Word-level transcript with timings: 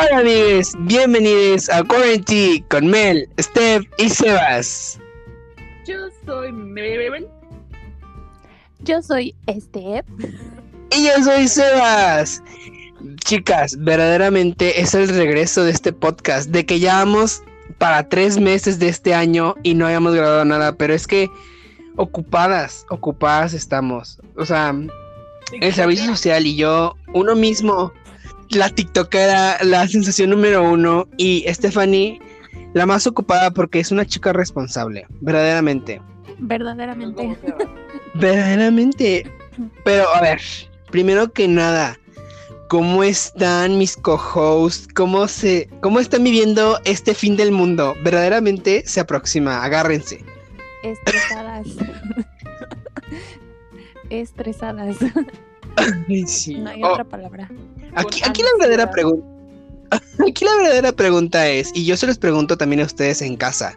Hola 0.00 0.20
amigos, 0.20 0.72
bienvenidos 0.78 1.68
a 1.68 1.84
Quarantine 1.84 2.64
con 2.70 2.86
Mel, 2.86 3.28
Steph 3.38 3.82
y 3.98 4.08
Sebas. 4.08 4.98
Yo 5.86 5.98
soy 6.24 6.52
Mel. 6.52 7.28
Yo 8.78 9.02
soy 9.02 9.34
Steph. 9.46 10.06
Y 10.90 11.04
yo 11.04 11.22
soy 11.22 11.46
Sebas. 11.48 12.42
Chicas, 13.26 13.76
verdaderamente 13.78 14.80
es 14.80 14.94
el 14.94 15.06
regreso 15.08 15.64
de 15.64 15.72
este 15.72 15.92
podcast, 15.92 16.48
de 16.48 16.64
que 16.64 16.80
ya 16.80 16.96
vamos 17.04 17.42
para 17.76 18.08
tres 18.08 18.38
meses 18.38 18.78
de 18.78 18.88
este 18.88 19.12
año 19.12 19.54
y 19.62 19.74
no 19.74 19.84
habíamos 19.84 20.14
grabado 20.14 20.46
nada, 20.46 20.76
pero 20.76 20.94
es 20.94 21.06
que 21.06 21.28
ocupadas, 21.96 22.86
ocupadas 22.88 23.52
estamos. 23.52 24.18
O 24.36 24.46
sea, 24.46 24.74
el 25.60 25.74
servicio 25.74 26.06
social 26.06 26.46
y 26.46 26.56
yo, 26.56 26.96
uno 27.12 27.36
mismo, 27.36 27.92
la 28.50 28.68
TikTok 28.68 29.14
era 29.14 29.58
la 29.62 29.86
sensación 29.88 30.30
número 30.30 30.68
uno 30.70 31.08
y 31.16 31.44
Stephanie, 31.48 32.20
la 32.74 32.86
más 32.86 33.06
ocupada 33.06 33.50
porque 33.50 33.80
es 33.80 33.90
una 33.92 34.04
chica 34.06 34.32
responsable, 34.32 35.06
verdaderamente. 35.20 36.00
Verdaderamente. 36.38 37.36
Verdaderamente. 38.14 39.30
Pero 39.84 40.08
a 40.14 40.20
ver, 40.20 40.40
primero 40.90 41.32
que 41.32 41.46
nada, 41.46 41.98
¿cómo 42.68 43.04
están 43.04 43.78
mis 43.78 43.96
co-hosts? 43.96 44.88
¿Cómo, 44.94 45.28
se, 45.28 45.68
¿Cómo 45.80 46.00
están 46.00 46.24
viviendo 46.24 46.80
este 46.84 47.14
fin 47.14 47.36
del 47.36 47.52
mundo? 47.52 47.94
Verdaderamente 48.02 48.82
se 48.86 49.00
aproxima, 49.00 49.62
agárrense. 49.62 50.24
Estresadas. 50.82 51.66
Estresadas. 54.10 54.96
Ay, 56.08 56.26
sí. 56.26 56.56
No 56.56 56.70
hay 56.70 56.82
Oh, 56.82 56.88
otra 56.92 57.04
palabra. 57.04 57.48
Aquí, 57.94 58.42
la 58.42 58.50
verdadera 58.58 58.90
pregunta. 58.90 59.26
Aquí 60.28 60.44
la 60.44 60.56
verdadera 60.56 60.92
pregunta 60.92 61.48
es, 61.48 61.70
y 61.74 61.84
yo 61.84 61.96
se 61.96 62.06
los 62.06 62.18
pregunto 62.18 62.56
también 62.56 62.80
a 62.80 62.84
ustedes 62.84 63.22
en 63.22 63.36
casa. 63.36 63.76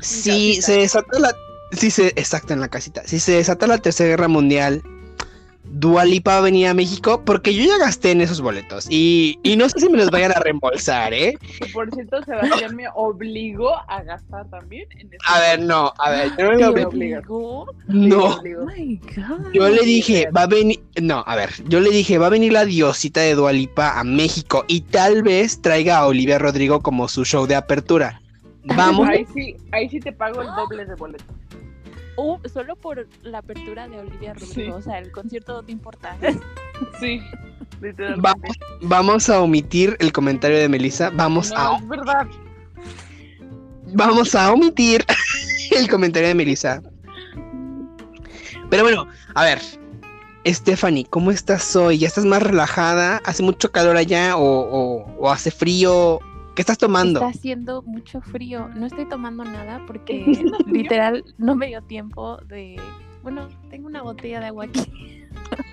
Si 0.00 0.60
se 0.60 0.78
desata 0.78 1.18
la. 1.18 1.32
Si 1.72 1.90
se. 1.90 2.08
Exacto, 2.08 2.52
en 2.52 2.60
la 2.60 2.68
casita. 2.68 3.02
Si 3.06 3.20
se 3.20 3.32
desata 3.32 3.66
la 3.66 3.78
tercera 3.78 4.10
guerra 4.10 4.28
mundial, 4.28 4.82
¿Dua 5.76 6.04
Lipa 6.04 6.32
va 6.34 6.38
a 6.38 6.42
venir 6.42 6.68
a 6.68 6.74
México? 6.74 7.22
Porque 7.24 7.52
yo 7.54 7.64
ya 7.64 7.78
gasté 7.78 8.12
en 8.12 8.20
esos 8.20 8.40
boletos. 8.40 8.86
Y, 8.88 9.38
y 9.42 9.56
no 9.56 9.68
sé 9.68 9.80
si 9.80 9.88
me 9.88 9.98
los 9.98 10.08
vayan 10.10 10.30
a 10.30 10.38
reembolsar, 10.40 11.12
¿eh? 11.12 11.36
Por 11.72 11.90
cierto, 11.92 12.22
Sebastián 12.22 12.76
me 12.76 12.84
obligó 12.94 13.70
a 13.88 14.02
gastar 14.04 14.48
también 14.50 14.86
en 14.92 15.06
este 15.12 15.18
A 15.26 15.40
ver, 15.40 15.60
no, 15.62 15.92
a 15.98 16.10
ver, 16.10 16.30
yo 16.38 16.44
no 16.44 16.50
me 16.52 16.58
¿Te 16.58 16.86
obli- 16.86 17.18
obligó? 17.18 17.66
No. 17.88 18.24
Oh 18.24 18.42
my 18.66 18.96
god. 19.16 19.52
Yo 19.52 19.68
le 19.68 19.82
dije, 19.82 20.28
va 20.30 20.42
a 20.42 20.46
venir, 20.46 20.80
no, 21.02 21.24
a 21.26 21.34
ver, 21.34 21.50
yo 21.66 21.80
le 21.80 21.90
dije, 21.90 22.18
va 22.18 22.26
a 22.28 22.30
venir 22.30 22.52
la 22.52 22.64
diosita 22.64 23.20
de 23.22 23.34
Dualipa 23.34 23.98
a 23.98 24.04
México 24.04 24.64
y 24.68 24.82
tal 24.82 25.22
vez 25.24 25.60
traiga 25.60 25.98
a 25.98 26.06
Olivia 26.06 26.38
Rodrigo 26.38 26.80
como 26.82 27.08
su 27.08 27.24
show 27.24 27.46
de 27.46 27.56
apertura. 27.56 28.20
Vamos, 28.64 29.08
Ahí 29.08 29.26
sí, 29.34 29.56
ahí 29.72 29.88
sí 29.90 30.00
te 30.00 30.12
pago 30.12 30.40
el 30.40 30.48
doble 30.54 30.86
de 30.86 30.94
boleto. 30.94 31.24
Uh, 32.16 32.38
solo 32.52 32.76
por 32.76 33.08
la 33.22 33.38
apertura 33.38 33.88
de 33.88 33.98
Olivia 33.98 34.34
Rodrigo. 34.34 34.52
Sí. 34.54 34.70
O 34.70 34.80
sea, 34.82 34.98
el 34.98 35.10
concierto 35.10 35.54
no 35.54 35.62
te 35.64 35.72
importa. 35.72 36.16
Sí, 36.98 37.20
literalmente. 37.80 38.20
vamos, 38.20 38.56
vamos 38.82 39.30
a 39.30 39.40
omitir 39.40 39.96
el 40.00 40.12
comentario 40.12 40.58
de 40.58 40.68
Melissa, 40.68 41.10
vamos 41.10 41.50
No, 41.52 41.56
a, 41.74 41.76
es 41.78 41.88
verdad. 41.88 42.26
vamos 43.92 44.34
a 44.34 44.52
omitir 44.52 45.04
el 45.70 45.88
comentario 45.88 46.28
de 46.28 46.34
Melissa. 46.34 46.82
Pero 48.70 48.82
bueno, 48.82 49.06
a 49.36 49.44
ver, 49.44 49.60
Stephanie, 50.46 51.06
¿cómo 51.08 51.30
estás 51.30 51.76
hoy? 51.76 51.98
¿Ya 51.98 52.08
estás 52.08 52.24
más 52.24 52.42
relajada? 52.42 53.18
¿Hace 53.24 53.42
mucho 53.44 53.70
calor 53.70 53.96
allá 53.96 54.36
o, 54.36 54.42
o- 54.42 55.16
o 55.20 55.30
hace 55.30 55.50
frío? 55.52 56.18
¿Qué 56.54 56.62
estás 56.62 56.78
tomando? 56.78 57.20
Está 57.20 57.36
haciendo 57.36 57.82
mucho 57.82 58.20
frío. 58.20 58.68
No 58.76 58.86
estoy 58.86 59.08
tomando 59.08 59.44
nada 59.44 59.82
porque 59.86 60.24
literal 60.66 61.24
no 61.38 61.56
me 61.56 61.66
dio 61.66 61.82
tiempo 61.82 62.36
de. 62.46 62.76
Bueno, 63.22 63.48
tengo 63.70 63.86
una 63.86 64.02
botella 64.02 64.38
de 64.40 64.46
agua 64.46 64.66
aquí. 64.66 64.80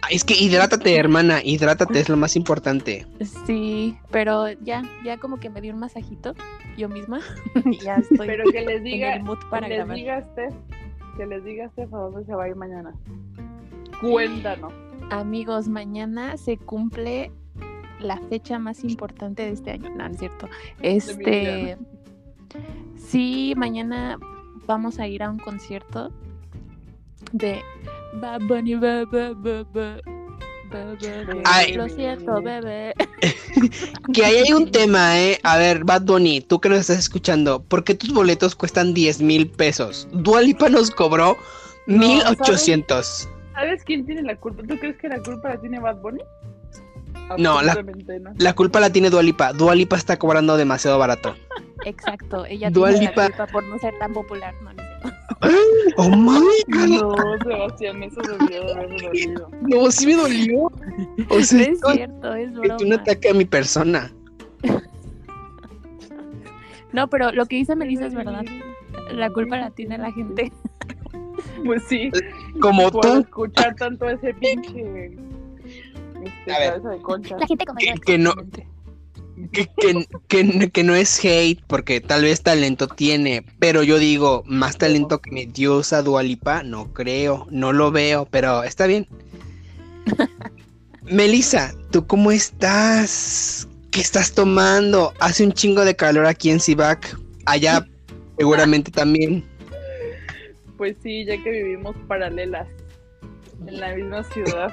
Es 0.10 0.24
que 0.24 0.34
hidrátate, 0.36 0.96
hermana, 0.98 1.42
hidrátate, 1.44 2.00
es 2.00 2.10
lo 2.10 2.18
más 2.18 2.36
importante. 2.36 3.06
Sí, 3.46 3.98
pero 4.10 4.50
ya, 4.64 4.84
ya 5.06 5.18
como 5.18 5.40
que 5.40 5.50
me 5.50 5.62
dio 5.62 5.74
un 5.74 5.80
masajito 5.80 6.34
yo 6.78 6.90
misma. 6.90 7.20
y 7.66 7.78
ya 7.78 7.96
estoy 7.96 8.28
Pero 8.28 8.52
que 8.52 8.62
les 8.62 8.78
en 8.78 8.84
diga, 8.84 9.16
el 9.16 9.24
mood 9.24 9.38
para 9.50 9.68
que 9.68 9.74
les 9.74 9.78
grabar. 9.80 9.96
diga 9.98 10.22
Steph, 10.24 10.54
que 11.18 11.26
les 11.28 11.44
diga 11.44 11.70
Steph 11.70 11.94
a 11.94 11.98
dónde 11.98 12.26
se 12.26 12.34
va 12.34 12.46
a 12.46 12.50
ir 12.50 12.56
mañana. 12.56 12.94
Cuéntanos. 14.00 14.74
Amigos, 15.12 15.68
mañana 15.68 16.38
se 16.38 16.58
cumple 16.58 17.32
la 18.04 18.18
fecha 18.30 18.60
más 18.60 18.84
importante 18.84 19.44
de 19.44 19.52
este 19.52 19.72
año. 19.72 19.90
No, 19.90 20.08
no 20.08 20.14
es 20.14 20.20
cierto. 20.20 20.50
Este. 20.82 21.78
Sí, 22.98 23.54
mañana 23.58 24.18
vamos 24.66 25.00
a 25.00 25.08
ir 25.08 25.24
a 25.24 25.30
un 25.30 25.40
concierto 25.40 26.12
de 27.32 27.62
Bad 28.14 28.42
Bunny. 28.48 28.76
Ba, 28.76 29.06
ba, 29.06 29.34
ba. 29.74 29.98
Ay. 31.46 31.74
Lo 31.74 31.90
siento, 31.90 32.42
bebé. 32.42 32.94
Que 34.14 34.26
ahí 34.26 34.38
hay 34.38 34.54
un 34.54 34.72
tema, 34.72 35.20
¿eh? 35.20 35.40
A 35.44 35.58
ver, 35.58 35.84
Bad 35.84 36.04
Bunny, 36.04 36.42
tú 36.42 36.60
que 36.60 36.70
nos 36.70 36.80
estás 36.80 36.98
escuchando, 36.98 37.62
¿por 37.62 37.84
qué 37.84 37.94
tus 37.94 38.14
boletos 38.14 38.56
cuestan 38.56 38.94
10 38.94 39.22
mil 39.22 39.50
pesos? 39.50 40.08
Dualipa 40.12 40.70
nos 40.70 40.90
cobró 40.90 41.38
No, 41.86 42.00
1800. 42.00 43.30
¿Sabes 43.54 43.84
quién 43.84 44.06
tiene 44.06 44.24
la 44.24 44.36
culpa? 44.38 44.64
¿Tú 44.64 44.78
crees 44.80 44.98
que 44.98 45.10
la 45.10 45.22
culpa 45.22 45.50
la 45.50 45.62
tiene 45.62 45.80
Bad 45.80 45.98
Bunny? 46.02 46.22
No, 47.38 47.62
la- 47.62 47.76
no. 47.76 48.34
La 48.38 48.54
culpa 48.54 48.80
la 48.80 48.90
tiene 48.92 49.10
Dualipa. 49.10 49.54
Dualipa 49.54 49.96
está 49.96 50.18
cobrando 50.18 50.58
demasiado 50.58 50.98
barato. 51.00 51.36
Exacto. 51.86 52.46
Ella 52.46 52.70
Dua 52.70 52.90
tiene 52.92 53.12
la 53.16 53.28
culpa 53.28 53.48
por 53.48 53.64
no 53.64 53.78
ser 53.80 53.94
tan 54.00 54.14
popular. 54.14 54.54
No, 54.62 54.74
no. 54.74 54.82
Oh 55.98 56.10
my 56.16 56.40
god. 56.68 57.02
No, 57.02 57.16
Sebastián, 57.44 58.04
eso 58.04 58.22
de 58.22 58.72
haberme 58.74 58.98
dolido. 59.02 59.50
No, 59.62 59.90
sí 59.92 60.06
me 60.08 60.16
dolió. 60.16 60.60
O 60.66 60.72
No 61.30 61.44
sea, 61.44 61.62
es 61.62 61.68
esto 61.70 61.92
cierto, 61.94 62.36
es 62.36 62.50
es 62.52 62.56
un 62.56 62.62
broma. 62.62 62.96
ataque 62.96 63.30
a 63.30 63.34
mi 63.34 63.46
persona. 63.46 64.12
No, 66.94 67.08
pero 67.10 67.32
lo 67.32 67.46
que 67.46 67.56
dice 67.56 67.74
Melissa 67.76 68.08
es 68.08 68.14
verdad. 68.14 68.44
La 69.14 69.30
culpa 69.30 69.58
la 69.58 69.72
tiene 69.72 69.98
la 69.98 70.12
gente. 70.12 70.52
Pues 71.66 71.84
sí. 71.88 72.12
Como 72.60 72.92
por 72.92 73.02
tú, 73.02 73.18
escuchar 73.22 73.76
tanto 73.76 74.10
ese 74.10 74.34
pinche. 74.34 75.16
Este, 76.24 76.52
A 76.54 76.60
ver. 76.60 76.70
cabeza 76.72 76.90
de 76.90 77.02
concha. 77.02 77.38
gente 77.48 77.66
como 77.66 77.80
Que- 77.80 77.94
que 78.06 78.18
no- 78.18 78.34
que, 79.52 79.68
que, 79.78 80.08
que- 80.28 80.70
que 80.72 80.84
no 80.84 80.94
es 80.94 81.20
hate, 81.24 81.64
porque 81.68 82.00
tal 82.02 82.24
vez 82.24 82.42
talento 82.42 82.88
tiene, 82.88 83.44
pero 83.60 83.82
yo 83.82 83.98
digo, 83.98 84.44
más 84.46 84.78
talento 84.78 85.20
que 85.20 85.32
mi 85.32 85.46
diosa 85.46 86.02
Dualipa, 86.04 86.62
no 86.64 86.94
creo, 86.94 87.48
no 87.50 87.74
lo 87.74 87.92
veo, 87.92 88.28
pero 88.30 88.64
está 88.64 88.86
bien. 88.88 89.08
Melissa, 91.04 91.74
¿tú 91.92 92.06
cómo 92.06 92.32
estás? 92.32 93.68
¿Qué 93.90 94.00
estás 94.00 94.34
tomando? 94.34 95.14
Hace 95.20 95.44
un 95.44 95.52
chingo 95.52 95.84
de 95.84 95.96
calor 95.96 96.26
aquí 96.26 96.50
en 96.52 96.60
Cibac, 96.60 97.18
allá 97.46 97.86
seguramente 98.38 98.92
también. 98.92 99.44
Pues 100.78 100.96
sí, 101.04 101.26
ya 101.26 101.42
que 101.44 101.50
vivimos 101.50 101.96
paralelas 102.08 102.68
en 103.68 103.80
la 103.80 103.96
misma 103.96 104.24
ciudad. 104.26 104.72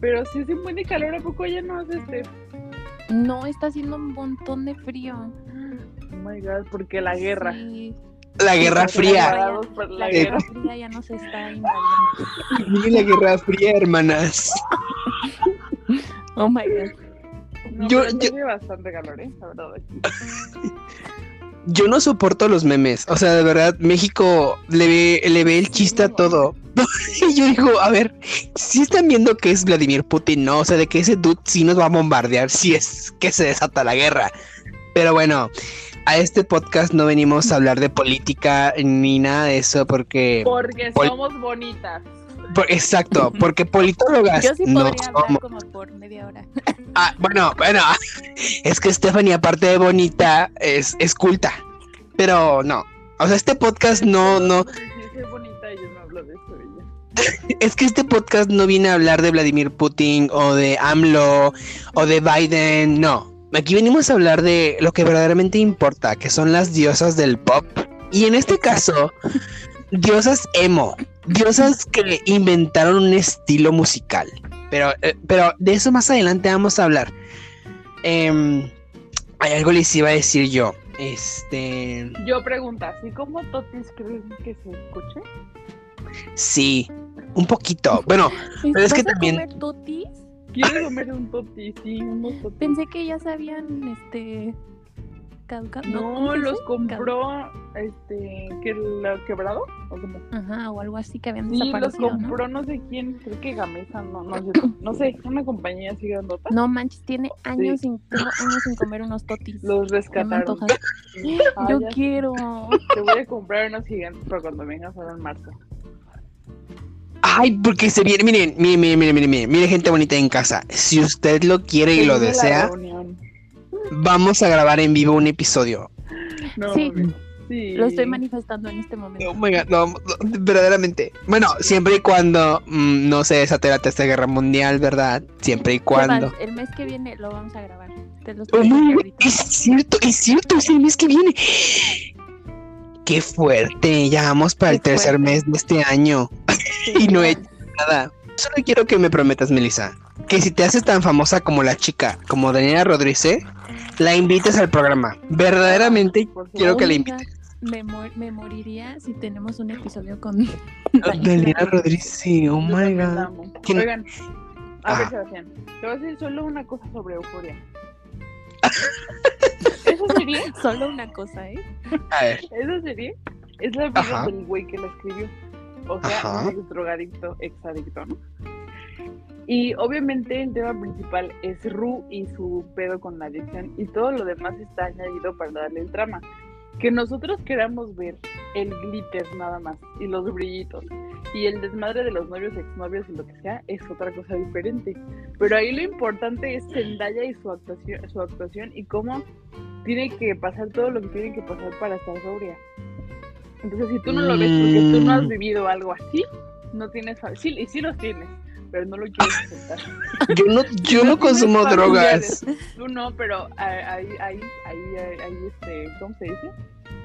Pero 0.00 0.24
sí 0.26 0.40
hace 0.40 0.54
un 0.54 0.62
buen 0.62 0.76
de 0.76 0.84
calor, 0.84 1.14
¿a 1.14 1.20
poco 1.20 1.44
ya 1.46 1.60
no 1.62 1.80
hace 1.80 1.98
este? 1.98 2.22
No, 3.10 3.44
está 3.46 3.66
haciendo 3.66 3.96
un 3.96 4.12
montón 4.14 4.64
de 4.64 4.74
frío. 4.74 5.30
Oh 6.12 6.16
my 6.16 6.40
god, 6.40 6.66
porque 6.70 7.00
la 7.00 7.14
guerra. 7.16 7.52
Sí, 7.52 7.94
La 8.38 8.56
Guerra 8.56 8.88
Sí, 8.88 8.98
Fría, 8.98 9.34
la 9.34 9.86
la 9.88 10.08
Eh, 10.08 10.12
guerra. 10.24 10.38
fría 10.40 10.76
ya 10.76 10.88
nos 10.88 11.10
está 11.10 11.50
invadiendo. 11.52 12.88
La 12.88 13.02
Guerra 13.02 13.38
Fría, 13.38 13.72
hermanas. 13.76 14.50
Oh 16.36 16.48
my 16.48 16.62
god. 16.62 16.92
No, 17.72 17.88
Yo- 17.88 18.08
yo- 18.18 18.46
bastante 18.46 18.92
calor, 18.92 19.20
¿eh? 19.20 19.30
La 19.40 19.46
verdad. 19.48 19.82
Yo 21.66 21.86
no 21.88 22.00
soporto 22.00 22.48
los 22.48 22.64
memes. 22.64 23.04
O 23.08 23.16
sea, 23.16 23.34
de 23.34 23.42
verdad, 23.42 23.76
México 23.80 24.58
le 24.68 24.86
ve, 24.86 25.22
le 25.28 25.44
ve 25.44 25.58
el 25.58 25.68
chiste 25.70 26.04
a 26.04 26.08
todo. 26.08 26.54
y 27.28 27.34
yo 27.34 27.46
digo, 27.46 27.80
a 27.80 27.90
ver, 27.90 28.14
si 28.54 28.82
están 28.82 29.08
viendo 29.08 29.36
que 29.36 29.50
es 29.50 29.64
Vladimir 29.64 30.04
Putin, 30.04 30.44
¿no? 30.44 30.58
O 30.60 30.64
sea, 30.64 30.76
de 30.76 30.86
que 30.86 31.00
ese 31.00 31.16
dude 31.16 31.40
sí 31.44 31.64
nos 31.64 31.78
va 31.78 31.86
a 31.86 31.88
bombardear 31.88 32.50
si 32.50 32.74
es 32.74 33.12
que 33.20 33.32
se 33.32 33.44
desata 33.44 33.84
la 33.84 33.94
guerra. 33.94 34.30
Pero 34.94 35.12
bueno, 35.12 35.50
a 36.06 36.16
este 36.16 36.44
podcast 36.44 36.92
no 36.92 37.06
venimos 37.06 37.52
a 37.52 37.56
hablar 37.56 37.78
de 37.80 37.88
política 37.90 38.74
ni 38.82 39.18
nada 39.18 39.44
de 39.44 39.58
eso 39.58 39.86
porque... 39.86 40.42
Porque 40.44 40.92
somos 40.92 41.38
bonitas. 41.40 42.02
por- 42.54 42.70
exacto, 42.70 43.32
porque 43.38 43.64
politólogas 43.64 44.44
Yo 44.44 44.54
sí 44.54 44.64
no 44.66 44.80
podría 44.84 45.06
hablar 45.08 45.24
somos. 45.26 45.38
como 45.40 45.58
por 45.72 45.90
media 45.92 46.26
hora. 46.26 46.44
Ah, 46.96 47.14
bueno, 47.18 47.52
bueno, 47.56 47.80
es 48.64 48.80
que 48.80 48.92
Stephanie, 48.92 49.32
aparte 49.34 49.66
de 49.66 49.78
bonita, 49.78 50.50
es, 50.60 50.96
es 50.98 51.14
culta. 51.14 51.52
Pero 52.16 52.64
no. 52.64 52.82
O 53.20 53.26
sea, 53.28 53.36
este 53.36 53.54
podcast 53.54 54.02
no, 54.02 54.40
no, 54.40 54.66
es 57.60 57.76
que 57.76 57.84
este 57.84 58.04
podcast 58.04 58.50
no 58.50 58.66
viene 58.66 58.88
a 58.88 58.94
hablar 58.94 59.22
de 59.22 59.30
Vladimir 59.30 59.70
Putin 59.70 60.28
o 60.32 60.54
de 60.54 60.78
AMLO 60.80 61.52
o 61.94 62.06
de 62.06 62.20
Biden, 62.20 63.00
no. 63.00 63.32
aquí 63.52 63.74
venimos 63.74 64.10
a 64.10 64.14
hablar 64.14 64.42
de 64.42 64.76
lo 64.80 64.92
que 64.92 65.04
verdaderamente 65.04 65.58
importa, 65.58 66.16
que 66.16 66.30
son 66.30 66.52
las 66.52 66.72
diosas 66.72 67.16
del 67.16 67.38
pop. 67.38 67.64
Y 68.12 68.24
en 68.24 68.34
este 68.34 68.58
caso, 68.58 69.12
diosas 69.90 70.48
emo, 70.54 70.96
diosas 71.26 71.84
que 71.84 72.20
inventaron 72.26 72.96
un 73.04 73.12
estilo 73.12 73.72
musical. 73.72 74.28
Pero, 74.70 74.92
eh, 75.02 75.14
pero 75.26 75.52
de 75.58 75.74
eso 75.74 75.92
más 75.92 76.10
adelante 76.10 76.48
vamos 76.48 76.78
a 76.78 76.84
hablar. 76.84 77.12
Em, 78.02 78.70
hay 79.40 79.52
algo 79.52 79.72
les 79.72 79.94
iba 79.94 80.08
a 80.08 80.12
decir 80.12 80.48
yo. 80.48 80.74
Este. 80.98 82.12
Yo 82.26 82.44
pregunto, 82.44 82.84
¿así 82.84 83.10
como 83.10 83.42
Totis 83.44 83.86
creen 83.96 84.22
que 84.44 84.54
se 84.62 84.70
escuche? 84.70 85.20
Sí, 86.34 86.90
un 87.34 87.46
poquito. 87.46 88.02
Bueno, 88.06 88.28
pero 88.62 88.80
es 88.80 88.92
que 88.92 89.02
¿Vas 89.02 89.12
a 89.12 89.12
también. 89.12 89.34
comer 89.36 89.54
totis? 89.58 90.08
Quiero 90.52 90.84
comer 90.86 91.12
un 91.12 91.30
Totis, 91.30 91.74
sí, 91.84 92.00
unos 92.02 92.32
Totis. 92.42 92.58
Pensé 92.58 92.84
que 92.86 93.06
ya 93.06 93.20
sabían, 93.20 93.84
este... 93.86 94.52
caducado. 95.46 95.84
¿cómo 95.92 96.20
No, 96.26 96.36
los 96.36 96.60
compró, 96.62 97.30
este, 97.76 98.48
que 98.60 98.74
la 98.74 99.16
quebrado, 99.28 99.62
o 99.90 100.00
como. 100.00 100.18
Ajá, 100.32 100.72
o 100.72 100.80
algo 100.80 100.96
así 100.96 101.20
que 101.20 101.30
habían 101.30 101.50
Sí, 101.50 101.56
los 101.58 101.66
desaparecido, 101.68 102.10
¿no? 102.10 102.18
compró 102.28 102.48
no 102.48 102.64
sé 102.64 102.80
quién, 102.88 103.12
creo 103.22 103.40
que 103.40 103.54
Gamesa, 103.54 104.02
no, 104.02 104.24
no 104.24 104.36
sé, 104.38 104.50
no 104.80 104.94
sé, 104.94 105.16
una 105.24 105.44
compañía 105.44 105.92
así 105.92 106.08
grandota. 106.08 106.50
No 106.50 106.66
manches, 106.66 107.00
tiene 107.02 107.30
años 107.44 107.80
sin, 107.82 108.00
tengo 108.08 108.24
años 108.24 108.62
sin 108.64 108.74
comer 108.74 109.02
unos 109.02 109.24
totis. 109.24 109.62
Los 109.62 109.82
me 109.92 109.98
rescataron. 109.98 110.34
antojas. 110.34 110.78
Ah, 111.56 111.66
Yo 111.70 111.78
quiero. 111.94 112.32
Te 112.92 113.00
voy 113.02 113.18
a 113.20 113.26
comprar 113.26 113.68
unos 113.68 113.84
gigantes 113.86 114.28
para 114.28 114.42
cuando 114.42 114.66
vengas 114.66 114.96
ahora 114.96 115.12
en 115.12 115.20
marzo. 115.20 115.50
Ay, 117.22 117.58
porque 117.62 117.90
se 117.90 118.02
viene. 118.02 118.24
Miren, 118.24 118.54
miren, 118.58 118.80
miren, 118.80 118.98
miren, 118.98 119.14
miren, 119.14 119.30
miren, 119.30 119.50
mire, 119.50 119.68
gente 119.68 119.90
bonita 119.90 120.16
en 120.16 120.28
casa. 120.28 120.62
Si 120.68 121.00
usted 121.00 121.42
lo 121.44 121.62
quiere 121.64 121.94
y 121.94 122.04
lo 122.04 122.18
desea, 122.18 122.70
vamos 123.90 124.42
a 124.42 124.48
grabar 124.48 124.80
en 124.80 124.94
vivo 124.94 125.12
un 125.14 125.26
episodio. 125.26 125.90
No, 126.56 126.74
Sí. 126.74 126.92
sí. 127.48 127.72
Lo 127.74 127.86
estoy 127.86 128.06
manifestando 128.06 128.68
en 128.68 128.78
este 128.80 128.94
Oh 128.94 128.98
momento. 128.98 129.34
my 129.34 129.50
God, 129.50 129.64
no, 129.68 129.86
no, 129.86 129.94
verdaderamente. 130.38 131.12
Bueno, 131.26 131.48
siempre 131.60 131.96
y 131.96 132.00
cuando 132.00 132.62
mm, 132.66 133.08
no 133.08 133.24
se 133.24 133.34
desate 133.36 133.68
la 133.68 133.78
tercera 133.80 134.06
guerra 134.06 134.26
mundial, 134.26 134.78
¿verdad? 134.78 135.22
Siempre 135.40 135.74
y 135.74 135.80
cuando. 135.80 136.32
El 136.40 136.52
mes 136.52 136.68
que 136.76 136.84
viene 136.84 137.16
lo 137.16 137.30
vamos 137.30 137.54
a 137.56 137.62
grabar. 137.62 137.90
Te 138.24 138.34
lo 138.34 138.42
Oh 138.52 138.62
estoy 138.62 139.14
es 139.20 139.34
cierto, 139.34 139.98
es 140.00 140.16
cierto, 140.16 140.56
es 140.58 140.68
el 140.68 140.80
mes 140.80 140.96
que 140.96 141.08
viene. 141.08 141.34
Qué 143.10 143.20
fuerte, 143.20 144.08
ya 144.08 144.22
vamos 144.22 144.54
para 144.54 144.70
Qué 144.70 144.76
el 144.76 144.82
tercer 144.82 145.16
fuerte. 145.16 145.32
mes 145.32 145.44
de 145.44 145.56
este 145.56 145.82
año 145.82 146.30
Sí, 146.84 146.94
y 147.00 147.08
no 147.08 147.24
he 147.24 147.30
hecho 147.30 147.42
nada. 147.78 148.12
Solo 148.36 148.54
quiero 148.64 148.86
que 148.86 148.98
me 148.98 149.10
prometas, 149.10 149.50
Melissa, 149.50 149.98
que 150.28 150.40
si 150.40 150.52
te 150.52 150.62
haces 150.62 150.84
tan 150.84 151.02
famosa 151.02 151.40
como 151.40 151.64
la 151.64 151.74
chica, 151.76 152.18
como 152.28 152.52
Daniela 152.52 152.84
Rodríguez, 152.84 153.42
la 153.98 154.14
invites 154.14 154.56
al 154.58 154.70
programa. 154.70 155.16
Verdaderamente 155.28 156.28
quiero 156.54 156.76
que 156.76 156.86
la 156.86 156.94
invites. 156.94 157.28
Me, 157.62 157.82
mor- 157.82 158.16
me 158.16 158.30
moriría 158.30 158.98
si 159.00 159.12
tenemos 159.14 159.58
un 159.58 159.72
episodio 159.72 160.18
con 160.20 160.48
Daniela 160.92 161.64
Rodríguez, 161.64 162.22
oh 162.50 162.60
my 162.60 162.94
god. 162.94 163.18
amo. 163.18 163.52
¿Quién- 163.64 163.80
Oigan, 163.80 164.04
a 164.84 164.94
ver, 164.98 165.06
Ah. 165.06 165.10
Sebastián, 165.10 165.46
te 165.80 165.86
voy 165.86 165.96
a 165.96 165.98
decir 165.98 166.16
solo 166.20 166.44
una 166.44 166.64
cosa 166.64 166.84
sobre 166.92 167.16
Euforia. 167.16 167.56
Esa 169.84 170.14
serie, 170.16 170.38
Solo 170.62 170.88
una 170.88 171.12
cosa, 171.12 171.48
¿eh? 171.50 171.64
A 172.10 172.24
ver, 172.24 172.40
esa 172.50 172.80
serie 172.82 173.16
es 173.60 173.74
la 173.76 173.88
vida 173.88 174.00
Ajá. 174.00 174.26
del 174.26 174.44
güey 174.46 174.66
que 174.66 174.78
la 174.78 174.86
escribió. 174.88 175.28
O 175.88 176.00
sea, 176.02 176.18
Ajá. 176.18 176.48
un 176.48 176.68
drogadicto, 176.68 177.36
ex 177.40 177.54
adicto, 177.64 178.04
¿no? 178.06 178.16
Y 179.46 179.74
obviamente 179.74 180.42
el 180.42 180.52
tema 180.52 180.78
principal 180.78 181.32
es 181.42 181.64
Ru 181.72 182.04
y 182.08 182.26
su 182.28 182.64
pedo 182.76 183.00
con 183.00 183.18
la 183.18 183.26
adicción 183.26 183.74
y 183.76 183.84
todo 183.86 184.12
lo 184.12 184.24
demás 184.24 184.54
está 184.60 184.84
añadido 184.84 185.36
para 185.36 185.50
darle 185.50 185.80
el 185.80 185.90
trama. 185.90 186.20
Que 186.80 186.90
nosotros 186.90 187.38
queramos 187.44 187.94
ver 187.96 188.16
el 188.54 188.70
glitter 188.70 189.24
nada 189.36 189.58
más 189.60 189.78
y 190.00 190.06
los 190.06 190.32
brillitos 190.32 190.84
y 191.34 191.46
el 191.46 191.60
desmadre 191.60 192.02
de 192.04 192.10
los 192.10 192.28
novios, 192.28 192.56
exnovios 192.56 193.06
y 193.08 193.12
lo 193.12 193.26
que 193.26 193.34
sea 193.42 193.62
es 193.68 193.80
otra 193.90 194.10
cosa 194.12 194.34
diferente. 194.34 194.94
Pero 195.38 195.56
ahí 195.56 195.72
lo 195.72 195.82
importante 195.82 196.54
es 196.56 196.64
Zendaya 196.72 197.24
y 197.24 197.34
su 197.34 197.50
actuación, 197.50 198.08
su 198.10 198.20
actuación 198.20 198.72
y 198.74 198.84
cómo 198.84 199.22
tiene 199.84 200.10
que 200.16 200.34
pasar 200.34 200.68
todo 200.70 200.90
lo 200.90 201.00
que 201.02 201.08
tiene 201.08 201.34
que 201.34 201.42
pasar 201.42 201.70
para 201.78 201.96
estar 201.96 202.16
sobria. 202.22 202.56
Entonces, 203.62 203.88
si 203.90 203.98
tú 204.02 204.12
no 204.12 204.22
lo 204.22 204.38
ves 204.38 204.52
porque 204.58 204.82
tú 204.90 205.00
no 205.02 205.12
has 205.12 205.22
Mm. 205.24 205.28
vivido 205.28 205.68
algo 205.68 205.92
así, 205.92 206.24
no 206.72 206.88
tienes. 206.90 207.18
Sí, 207.34 207.54
y 207.58 207.66
sí 207.66 207.80
los 207.80 207.96
tienes, 207.98 208.28
pero 208.70 208.84
no 208.86 208.96
lo 208.96 209.06
quieres 209.06 209.36
aceptar. 209.44 209.78
yo 210.36 210.44
no, 210.46 210.62
yo 210.82 211.04
no 211.04 211.18
consumo 211.18 211.64
drogas. 211.64 212.44
Tú 212.76 212.88
no, 212.88 213.10
pero 213.16 213.48
ahí, 213.56 214.06
ahí, 214.20 214.40
ahí, 214.66 214.78
ahí, 215.22 215.36
este, 215.48 215.88
¿cómo 215.98 216.14
se 216.18 216.24
dice? 216.26 216.50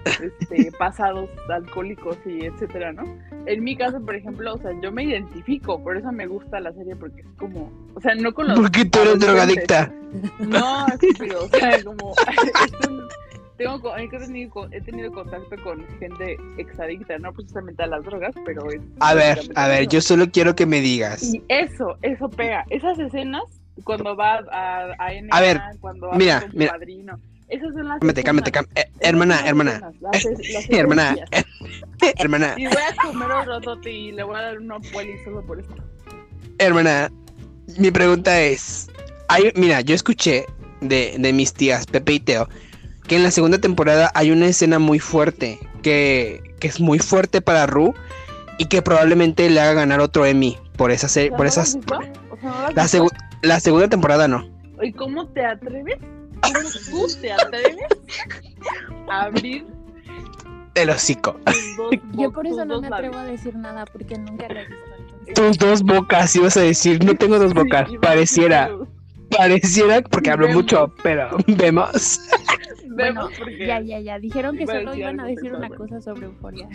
Este, 0.05 0.71
pasados 0.79 1.29
alcohólicos 1.49 2.17
y 2.25 2.45
etcétera, 2.45 2.93
¿no? 2.93 3.03
En 3.45 3.63
mi 3.63 3.75
caso, 3.75 3.99
por 4.03 4.15
ejemplo, 4.15 4.53
o 4.53 4.57
sea, 4.57 4.71
yo 4.81 4.91
me 4.91 5.03
identifico, 5.03 5.81
por 5.81 5.97
eso 5.97 6.11
me 6.11 6.27
gusta 6.27 6.59
la 6.59 6.71
serie, 6.73 6.95
porque 6.95 7.21
es 7.21 7.27
como, 7.37 7.71
o 7.93 8.01
sea, 8.01 8.15
no 8.15 8.33
con 8.33 8.47
los 8.47 8.59
Porque 8.59 8.85
tú 8.85 8.99
eres 8.99 9.19
drogadicta. 9.19 9.91
No, 10.39 10.87
estúpido, 10.87 11.45
o 11.45 11.49
sea, 11.49 11.83
como 11.83 12.13
es 12.81 12.87
un- 12.89 13.07
tengo 13.57 13.95
he 13.97 14.07
tenido, 14.09 14.67
he 14.71 14.81
tenido 14.81 15.11
contacto 15.11 15.55
con 15.63 15.85
gente 15.99 16.37
exadicta, 16.57 17.17
no 17.19 17.31
precisamente 17.33 17.83
a 17.83 17.87
las 17.87 18.03
drogas, 18.03 18.33
pero 18.45 18.69
es 18.71 18.81
A 18.99 19.13
ver, 19.13 19.39
a 19.55 19.67
ver, 19.67 19.87
yo 19.87 20.01
solo 20.01 20.29
quiero 20.31 20.55
que 20.55 20.65
me 20.65 20.81
digas. 20.81 21.23
y 21.33 21.41
eso, 21.47 21.97
eso 22.01 22.29
pega, 22.29 22.65
esas 22.69 22.97
escenas 22.99 23.43
cuando 23.83 24.15
va 24.15 24.39
a, 24.51 24.93
a, 24.99 25.13
NA, 25.21 25.27
A 25.35 25.41
ver, 25.41 25.61
cuando 25.79 26.07
habla 26.07 26.17
mira, 26.17 26.41
con 26.41 26.51
su 26.51 26.57
mira. 26.57 26.71
padrino, 26.71 27.19
esas 27.47 27.73
son 27.73 27.87
las 27.87 27.99
cálmate, 27.99 28.21
escenas, 28.21 28.51
cálmate. 28.51 28.79
Eh, 28.81 28.91
hermana, 29.01 29.39
hermana, 29.45 29.91
las 30.01 30.23
las 30.23 30.69
hermana, 30.69 31.11
esencias. 31.31 31.45
hermana, 32.19 32.55
Y 32.57 32.65
voy 32.67 32.75
a 32.75 32.95
comer 33.07 33.31
otro 33.31 33.61
tote 33.61 33.91
y 33.91 34.11
le 34.11 34.23
voy 34.23 34.35
a 34.37 34.41
dar 34.41 34.59
una 34.59 34.79
poli 34.79 35.13
solo 35.23 35.45
por 35.45 35.59
esto. 35.59 35.75
hermana. 36.57 37.11
Mi 37.79 37.89
pregunta 37.91 38.39
es, 38.41 38.89
hay, 39.27 39.51
mira, 39.55 39.81
yo 39.81 39.95
escuché 39.95 40.45
de, 40.81 41.15
de 41.17 41.33
mis 41.33 41.51
tías, 41.51 41.85
Pepe 41.87 42.13
y 42.13 42.19
Teo, 42.19 42.47
que 43.07 43.15
en 43.15 43.23
la 43.23 43.31
segunda 43.31 43.57
temporada 43.59 44.11
hay 44.15 44.31
una 44.31 44.47
escena 44.47 44.79
muy 44.79 44.99
fuerte, 44.99 45.59
que, 45.81 46.41
que 46.59 46.67
es 46.67 46.79
muy 46.79 46.99
fuerte 46.99 47.41
para 47.41 47.65
Ru 47.67 47.93
y 48.57 48.65
que 48.65 48.81
probablemente 48.81 49.49
le 49.49 49.59
haga 49.59 49.73
ganar 49.73 49.99
otro 49.99 50.25
Emmy 50.25 50.57
por 50.77 50.91
esa 50.91 51.07
serie, 51.07 51.29
por 51.31 51.39
¿no 51.39 51.43
lo 51.45 51.49
has 51.49 51.57
esas, 51.57 51.75
la, 52.75 52.83
segu- 52.85 53.11
la 53.41 53.59
segunda 53.59 53.87
temporada 53.87 54.27
no. 54.27 54.47
¿Y 54.81 54.91
cómo 54.93 55.27
te 55.27 55.45
atreves? 55.45 55.97
¿Cómo 56.41 56.59
tú 56.89 57.07
te 57.21 57.31
atreves 57.31 57.77
a 59.09 59.23
abrir 59.23 59.65
El 60.75 60.89
hocico. 60.89 61.39
dos 61.77 61.91
Yo 62.13 62.31
por 62.31 62.45
eso 62.45 62.65
no 62.65 62.81
me 62.81 62.89
labios? 62.89 63.15
atrevo 63.15 63.17
a 63.17 63.23
decir 63.31 63.55
nada 63.55 63.85
porque 63.85 64.17
nunca 64.17 64.47
lo 64.49 64.59
he 64.59 64.65
visto. 64.65 64.75
entonces. 65.27 65.33
Tus 65.35 65.57
dos 65.57 65.83
bocas, 65.83 66.35
ibas 66.35 66.57
a 66.57 66.61
decir, 66.61 67.03
no 67.03 67.15
tengo 67.15 67.39
dos 67.39 67.53
bocas, 67.53 67.89
pareciera, 68.01 68.69
pareciera 69.35 70.01
porque 70.01 70.29
hablo 70.31 70.47
Vemos. 70.47 70.63
mucho, 70.63 70.93
pero 71.03 71.37
vemos. 71.47 72.19
Bueno, 72.95 73.29
porque 73.37 73.67
Ya, 73.67 73.79
ya, 73.79 73.99
ya. 73.99 74.19
Dijeron 74.19 74.57
que 74.57 74.65
solo 74.65 74.91
decir 74.91 74.99
iban 74.99 75.19
a 75.19 75.25
decir 75.25 75.53
una 75.53 75.69
cosa 75.69 76.01
sobre 76.01 76.25
euforia. 76.25 76.67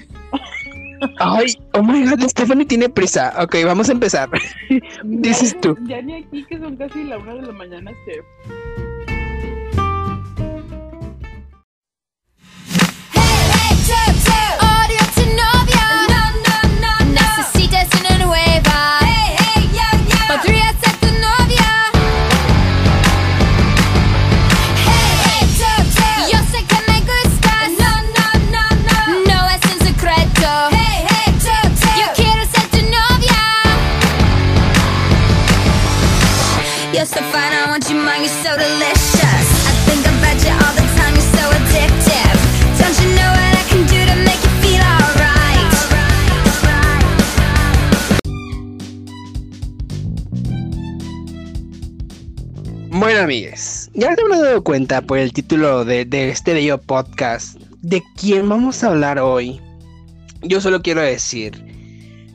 Ay, 1.18 1.56
oh 1.74 1.82
my 1.82 2.04
god, 2.08 2.20
Stephanie 2.28 2.66
tiene 2.66 2.88
prisa. 2.88 3.32
Ok, 3.42 3.56
vamos 3.64 3.88
a 3.88 3.92
empezar. 3.92 4.28
dices 5.04 5.58
tú. 5.60 5.76
Ya 5.86 6.02
ni 6.02 6.14
aquí 6.16 6.44
que 6.44 6.58
son 6.58 6.76
casi 6.76 7.04
la 7.04 7.18
una 7.18 7.34
de 7.34 7.42
la 7.42 7.52
mañana 7.52 7.90
este. 7.90 8.22
You're 36.92 37.06
so 37.06 37.22
fine, 37.30 37.52
I 37.52 37.66
want 37.68 37.88
you 37.88 37.94
mine, 37.94 38.22
you're 38.22 38.28
so 38.42 38.50
delicious. 38.58 39.22
I 39.22 39.72
think 39.86 40.02
about 40.10 40.42
you 40.42 40.50
all 40.50 40.74
the 40.74 40.82
time, 40.98 41.14
you're 41.14 41.32
so 41.38 41.46
addictive. 41.54 42.38
Don't 42.82 42.98
you 42.98 43.14
know 43.14 43.30
what 43.30 43.54
I 43.54 43.64
can 43.70 43.86
do 43.86 44.00
to 44.10 44.16
make 44.26 44.42
you 44.42 44.50
feel 44.58 44.82
alright? 44.82 45.70
Bueno, 52.90 53.20
amigues, 53.20 53.88
ya 53.94 54.12
se 54.16 54.20
habrán 54.22 54.42
dado 54.42 54.64
cuenta 54.64 55.00
por 55.00 55.18
el 55.18 55.32
título 55.32 55.84
de, 55.84 56.04
de 56.04 56.30
este 56.30 56.54
bello 56.54 56.78
podcast 56.78 57.54
de 57.82 58.02
quién 58.16 58.48
vamos 58.48 58.82
a 58.82 58.88
hablar 58.88 59.20
hoy. 59.20 59.60
Yo 60.42 60.60
solo 60.60 60.82
quiero 60.82 61.02
decir, 61.02 61.52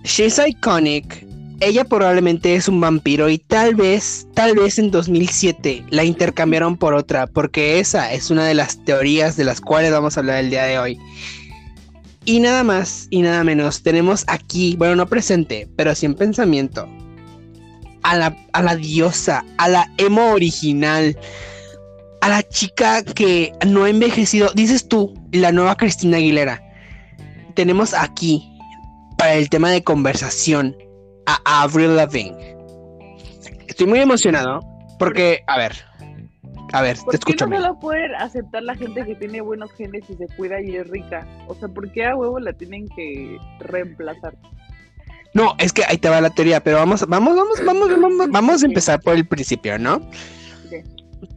she's 0.05 0.39
iconic, 0.39 1.24
ella 1.59 1.85
probablemente 1.85 2.55
es 2.55 2.67
un 2.67 2.81
vampiro 2.81 3.29
y 3.29 3.37
tal 3.37 3.75
vez, 3.75 4.27
tal 4.33 4.55
vez 4.55 4.77
en 4.77 4.91
2007 4.91 5.85
la 5.89 6.03
intercambiaron 6.03 6.77
por 6.77 6.93
otra, 6.93 7.27
porque 7.27 7.79
esa 7.79 8.11
es 8.11 8.29
una 8.29 8.45
de 8.45 8.53
las 8.53 8.83
teorías 8.83 9.37
de 9.37 9.45
las 9.45 9.61
cuales 9.61 9.91
vamos 9.91 10.17
a 10.17 10.19
hablar 10.19 10.39
el 10.39 10.49
día 10.49 10.65
de 10.65 10.79
hoy. 10.79 10.99
Y 12.25 12.39
nada 12.39 12.63
más 12.63 13.07
y 13.09 13.21
nada 13.21 13.43
menos, 13.43 13.83
tenemos 13.83 14.25
aquí, 14.27 14.75
bueno, 14.77 14.95
no 14.95 15.07
presente, 15.07 15.69
pero 15.75 15.93
sí 15.95 16.05
en 16.05 16.15
pensamiento, 16.15 16.89
a 18.03 18.15
la, 18.15 18.35
a 18.51 18.61
la 18.61 18.75
diosa, 18.75 19.45
a 19.57 19.69
la 19.69 19.91
emo 19.97 20.31
original, 20.31 21.17
a 22.21 22.29
la 22.29 22.43
chica 22.43 23.03
que 23.03 23.53
no 23.65 23.83
ha 23.83 23.89
envejecido, 23.89 24.51
dices 24.55 24.87
tú, 24.87 25.13
la 25.31 25.51
nueva 25.51 25.77
Cristina 25.77 26.17
Aguilera. 26.17 26.61
Tenemos 27.53 27.93
aquí, 27.93 28.51
para 29.17 29.35
el 29.35 29.49
tema 29.49 29.69
de 29.69 29.83
conversación, 29.83 30.75
a 31.25 31.63
Avril 31.63 31.95
Lavigne. 31.95 32.55
Estoy 33.67 33.87
muy 33.87 33.99
emocionado 33.99 34.59
porque, 34.99 35.43
a 35.47 35.57
ver, 35.57 35.73
a 36.73 36.81
ver, 36.81 36.97
¿Por 36.97 37.11
te 37.13 37.19
qué 37.19 37.31
escucho. 37.31 37.47
no 37.47 37.57
solo 37.57 37.79
pueden 37.79 38.15
aceptar 38.15 38.63
la 38.63 38.75
gente 38.75 39.05
que 39.05 39.15
tiene 39.15 39.41
buenos 39.41 39.71
genes 39.73 40.03
y 40.09 40.15
se 40.15 40.27
cuida 40.35 40.61
y 40.61 40.75
es 40.75 40.87
rica? 40.87 41.27
O 41.47 41.55
sea, 41.55 41.67
¿por 41.67 41.91
qué 41.91 42.05
a 42.05 42.15
huevo 42.15 42.39
la 42.39 42.53
tienen 42.53 42.87
que 42.95 43.37
reemplazar? 43.59 44.35
No, 45.33 45.53
es 45.57 45.73
que 45.73 45.83
ahí 45.85 45.97
te 45.97 46.09
va 46.09 46.21
la 46.21 46.29
teoría, 46.29 46.61
pero 46.63 46.77
vamos, 46.77 47.05
vamos, 47.07 47.35
vamos, 47.35 47.65
vamos, 47.65 48.01
vamos, 48.01 48.29
vamos 48.29 48.63
a 48.63 48.65
empezar 48.65 49.01
por 49.01 49.15
el 49.15 49.27
principio, 49.27 49.77
¿no? 49.77 50.01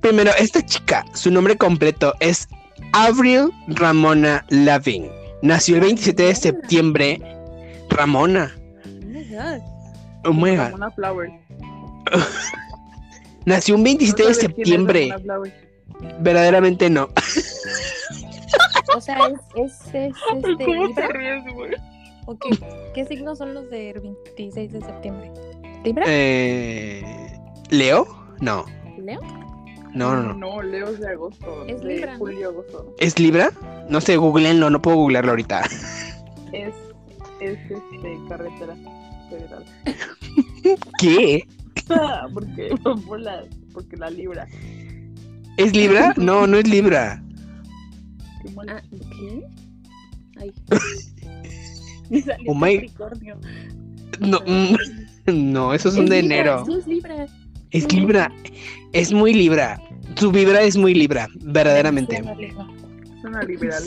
Primero, 0.01 0.31
esta 0.39 0.65
chica, 0.65 1.05
su 1.15 1.31
nombre 1.31 1.57
completo 1.57 2.15
es 2.21 2.49
Avril 2.93 3.51
Ramona 3.69 4.45
Lavigne. 4.51 5.11
Nació 5.43 5.77
el 5.77 5.83
27 5.83 6.23
de 6.23 6.35
septiembre. 6.35 7.21
Ramona. 7.91 8.53
Oh 8.85 8.89
my 9.07 9.25
god. 9.25 9.78
Ramona 10.33 10.91
Flowers. 10.91 11.33
Nació 13.47 13.77
un 13.77 13.85
27 13.85 14.23
de 14.23 14.29
¿No 14.29 14.35
sabes 14.35 14.39
quién 14.39 14.51
es 14.51 14.57
septiembre. 14.57 15.15
Verdaderamente 16.21 16.91
no. 16.91 17.09
O 18.97 19.01
sea, 19.01 19.19
es, 19.29 19.39
es, 19.55 19.95
es 19.95 19.95
este, 19.95 20.15
¿Cómo 20.31 20.41
te 20.55 20.67
Libra. 20.67 21.09
ríes, 21.09 21.55
güey? 21.55 21.75
¿O 22.27 22.37
qué? 22.39 22.59
¿Qué 22.95 23.05
signos 23.05 23.39
son 23.39 23.55
los 23.55 23.69
del 23.71 24.01
26 24.01 24.73
de 24.73 24.81
septiembre? 24.81 25.31
¿Libra? 25.85 26.05
Eh, 26.09 27.39
¿Leo? 27.71 28.07
No. 28.41 28.65
¿Leo? 28.99 29.21
No, 29.95 30.17
no, 30.17 30.23
no. 30.23 30.35
No, 30.35 30.63
Leo 30.63 30.89
es 30.89 31.01
de 31.01 31.09
agosto. 31.11 31.65
Es 31.67 31.81
de 31.81 31.95
Libra, 31.95 32.13
¿no? 32.13 32.19
julio, 32.19 32.49
agosto. 32.49 32.95
¿Es 32.99 33.19
Libra? 33.19 33.51
No 33.89 34.01
sé, 34.01 34.17
googleenlo, 34.17 34.71
no 34.71 34.83
puedo 34.83 34.97
googlearlo 34.97 35.31
ahorita. 35.31 35.63
Es, 36.53 36.75
es 37.41 37.59
este, 37.71 38.19
carretera 38.29 38.75
federal. 39.29 39.65
¿Qué? 41.01 41.47
porque, 42.35 42.75
por 43.07 43.21
la, 43.21 43.45
porque 43.73 43.97
la 43.97 44.11
libra. 44.11 44.47
¿Es 45.57 45.73
Libra? 45.75 46.15
No, 46.17 46.47
no 46.47 46.57
es 46.59 46.69
Libra. 46.69 47.23
Qué 48.43 48.51
mal 48.53 48.69
Ah. 48.71 48.83
¿qué? 48.91 49.43
Ay. 50.41 50.53
Me 52.11 52.23
salió 52.23 52.53
Oh 52.53 52.55
my- 52.55 52.77
Capricornio. 52.77 53.39
No, 54.21 54.41
mm, 54.47 55.53
no, 55.53 55.75
esos 55.75 55.95
son 55.95 56.05
Es 56.05 56.11
de 56.11 56.23
Libra, 56.23 56.37
enero. 56.37 56.65
Sí, 56.67 56.73
es 56.79 56.87
Libra. 56.87 57.27
Es 57.71 57.93
Libra. 57.93 58.33
Es 58.93 59.13
muy 59.13 59.33
Libra. 59.35 59.81
Su 60.17 60.33
vibra 60.33 60.63
es 60.63 60.77
muy 60.77 60.95
Libra, 60.95 61.29
verdaderamente. 61.43 62.17
Es 62.17 63.25
una 63.25 63.43
liberal. 63.43 63.83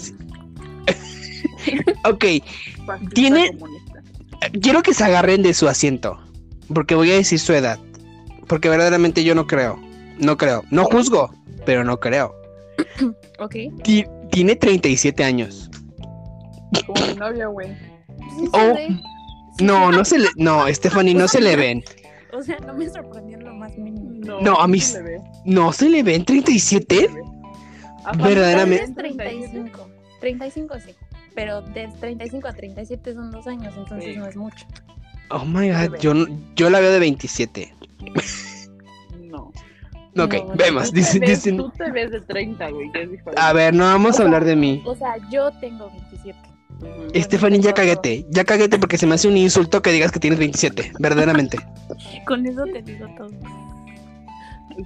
Ok, 2.05 2.25
Tiene- 3.13 3.57
quiero 4.61 4.81
que 4.83 4.93
se 4.93 5.03
agarren 5.03 5.41
de 5.43 5.53
su 5.53 5.67
asiento, 5.67 6.19
porque 6.73 6.95
voy 6.95 7.11
a 7.11 7.15
decir 7.15 7.39
su 7.39 7.53
edad. 7.53 7.79
Porque 8.47 8.69
verdaderamente 8.69 9.23
yo 9.23 9.35
no 9.35 9.47
creo. 9.47 9.79
No 10.19 10.37
creo. 10.37 10.63
No 10.71 10.85
juzgo, 10.85 11.33
pero 11.65 11.83
no 11.83 11.99
creo. 11.99 12.35
Ok. 13.39 13.55
Ti- 13.83 14.05
tiene 14.31 14.55
37 14.55 15.23
años. 15.23 15.69
Como 16.85 17.07
mi 17.07 17.13
novia, 17.15 17.47
güey. 17.47 17.75
Oh, 18.53 18.75
No, 19.61 19.91
no 19.91 20.05
se 20.05 20.19
le. 20.19 20.29
No, 20.37 20.67
Stephanie, 20.71 21.15
no 21.15 21.27
se 21.27 21.41
le 21.41 21.55
ven. 21.55 21.83
O 22.33 22.41
sea, 22.43 22.57
no 22.65 22.73
me 22.75 22.87
sorprendió 22.87 23.37
en 23.39 23.43
lo 23.45 23.53
más 23.55 23.75
mínimo. 23.77 24.11
No, 24.13 24.41
No, 24.41 24.55
a 24.59 24.67
mí 24.67 24.79
se 24.79 24.97
s- 24.99 25.03
le 25.03 25.09
ve, 25.17 25.21
No 25.45 25.73
se 25.73 25.89
le 25.89 26.03
ven 26.03 26.19
se 26.19 26.25
37. 26.25 26.95
le 27.01 27.07
ve. 27.07 27.21
A 28.05 28.11
Verdaderamente- 28.13 28.83
Es 28.85 28.95
35. 28.95 29.87
35 30.21 30.75
sí. 30.85 30.95
Pero 31.33 31.61
de 31.61 31.89
35 31.99 32.47
a 32.47 32.53
37 32.53 33.13
son 33.15 33.31
dos 33.31 33.47
años, 33.47 33.73
entonces 33.75 34.13
Sí. 34.13 34.19
no 34.19 34.27
es 34.27 34.35
mucho. 34.35 34.65
Oh 35.33 35.45
my 35.45 35.69
god, 35.69 35.97
yo, 35.99 36.13
no- 36.13 36.27
yo 36.55 36.69
la 36.69 36.79
veo 36.79 36.91
de 36.91 36.99
27. 36.99 37.73
No. 39.19 39.51
Ok, 40.23 40.33
No, 40.47 40.53
vemos. 40.55 40.85
Tú 40.87 40.91
te, 40.91 40.99
Dicen, 40.99 41.19
ves, 41.21 41.29
dicen- 41.43 41.57
tú 41.57 41.71
te 41.77 41.91
ves 41.91 42.11
de 42.11 42.21
30, 42.21 42.69
güey. 42.69 42.91
A 43.37 43.53
ver, 43.53 43.73
no 43.73 43.85
vamos 43.85 44.19
a 44.19 44.23
hablar 44.23 44.43
de 44.45 44.55
mí. 44.55 44.81
O 44.85 44.95
sea, 44.95 45.15
yo 45.31 45.51
tengo 45.59 45.89
27. 45.89 46.37
Ujú. 46.81 47.11
Stephanie, 47.23 47.59
ya 47.61 47.73
caguete. 47.73 48.25
Ya 48.29 48.43
caguete 48.43 48.77
porque 48.79 48.97
se 48.97 49.05
me 49.07 49.15
hace 49.15 49.27
un 49.27 49.37
insulto 49.37 49.81
que 49.81 49.91
digas 49.91 50.11
que 50.11 50.19
tienes 50.19 50.39
27. 50.39 50.91
Verdaderamente. 50.99 51.59
Con 52.25 52.45
eso 52.45 52.63
te 52.65 52.81
digo 52.81 53.07
todo. 53.17 53.29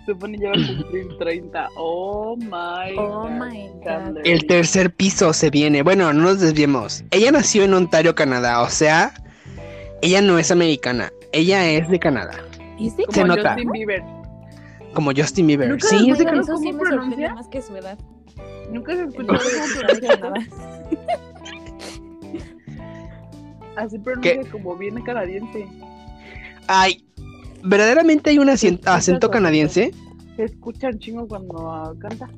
Stephanie 0.03 0.39
ya 0.39 0.49
va 0.49 0.55
a 0.55 0.77
cumplir 0.81 1.07
30. 1.19 1.69
Oh 1.77 2.35
my 2.37 2.95
Oh 2.97 3.21
god. 3.23 3.29
my 3.29 3.67
god. 3.83 4.17
El 4.25 4.45
tercer 4.47 4.93
piso 4.93 5.31
se 5.31 5.49
viene. 5.49 5.83
Bueno, 5.83 6.11
no 6.11 6.23
nos 6.23 6.39
desviemos. 6.41 7.03
Ella 7.11 7.31
nació 7.31 7.63
en 7.63 7.73
Ontario, 7.73 8.13
Canadá. 8.15 8.61
O 8.61 8.69
sea, 8.69 9.13
ella 10.05 10.21
no 10.21 10.37
es 10.39 10.51
americana. 10.51 11.11
Ella 11.31 11.67
es 11.69 11.89
de 11.89 11.99
Canadá. 11.99 12.33
¿Y 12.77 12.89
sí? 12.89 13.03
se 13.09 13.21
Como 13.21 13.35
nota. 13.35 13.53
Justin 13.53 13.71
Bieber. 13.71 14.03
Como 14.93 15.11
Justin 15.15 15.47
Bieber. 15.47 15.69
Nunca 15.69 15.87
Sí, 15.87 16.09
es 16.09 16.17
de. 16.17 16.25
Canadá. 16.25 16.41
eso 16.43 16.57
sí 16.57 16.65
¿Cómo 16.71 16.83
me 16.83 16.89
sorprende 16.89 17.15
pronuncia? 17.15 17.33
más 17.33 17.47
que 17.47 17.61
su 17.61 17.75
edad. 17.75 17.97
Nunca 18.71 18.95
se 18.95 19.01
El 19.03 19.07
escuchó 19.09 19.33
de 19.33 19.39
cómo 19.39 20.01
de 20.01 20.17
pronuncia. 20.17 20.51
Así 23.75 23.99
pronuncia 23.99 24.51
como 24.51 24.75
bien 24.77 25.01
canadiense. 25.03 25.67
Ay, 26.67 27.05
verdaderamente 27.63 28.29
hay 28.29 28.39
un 28.39 28.49
acento 28.49 29.29
canadiense. 29.29 29.91
Se 30.35 30.43
escucha 30.45 30.87
un 30.89 30.99
chingo 30.99 31.27
cuando 31.27 31.95
canta. 31.99 32.29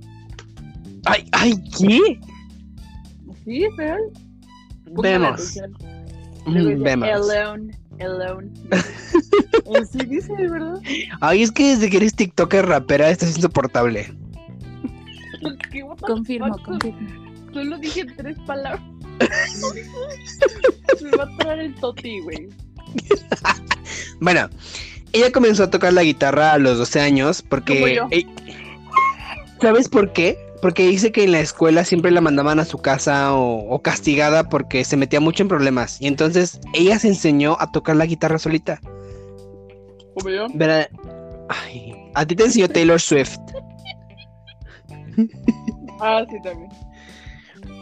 Ay, 1.05 1.27
ay, 1.31 1.53
¿qué? 1.77 2.19
Sí, 3.45 3.63
es 3.63 3.75
real. 3.77 4.01
Póngale 4.95 5.19
Vemos. 5.19 5.31
atención. 5.57 5.96
Luego 6.47 6.69
Mm, 6.69 6.71
dice, 6.71 6.83
Vemos. 6.83 7.09
Alone, 7.09 7.77
alone. 7.99 8.49
Eh, 9.69 9.83
sí, 9.91 9.99
dice, 10.05 10.31
¿verdad? 10.33 10.79
Ay, 11.19 11.43
es 11.43 11.51
que 11.51 11.75
desde 11.75 11.89
que 11.89 11.97
eres 11.97 12.15
TikToker 12.15 12.65
rapera 12.65 13.09
estás 13.09 13.35
insoportable. 13.35 14.13
¿Qué, 15.71 15.83
what 15.83 15.97
the 15.97 16.05
Confirmo, 16.05 16.57
confirmo. 16.63 16.99
Solo 17.53 17.77
dije 17.79 18.05
tres 18.15 18.37
palabras. 18.45 18.81
Me 21.01 21.11
va 21.17 21.23
a 21.25 21.37
traer 21.37 21.59
el 21.59 21.75
toti, 21.75 22.19
güey. 22.21 22.47
Bueno, 24.21 24.49
ella 25.13 25.31
comenzó 25.31 25.63
a 25.63 25.69
tocar 25.69 25.91
la 25.93 26.03
guitarra 26.03 26.53
a 26.53 26.57
los 26.57 26.77
12 26.77 26.99
años 27.01 27.41
Como 27.41 27.49
porque... 27.49 27.95
yo. 27.95 28.07
eh, 28.11 28.25
¿Sabes 29.61 29.89
por 29.89 30.13
qué? 30.13 30.37
Porque 30.61 30.87
dice 30.87 31.11
que 31.11 31.23
en 31.23 31.31
la 31.31 31.39
escuela 31.39 31.85
siempre 31.85 32.11
la 32.11 32.21
mandaban 32.21 32.59
a 32.59 32.65
su 32.65 32.79
casa 32.79 33.33
o, 33.33 33.69
o 33.69 33.81
castigada 33.81 34.49
porque 34.49 34.83
se 34.83 34.97
metía 34.97 35.19
mucho 35.19 35.43
en 35.43 35.49
problemas. 35.49 36.01
Y 36.01 36.07
entonces 36.07 36.59
ella 36.73 36.97
se 36.97 37.09
enseñó 37.09 37.57
a 37.59 37.71
tocar 37.71 37.95
la 37.95 38.05
guitarra 38.05 38.39
solita. 38.39 38.79
Como 40.15 40.29
yo. 40.29 40.47
¿Verdad? 40.53 40.89
Ay, 41.49 41.93
a 42.15 42.25
ti 42.25 42.35
te 42.35 42.45
enseñó 42.45 42.67
Taylor 42.67 42.99
Swift. 42.99 43.37
Ah, 45.99 46.23
sí, 46.29 46.37
también. 46.43 46.69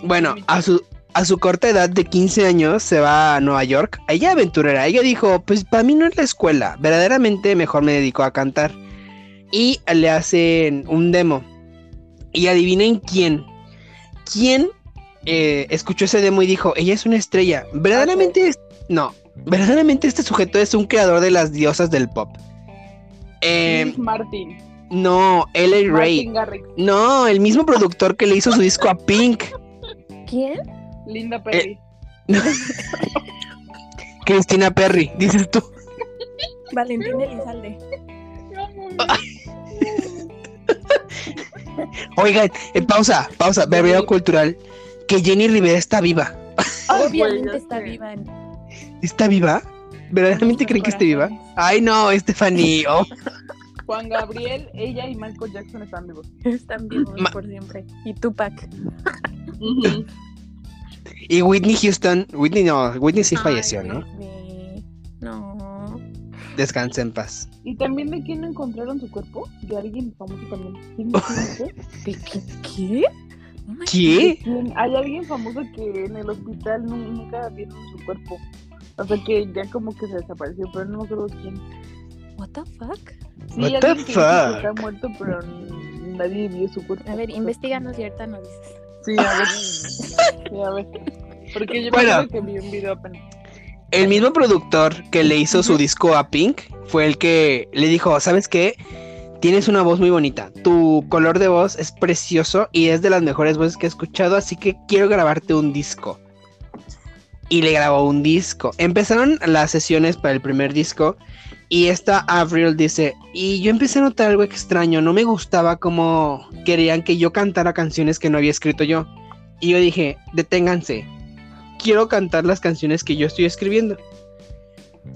Bueno, 0.03 0.35
a 0.47 0.61
su, 0.61 0.81
a 1.13 1.25
su 1.25 1.37
corta 1.37 1.69
edad 1.69 1.89
de 1.89 2.05
15 2.05 2.45
años 2.45 2.83
se 2.83 2.99
va 2.99 3.35
a 3.35 3.41
Nueva 3.41 3.63
York. 3.63 3.99
Ella 4.07 4.31
aventurera. 4.31 4.85
Ella 4.85 5.01
dijo, 5.01 5.41
pues 5.41 5.63
para 5.63 5.83
mí 5.83 5.95
no 5.95 6.05
es 6.05 6.15
la 6.15 6.23
escuela. 6.23 6.77
Verdaderamente 6.79 7.55
mejor 7.55 7.83
me 7.83 7.93
dedico 7.93 8.23
a 8.23 8.31
cantar. 8.31 8.71
Y 9.51 9.79
le 9.93 10.09
hacen 10.09 10.85
un 10.87 11.11
demo. 11.11 11.43
Y 12.35 12.47
adivinen 12.47 12.99
quién. 12.99 13.45
¿Quién 14.31 14.69
eh, 15.25 15.67
escuchó 15.69 16.05
ese 16.05 16.21
demo 16.21 16.41
y 16.41 16.47
dijo, 16.47 16.73
ella 16.75 16.93
es 16.93 17.05
una 17.05 17.17
estrella? 17.17 17.65
Verdaderamente 17.73 18.47
es... 18.47 18.59
No. 18.89 19.13
Verdaderamente 19.45 20.07
este 20.07 20.23
sujeto 20.23 20.59
es 20.59 20.73
un 20.73 20.85
creador 20.85 21.19
de 21.19 21.31
las 21.31 21.51
diosas 21.51 21.91
del 21.91 22.09
pop. 22.09 22.29
Eh, 23.41 23.93
Martin. 23.97 24.57
no, 24.89 25.45
L.A. 25.53 25.91
Ray. 25.91 26.31
No, 26.77 27.27
el 27.27 27.39
mismo 27.39 27.65
productor 27.65 28.15
que 28.15 28.25
le 28.25 28.37
hizo 28.37 28.51
su 28.51 28.61
disco 28.61 28.89
a 28.89 28.95
Pink. 28.95 29.43
¿Quién? 30.27 30.59
Linda 31.05 31.43
Perry. 31.43 31.77
Cristina 34.25 34.71
Perry, 34.71 35.11
dices 35.17 35.49
tú. 35.51 35.61
Valentín 36.73 37.21
Elizalde. 37.21 37.77
Oigan, 42.17 42.49
eh, 42.73 42.81
pausa, 42.81 43.29
pausa, 43.37 43.65
breveo 43.65 44.05
cultural. 44.05 44.57
Que 45.07 45.21
Jenny 45.21 45.47
Rivera 45.47 45.77
está 45.77 46.01
viva. 46.01 46.33
Obviamente 46.89 47.49
ya 47.51 47.57
está 47.57 47.79
viva. 47.79 48.15
¿Está 49.01 49.27
viva? 49.27 49.61
¿Verdaderamente 50.11 50.65
creen 50.65 50.83
que 50.83 50.89
esté 50.89 51.05
viva? 51.05 51.29
Ay, 51.55 51.81
no, 51.81 52.11
Stephanie. 52.11 52.85
Oh, 52.89 53.05
Juan 53.85 54.09
Gabriel, 54.09 54.67
ella 54.73 55.07
y 55.07 55.15
Michael 55.15 55.51
Jackson 55.53 55.83
están 55.83 56.07
vivos. 56.07 56.27
Están 56.43 56.87
vivos 56.87 57.13
Ma- 57.21 57.29
por 57.29 57.45
siempre. 57.45 57.85
Y 58.03 58.15
Tupac. 58.15 58.67
Y 61.29 61.41
Whitney 61.43 61.75
Houston. 61.75 62.25
Whitney 62.33 62.63
no, 62.63 62.89
Whitney 62.93 63.23
sí 63.23 63.35
Ay, 63.37 63.43
falleció, 63.43 63.83
¿no? 63.83 63.99
bebé. 64.17 64.83
No. 65.21 65.54
Descansa 66.57 67.01
en 67.01 67.11
paz. 67.11 67.49
¿Y 67.63 67.75
también 67.75 68.09
de 68.11 68.21
quién 68.23 68.43
encontraron 68.43 68.99
su 68.99 69.09
cuerpo? 69.09 69.47
De 69.63 69.77
alguien 69.77 70.13
famoso 70.17 70.41
también. 70.49 70.75
¿Quién? 70.95 71.11
¿De 71.11 72.13
qué? 72.13 72.41
¿Qué? 72.61 73.03
¿Qué? 73.91 74.39
¿Quién? 74.43 74.73
Hay 74.77 74.95
alguien 74.95 75.25
famoso 75.25 75.61
que 75.75 76.05
en 76.05 76.15
el 76.17 76.29
hospital 76.29 76.85
nu- 76.85 76.95
nunca 76.97 77.49
vieron 77.49 77.75
su 77.91 78.05
cuerpo. 78.05 78.37
O 78.97 79.03
sea 79.03 79.17
que 79.25 79.51
ya 79.53 79.69
como 79.71 79.93
que 79.95 80.07
se 80.07 80.13
desapareció, 80.15 80.65
pero 80.71 80.85
no 80.85 80.99
me 80.99 81.03
acuerdo 81.05 81.27
quién. 81.41 81.55
What 82.37 82.49
the 82.49 82.61
fuck? 82.77 83.11
Sí, 83.53 83.61
What 83.61 83.79
the 83.81 83.95
que 83.95 84.01
está 84.11 84.61
fuck? 84.61 84.81
muerto, 84.81 85.09
pero 85.17 85.39
nadie 86.15 86.47
vio 86.47 86.67
su 86.69 86.85
cuerpo. 86.85 87.09
A 87.09 87.15
ver, 87.15 87.29
investiganos 87.31 87.97
y 87.99 88.03
ahorita 88.03 88.27
nos 88.27 88.41
dices. 88.41 88.75
Sí, 89.03 89.15
a 89.17 89.37
ver. 89.37 89.47
Sí, 90.49 90.61
a 90.63 90.69
ver. 90.71 90.87
Porque 91.53 91.83
yo 91.83 91.91
Bueno. 91.91 92.07
me 92.09 92.13
acuerdo 92.13 92.29
que 92.29 92.41
vi 92.41 92.59
un 92.59 92.71
video 92.71 92.93
apenas. 92.93 93.21
El 93.91 94.07
mismo 94.07 94.33
productor 94.33 95.09
que 95.09 95.23
le 95.23 95.37
hizo 95.37 95.63
su 95.63 95.77
disco 95.77 96.15
a 96.15 96.29
Pink 96.29 96.61
fue 96.87 97.05
el 97.05 97.17
que 97.17 97.69
le 97.73 97.87
dijo, 97.87 98.19
¿sabes 98.19 98.47
qué? 98.47 98.75
Tienes 99.41 99.67
una 99.67 99.83
voz 99.83 99.99
muy 99.99 100.09
bonita, 100.09 100.51
tu 100.63 101.05
color 101.09 101.39
de 101.39 101.47
voz 101.47 101.77
es 101.77 101.91
precioso 101.91 102.67
y 102.71 102.87
es 102.87 103.01
de 103.01 103.09
las 103.09 103.21
mejores 103.21 103.57
voces 103.57 103.77
que 103.77 103.85
he 103.85 103.89
escuchado, 103.89 104.35
así 104.35 104.55
que 104.55 104.75
quiero 104.87 105.07
grabarte 105.07 105.53
un 105.53 105.71
disco. 105.71 106.19
Y 107.47 107.61
le 107.61 107.73
grabó 107.73 108.03
un 108.07 108.23
disco. 108.23 108.71
Empezaron 108.79 109.39
las 109.45 109.69
sesiones 109.69 110.17
para 110.17 110.33
el 110.33 110.41
primer 110.41 110.73
disco 110.73 111.15
y 111.69 111.87
esta 111.87 112.19
Avril 112.27 112.75
dice, 112.75 113.15
y 113.33 113.61
yo 113.61 113.71
empecé 113.71 113.99
a 113.99 114.03
notar 114.03 114.29
algo 114.29 114.43
extraño, 114.43 115.01
no 115.01 115.13
me 115.13 115.23
gustaba 115.23 115.77
como 115.77 116.47
querían 116.65 117.03
que 117.03 117.17
yo 117.17 117.31
cantara 117.31 117.73
canciones 117.73 118.19
que 118.19 118.29
no 118.29 118.37
había 118.37 118.51
escrito 118.51 118.83
yo. 118.83 119.05
Y 119.61 119.69
yo 119.69 119.79
dije, 119.79 120.17
deténganse, 120.33 121.07
quiero 121.85 122.07
cantar 122.07 122.45
las 122.45 122.59
canciones 122.59 123.03
que 123.03 123.15
yo 123.15 123.27
estoy 123.27 123.45
escribiendo. 123.45 123.95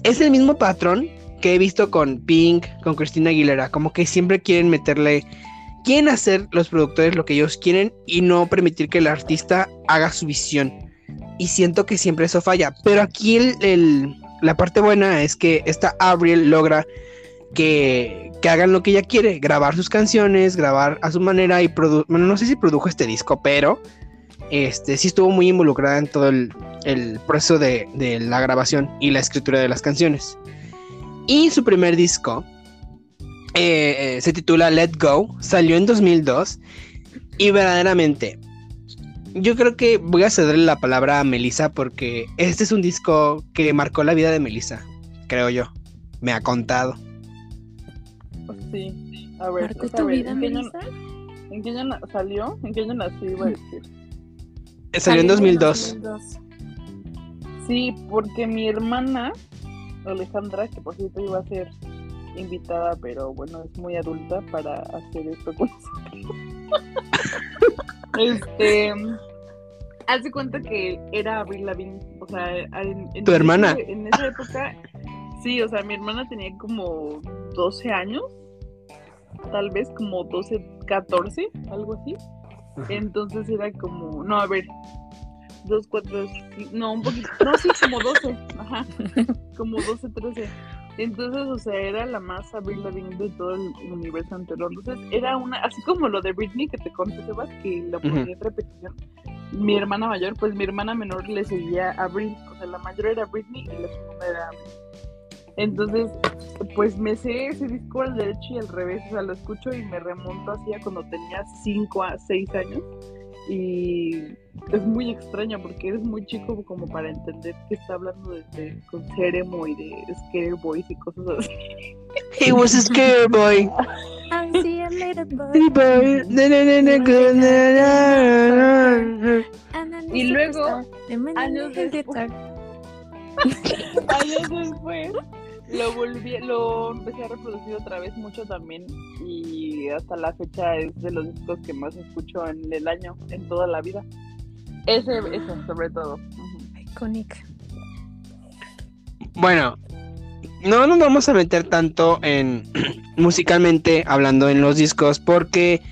Es 0.04 0.20
el 0.20 0.30
mismo 0.30 0.56
patrón 0.56 1.08
que 1.40 1.56
he 1.56 1.58
visto 1.58 1.90
con 1.90 2.20
Pink, 2.24 2.64
con 2.84 2.94
Cristina 2.94 3.30
Aguilera, 3.30 3.70
como 3.70 3.92
que 3.92 4.06
siempre 4.06 4.40
quieren 4.40 4.70
meterle, 4.70 5.26
quieren 5.84 6.08
hacer 6.08 6.46
los 6.52 6.68
productores 6.68 7.16
lo 7.16 7.24
que 7.24 7.34
ellos 7.34 7.56
quieren 7.56 7.92
y 8.06 8.20
no 8.20 8.46
permitir 8.46 8.88
que 8.88 8.98
el 8.98 9.08
artista 9.08 9.68
haga 9.88 10.12
su 10.12 10.26
visión. 10.26 10.72
Y 11.40 11.48
siento 11.48 11.86
que 11.86 11.98
siempre 11.98 12.26
eso 12.26 12.40
falla. 12.40 12.72
Pero 12.84 13.02
aquí 13.02 13.40
la 14.40 14.56
parte 14.56 14.80
buena 14.80 15.24
es 15.24 15.34
que 15.34 15.64
esta 15.66 15.96
Avril 15.98 16.50
logra 16.50 16.86
que, 17.52 18.30
que 18.42 18.48
hagan 18.48 18.70
lo 18.70 18.84
que 18.84 18.92
ella 18.92 19.02
quiere, 19.02 19.40
grabar 19.40 19.74
sus 19.74 19.88
canciones, 19.88 20.54
grabar 20.54 21.00
a 21.02 21.10
su 21.10 21.18
manera 21.18 21.62
y 21.62 21.68
produ 21.68 22.04
bueno, 22.06 22.26
no 22.26 22.36
sé 22.36 22.46
si 22.46 22.54
produjo 22.54 22.88
este 22.88 23.08
disco, 23.08 23.42
pero 23.42 23.82
este 24.50 24.96
sí 24.96 25.08
estuvo 25.08 25.30
muy 25.30 25.48
involucrada 25.48 25.98
en 25.98 26.06
todo 26.06 26.28
el, 26.28 26.52
el 26.84 27.18
proceso 27.26 27.58
de, 27.58 27.86
de 27.94 28.20
la 28.20 28.40
grabación 28.40 28.90
y 29.00 29.10
la 29.10 29.20
escritura 29.20 29.60
de 29.60 29.68
las 29.68 29.82
canciones. 29.82 30.36
Y 31.26 31.50
su 31.50 31.62
primer 31.64 31.96
disco 31.96 32.44
eh, 33.54 34.18
se 34.20 34.32
titula 34.32 34.70
Let 34.70 34.92
Go, 34.98 35.36
salió 35.40 35.76
en 35.76 35.86
2002 35.86 36.58
y 37.38 37.50
verdaderamente 37.50 38.38
yo 39.34 39.54
creo 39.54 39.76
que 39.76 39.98
voy 39.98 40.24
a 40.24 40.30
cederle 40.30 40.64
la 40.64 40.76
palabra 40.80 41.20
a 41.20 41.24
Melissa 41.24 41.72
porque 41.72 42.26
este 42.36 42.64
es 42.64 42.72
un 42.72 42.82
disco 42.82 43.44
que 43.54 43.72
marcó 43.72 44.02
la 44.02 44.14
vida 44.14 44.30
de 44.32 44.40
Melissa, 44.40 44.84
creo 45.28 45.50
yo. 45.50 45.72
Me 46.20 46.32
ha 46.32 46.40
contado. 46.40 46.96
Sí. 48.72 48.92
A 49.38 49.50
ver, 49.50 49.64
¿Marcó 49.76 49.86
a 49.86 49.88
tu 49.90 50.06
ver, 50.06 50.16
vida, 50.16 50.30
¿en 50.32 50.40
qué 50.40 50.46
año- 50.48 50.58
Melissa? 50.62 50.78
¿En 51.50 51.62
qué 51.62 51.70
año 51.70 51.98
salió? 52.12 52.58
¿En 52.62 52.74
qué 52.74 52.80
año 52.82 52.94
nació? 52.94 53.30
Iba 53.30 53.46
a 53.46 53.48
decir. 53.50 53.82
Salió 54.98 55.20
en 55.22 55.28
2002. 55.28 55.96
2002. 56.00 56.38
Sí, 57.66 57.94
porque 58.08 58.46
mi 58.46 58.68
hermana, 58.68 59.32
Alejandra, 60.04 60.66
que 60.68 60.80
por 60.80 60.94
cierto 60.96 61.20
iba 61.24 61.38
a 61.38 61.44
ser 61.44 61.68
invitada, 62.36 62.96
pero 63.00 63.32
bueno, 63.34 63.62
es 63.64 63.78
muy 63.78 63.96
adulta 63.96 64.40
para 64.50 64.74
hacer 64.80 65.28
esto 65.28 65.52
con 65.54 65.68
este. 68.18 68.92
Hace 70.06 70.30
cuenta 70.32 70.60
que 70.60 70.98
era 71.12 71.40
Avril 71.40 71.66
Lavigne, 71.66 72.00
o 72.20 72.26
sea, 72.26 72.56
en, 72.58 73.08
en 73.14 73.24
¿Tu 73.24 73.30
ese- 73.30 73.36
hermana? 73.36 73.76
en 73.78 74.08
esa 74.08 74.26
época, 74.26 74.74
sí, 75.42 75.62
o 75.62 75.68
sea, 75.68 75.82
mi 75.82 75.94
hermana 75.94 76.28
tenía 76.28 76.50
como 76.58 77.20
12 77.54 77.90
años, 77.90 78.22
tal 79.52 79.70
vez 79.70 79.88
como 79.96 80.24
12, 80.24 80.66
14, 80.86 81.48
algo 81.70 81.94
así. 81.94 82.16
Entonces 82.88 83.48
era 83.48 83.70
como, 83.72 84.24
no, 84.24 84.40
a 84.40 84.46
ver, 84.46 84.64
dos, 85.64 85.86
cuatro, 85.88 86.26
no, 86.72 86.92
un 86.94 87.02
poquito, 87.02 87.28
no, 87.44 87.56
sí, 87.58 87.68
como 87.80 88.00
12, 88.00 88.36
ajá, 88.58 88.86
como 89.56 89.76
12, 89.80 90.08
13. 90.10 90.48
Entonces, 90.98 91.42
o 91.42 91.58
sea, 91.58 91.74
era 91.74 92.04
la 92.04 92.20
más 92.20 92.52
Avril 92.54 92.82
Lavigne 92.82 93.16
de 93.16 93.30
todo 93.30 93.54
el 93.54 93.92
universo 93.92 94.36
entero. 94.36 94.68
Entonces, 94.68 95.06
era 95.10 95.36
una, 95.36 95.58
así 95.58 95.80
como 95.82 96.08
lo 96.08 96.20
de 96.20 96.32
Britney 96.32 96.68
que 96.68 96.76
te 96.78 96.92
conté, 96.92 97.24
Sebas, 97.24 97.48
que 97.62 97.82
lo 97.90 98.00
ponía 98.00 98.22
en 98.22 98.40
repetición. 98.40 98.94
Mi 99.52 99.76
hermana 99.76 100.08
mayor, 100.08 100.34
pues 100.38 100.54
mi 100.54 100.64
hermana 100.64 100.94
menor 100.94 101.28
le 101.28 101.44
seguía 101.44 101.92
a 101.92 102.04
Avril, 102.04 102.36
o 102.50 102.54
sea, 102.56 102.66
la 102.66 102.78
mayor 102.78 103.06
era 103.06 103.24
Britney 103.26 103.62
y 103.62 103.82
la 103.82 103.88
segunda 103.88 104.26
era 104.28 104.46
Avril. 104.48 104.79
Entonces, 105.56 106.10
pues 106.74 106.96
me 106.96 107.16
sé 107.16 107.46
ese 107.46 107.66
disco 107.66 108.02
al 108.02 108.16
derecho 108.16 108.48
y 108.50 108.58
al 108.58 108.68
revés, 108.68 109.02
o 109.08 109.10
sea, 109.10 109.22
lo 109.22 109.32
escucho 109.32 109.72
y 109.72 109.84
me 109.84 110.00
remonto 110.00 110.52
así 110.52 110.74
a 110.74 110.80
cuando 110.80 111.02
tenía 111.04 111.44
5 111.62 112.02
a 112.02 112.18
6 112.18 112.50
años. 112.54 112.82
Y 113.48 114.16
es 114.72 114.82
muy 114.86 115.10
extraño 115.10 115.60
porque 115.60 115.88
eres 115.88 116.02
muy 116.02 116.24
chico 116.26 116.62
como 116.64 116.86
para 116.86 117.10
entender 117.10 117.54
que 117.68 117.74
está 117.74 117.94
hablando 117.94 118.30
de, 118.30 118.42
de 118.52 118.80
con 118.90 119.02
Ceremo 119.16 119.66
y 119.66 119.74
de 119.74 120.14
Scare 120.14 120.54
Boys 120.54 120.84
y 120.88 120.94
cosas 120.96 121.24
así. 121.38 121.96
He 122.38 122.52
was 122.52 122.74
a 122.74 122.82
scare 122.82 123.28
boy. 123.28 123.68
I 124.32 124.50
see 124.62 124.80
a 124.80 124.90
little 124.90 125.26
Y 130.12 130.24
luego, 130.24 130.64
años 131.36 131.74
después. 131.74 131.92
guitar. 131.92 132.30
Años 134.08 134.48
después 134.50 135.12
lo 135.72 135.92
volví, 135.92 136.38
lo 136.38 136.92
empecé 136.92 137.24
a 137.24 137.28
reproducir 137.28 137.76
otra 137.76 138.00
vez 138.00 138.16
mucho 138.16 138.44
también 138.44 138.86
y 139.24 139.88
hasta 139.88 140.16
la 140.16 140.32
fecha 140.34 140.76
es 140.76 140.94
de 141.00 141.10
los 141.10 141.34
discos 141.34 141.58
que 141.64 141.72
más 141.72 141.96
escucho 141.96 142.46
en 142.46 142.72
el 142.72 142.88
año, 142.88 143.16
en 143.30 143.46
toda 143.48 143.66
la 143.66 143.80
vida. 143.80 144.04
Ese, 144.86 145.18
ese 145.18 145.66
sobre 145.66 145.90
todo. 145.90 146.18
Iconic. 146.78 147.44
Bueno, 149.34 149.76
no 150.64 150.86
nos 150.86 150.98
vamos 150.98 151.28
a 151.28 151.34
meter 151.34 151.64
tanto 151.64 152.18
en 152.22 152.64
musicalmente 153.16 154.04
hablando 154.06 154.48
en 154.48 154.60
los 154.60 154.76
discos 154.76 155.20
porque 155.20 155.82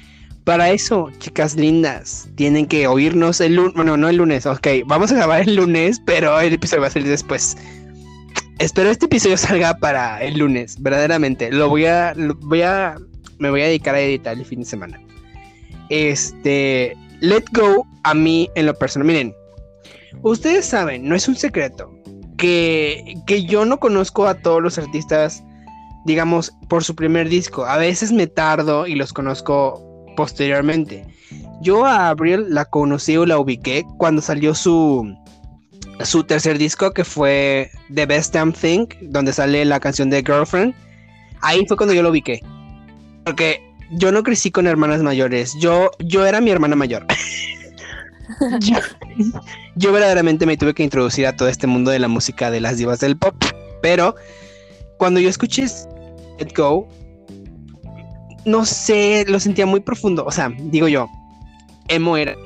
para 0.45 0.71
eso, 0.71 1.11
chicas 1.19 1.57
lindas, 1.57 2.27
tienen 2.35 2.67
que 2.67 2.87
oírnos 2.87 3.39
el 3.43 3.57
lunes, 3.57 3.75
bueno, 3.75 3.99
no 3.99 4.09
el 4.09 4.17
lunes, 4.17 4.47
ok, 4.47 4.67
vamos 4.87 5.13
a 5.13 5.17
grabar 5.17 5.43
el 5.43 5.57
lunes, 5.57 6.01
pero 6.07 6.41
el 6.41 6.55
episodio 6.55 6.81
va 6.81 6.87
a 6.87 6.91
salir 6.91 7.09
después. 7.09 7.55
Espero 8.59 8.91
este 8.91 9.07
episodio 9.07 9.37
salga 9.39 9.75
para 9.75 10.21
el 10.23 10.39
lunes, 10.39 10.83
verdaderamente. 10.83 11.53
Lo 11.53 11.69
voy 11.69 11.87
a, 11.87 12.15
voy 12.41 12.63
a, 12.63 12.97
me 13.39 13.51
voy 13.51 13.63
a 13.63 13.67
dedicar 13.67 13.95
a 13.95 14.01
editar 14.01 14.37
el 14.37 14.45
fin 14.45 14.61
de 14.61 14.65
semana. 14.65 15.01
Este, 15.91 16.97
Let 17.21 17.45
Go 17.53 17.87
a 18.03 18.15
mí 18.15 18.51
en 18.57 18.67
lo 18.67 18.75
personal, 18.75 19.07
miren, 19.07 19.35
ustedes 20.23 20.67
saben, 20.67 21.09
no 21.09 21.15
es 21.15 21.29
un 21.29 21.37
secreto 21.37 21.91
que, 22.37 23.15
que 23.27 23.45
yo 23.45 23.65
no 23.65 23.79
conozco 23.79 24.27
a 24.27 24.35
todos 24.35 24.61
los 24.61 24.77
artistas, 24.77 25.43
digamos, 26.05 26.53
por 26.69 26.83
su 26.83 26.95
primer 26.95 27.29
disco. 27.29 27.65
A 27.65 27.77
veces 27.77 28.11
me 28.11 28.27
tardo 28.27 28.89
y 28.89 28.97
los 28.97 29.13
conozco 29.13 30.05
posteriormente. 30.17 31.07
Yo 31.63 31.87
a 31.87 32.09
Avril 32.09 32.47
la 32.49 32.65
conocí 32.65 33.17
o 33.17 33.25
la 33.25 33.39
ubiqué 33.39 33.85
cuando 33.99 34.21
salió 34.21 34.55
su, 34.55 35.17
su 36.05 36.25
tercer 36.25 36.59
disco 36.59 36.93
que 36.93 37.05
fue 37.05 37.71
The 37.93 38.07
Best 38.07 38.35
Damn 38.35 38.53
Thing, 38.53 38.87
donde 39.03 39.33
sale 39.33 39.65
la 39.65 39.81
canción 39.81 40.11
de 40.11 40.23
Girlfriend. 40.23 40.75
Ahí 41.41 41.65
fue 41.67 41.77
cuando 41.77 41.95
yo 41.95 42.03
lo 42.03 42.11
ubiqué. 42.11 42.41
Porque 43.25 43.63
yo 43.93 44.13
no 44.13 44.23
crecí 44.23 44.51
con 44.51 44.67
hermanas 44.67 45.03
mayores. 45.03 45.55
Yo, 45.61 45.91
yo 45.99 46.27
era 46.27 46.41
mi 46.41 46.51
hermana 46.51 46.77
mayor. 46.77 47.07
yo, 48.61 48.77
yo 49.77 49.93
verdaderamente 49.93 50.47
me 50.47 50.57
tuve 50.57 50.75
que 50.75 50.83
introducir 50.83 51.27
a 51.27 51.37
todo 51.37 51.49
este 51.49 51.67
mundo 51.67 51.91
de 51.91 51.99
la 51.99 52.09
música 52.09 52.51
de 52.51 52.61
las 52.61 52.77
divas 52.77 53.01
del 53.01 53.17
pop. 53.17 53.35
Pero 53.83 54.15
cuando 54.99 55.21
yo 55.21 55.29
escuché 55.29 55.67
Let 56.39 56.53
Go, 56.57 56.89
no 58.45 58.65
sé, 58.65 59.25
lo 59.29 59.41
sentía 59.41 59.67
muy 59.67 59.81
profundo. 59.81 60.25
O 60.25 60.33
sea, 60.33 60.51
digo 60.57 60.89
yo, 60.89 61.09
emo 61.89 62.17
era. 62.17 62.37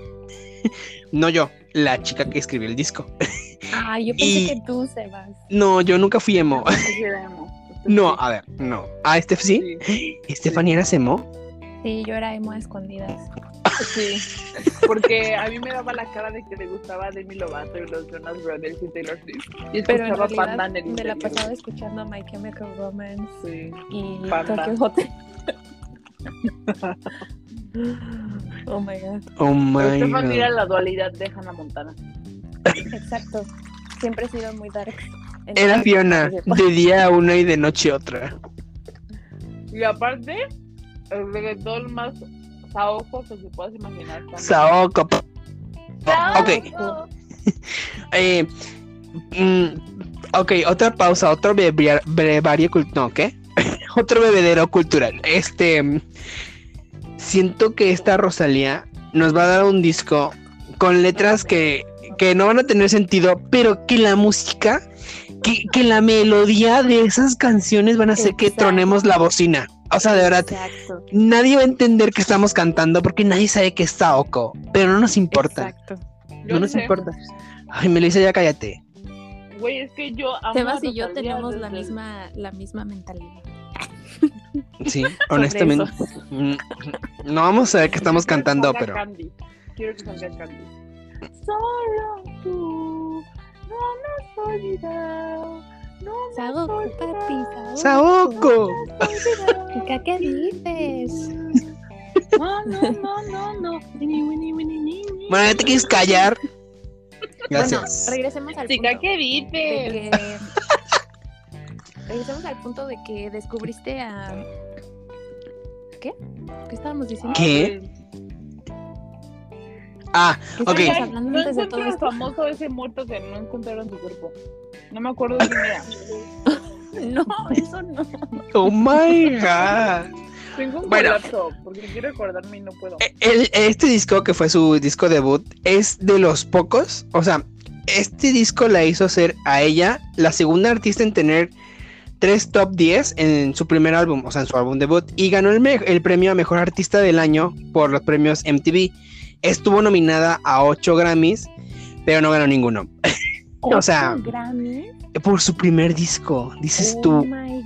no 1.12 1.28
yo, 1.28 1.50
la 1.72 2.02
chica 2.02 2.28
que 2.28 2.38
escribió 2.38 2.68
el 2.68 2.76
disco. 2.76 3.06
Ah, 3.74 3.98
yo 4.00 4.12
pensé 4.14 4.24
Y- 4.26 4.46
que 4.48 4.60
tú, 4.66 4.86
Sebas. 4.92 5.30
No, 5.50 5.80
yo 5.80 5.98
nunca 5.98 6.18
fui 6.20 6.38
emo. 6.38 6.64
Era 6.98 7.28
No, 7.84 8.14
a 8.18 8.30
ver, 8.30 8.44
no. 8.58 8.84
Ah, 9.04 9.18
este 9.18 9.36
sí. 9.36 9.76
Sí, 9.82 10.16
¿Stephanie 10.30 10.74
eras 10.74 10.92
emo? 10.92 11.24
Sí, 11.82 12.02
yo 12.06 12.14
era 12.14 12.34
emo 12.34 12.52
a 12.52 12.58
escondidas. 12.58 13.20
sí. 13.94 14.16
Porque 14.86 15.34
a 15.34 15.48
mí 15.48 15.58
me 15.58 15.70
daba 15.72 15.92
la 15.92 16.04
cara 16.12 16.30
de 16.30 16.42
que 16.48 16.56
le 16.56 16.66
gustaba 16.66 17.10
Demi 17.10 17.34
Lovato 17.36 17.78
y 17.78 17.88
los 17.88 18.06
Jonas 18.08 18.42
Brothers 18.44 18.76
y 18.82 18.88
Taylor 18.92 19.18
Swift. 19.24 19.46
Y 19.72 19.82
Pero 19.82 20.06
en 20.06 20.16
Panda 20.16 20.26
realidad 20.26 20.76
en 20.76 20.88
el 20.88 20.94
me 20.94 21.04
la 21.04 21.16
pasaba 21.16 21.52
escuchando 21.52 22.04
My 22.06 22.22
Chemical 22.30 22.68
Romance 22.76 23.22
Sí. 23.44 23.70
y 23.90 24.28
Panda. 24.28 24.66
Tokyo 24.66 24.84
Hotel. 24.84 25.08
oh 28.66 28.80
my 28.80 28.98
god. 29.00 29.22
Oh 29.38 29.54
my 29.54 29.96
Stephanie 29.96 30.36
era 30.36 30.48
god. 30.50 30.56
la 30.56 30.66
dualidad 30.66 31.12
de 31.12 31.26
Hannah 31.26 31.52
Montana. 31.52 31.94
Exacto. 32.64 33.44
Siempre 34.00 34.26
he 34.26 34.28
sido 34.28 34.52
muy 34.54 34.68
dark. 34.70 34.94
Era 35.54 35.80
Fiona, 35.82 36.30
de 36.30 36.66
día 36.70 37.10
una 37.10 37.34
y 37.36 37.44
de 37.44 37.56
noche 37.56 37.92
otra. 37.92 38.36
Y 39.72 39.82
aparte, 39.82 40.36
el 41.10 41.32
reggaetón 41.32 41.92
más 41.92 42.14
saojo 42.72 43.22
que 43.22 43.36
se 43.36 43.48
puedas 43.50 43.74
imaginar. 43.74 44.20
también. 44.20 44.38
Saojo. 44.38 45.08
Ok. 46.38 46.48
Eh, 48.14 48.46
mm, 49.36 50.38
ok, 50.38 50.52
otra 50.68 50.94
pausa, 50.94 51.30
otro 51.30 51.54
brevario 51.54 52.70
cultural. 52.70 52.94
No, 52.94 53.12
¿qué? 53.12 53.34
otro 53.96 54.20
bebedero 54.20 54.68
cultural. 54.68 55.20
Este. 55.24 55.82
mm, 55.82 56.00
Siento 57.16 57.74
que 57.74 57.92
esta 57.92 58.16
Rosalía 58.16 58.86
nos 59.12 59.34
va 59.34 59.44
a 59.44 59.46
dar 59.46 59.64
un 59.64 59.80
disco 59.80 60.32
con 60.78 61.02
letras 61.02 61.44
que, 61.44 61.84
que 62.22 62.36
no 62.36 62.46
van 62.46 62.60
a 62.60 62.62
tener 62.62 62.88
sentido, 62.88 63.40
pero 63.50 63.84
que 63.84 63.98
la 63.98 64.14
música, 64.14 64.80
que, 65.42 65.64
que 65.72 65.82
la 65.82 66.00
melodía 66.00 66.84
de 66.84 67.00
esas 67.00 67.34
canciones 67.34 67.96
van 67.96 68.10
a 68.10 68.12
hacer 68.12 68.36
que 68.36 68.52
tronemos 68.52 69.04
la 69.04 69.18
bocina. 69.18 69.66
O 69.90 69.98
sea, 69.98 70.12
de 70.14 70.22
verdad, 70.22 70.44
Exacto. 70.48 71.04
nadie 71.10 71.56
va 71.56 71.62
a 71.62 71.64
entender 71.64 72.10
que 72.12 72.22
estamos 72.22 72.54
cantando 72.54 73.02
porque 73.02 73.24
nadie 73.24 73.48
sabe 73.48 73.74
que 73.74 73.82
es 73.82 73.90
Saoko, 73.90 74.52
pero 74.72 74.92
no 74.92 75.00
nos 75.00 75.16
importa. 75.16 75.70
Exacto. 75.70 75.96
Yo 76.46 76.54
No 76.54 76.60
nos 76.60 76.70
sé. 76.70 76.82
importa. 76.82 77.10
Ay, 77.68 77.88
Melissa, 77.88 78.20
ya 78.20 78.32
cállate. 78.32 78.84
Güey, 79.58 79.78
es 79.80 79.90
que 79.90 80.12
yo 80.12 80.34
Sebas 80.52 80.84
y 80.84 80.94
yo 80.94 81.12
tenemos 81.12 81.56
la 81.56 81.70
misma, 81.70 82.30
la 82.36 82.52
misma 82.52 82.84
mentalidad. 82.84 83.42
Sí, 84.86 85.02
honestamente. 85.28 85.90
Mm, 86.30 86.54
No 87.24 87.40
vamos 87.42 87.74
a 87.74 87.80
ver 87.80 87.90
que 87.90 87.96
estamos 87.98 88.24
Quiero 88.26 88.44
cantando, 88.44 88.72
pero. 88.78 88.94
Candy. 88.94 89.28
Quiero 89.74 89.96
que 89.96 90.04
salga 90.04 90.28
Candy. 90.38 90.81
Solo 91.44 92.22
tú 92.42 93.22
no 93.68 93.76
me 93.76 94.08
has 94.18 94.38
olvidado. 94.48 95.62
No 96.00 96.12
me 96.12 96.42
has 96.42 96.54
Saoko, 96.54 96.74
olvidado. 96.76 97.12
papi, 97.18 97.34
¡Saoko! 97.76 98.68
¿qué 100.04 100.18
dices? 100.18 101.28
No, 102.38 102.64
no, 102.64 102.80
no, 102.92 103.22
no, 103.30 103.60
no. 103.60 103.80
Bueno, 105.30 105.44
¿ya 105.46 105.54
te 105.54 105.64
quieres 105.64 105.86
callar? 105.86 106.36
Bueno, 107.50 107.68
Gracias. 107.68 108.08
regresemos 108.10 108.56
al 108.56 108.68
Chica, 108.68 108.88
punto. 108.90 109.00
¿qué 109.02 109.08
de 109.10 109.16
dices? 109.16 109.50
que 109.52 110.10
regresemos 112.08 112.44
al 112.44 112.60
punto 112.62 112.86
de 112.86 112.96
que 113.06 113.30
descubriste 113.30 114.00
a 114.00 114.34
¿qué? 116.00 116.12
¿Qué 116.68 116.74
estábamos 116.74 117.08
diciendo? 117.08 117.34
¿Qué? 117.36 117.80
Ah, 120.14 120.38
¿Qué 120.56 120.62
ok. 120.62 120.78
No 121.12 121.40
encuentro 121.48 121.78
el 121.82 121.86
esto? 121.88 121.98
famoso 122.10 122.46
ese 122.46 122.68
muerto 122.68 123.06
que 123.06 123.18
no 123.20 123.36
encontraron 123.36 123.88
su 123.88 123.98
cuerpo. 123.98 124.30
No 124.90 125.00
me 125.00 125.08
acuerdo 125.10 125.38
quién 125.38 125.52
era. 125.52 125.84
No, 126.92 127.24
eso 127.56 127.80
no. 127.80 128.02
oh 128.52 128.70
my 128.70 129.30
god. 129.40 130.14
Tengo 130.58 130.80
un 130.80 130.90
Bueno. 130.90 131.08
colapso 131.14 131.48
porque 131.64 131.80
quiero 131.80 132.10
recordarme 132.10 132.58
y 132.58 132.60
no 132.60 132.72
puedo. 132.72 132.98
El- 133.20 133.48
este 133.54 133.86
disco, 133.86 134.22
que 134.22 134.34
fue 134.34 134.50
su 134.50 134.78
disco 134.78 135.08
debut, 135.08 135.42
es 135.64 135.98
de 136.04 136.18
los 136.18 136.44
pocos. 136.44 137.06
O 137.14 137.22
sea, 137.22 137.44
este 137.86 138.32
disco 138.32 138.68
la 138.68 138.84
hizo 138.84 139.08
ser 139.08 139.34
a 139.46 139.62
ella 139.62 140.00
la 140.16 140.32
segunda 140.32 140.70
artista 140.70 141.02
en 141.02 141.14
tener 141.14 141.48
tres 142.18 142.50
top 142.50 142.72
10 142.76 143.14
en 143.16 143.54
su 143.56 143.66
primer 143.66 143.94
álbum, 143.94 144.22
o 144.26 144.30
sea, 144.30 144.42
en 144.42 144.46
su 144.46 144.56
álbum 144.58 144.78
debut, 144.78 145.10
y 145.16 145.30
ganó 145.30 145.50
el, 145.50 145.66
el 145.66 146.02
premio 146.02 146.30
a 146.32 146.34
mejor 146.34 146.58
artista 146.58 147.00
del 147.00 147.18
año 147.18 147.54
por 147.72 147.88
los 147.90 148.02
premios 148.02 148.42
MTV. 148.44 148.90
Estuvo 149.42 149.82
nominada 149.82 150.40
a 150.44 150.64
8 150.64 150.94
Grammys, 150.96 151.48
pero 152.04 152.20
no 152.20 152.30
ganó 152.30 152.46
ninguno. 152.46 152.88
O 153.64 153.80
sea, 153.80 154.14
¿Ocho 154.14 154.24
Grammy? 154.24 154.86
Por 155.22 155.40
su 155.40 155.54
primer 155.54 155.94
disco, 155.94 156.52
dices 156.60 156.96
Oh 156.98 157.00
tú, 157.00 157.24
my- 157.24 157.62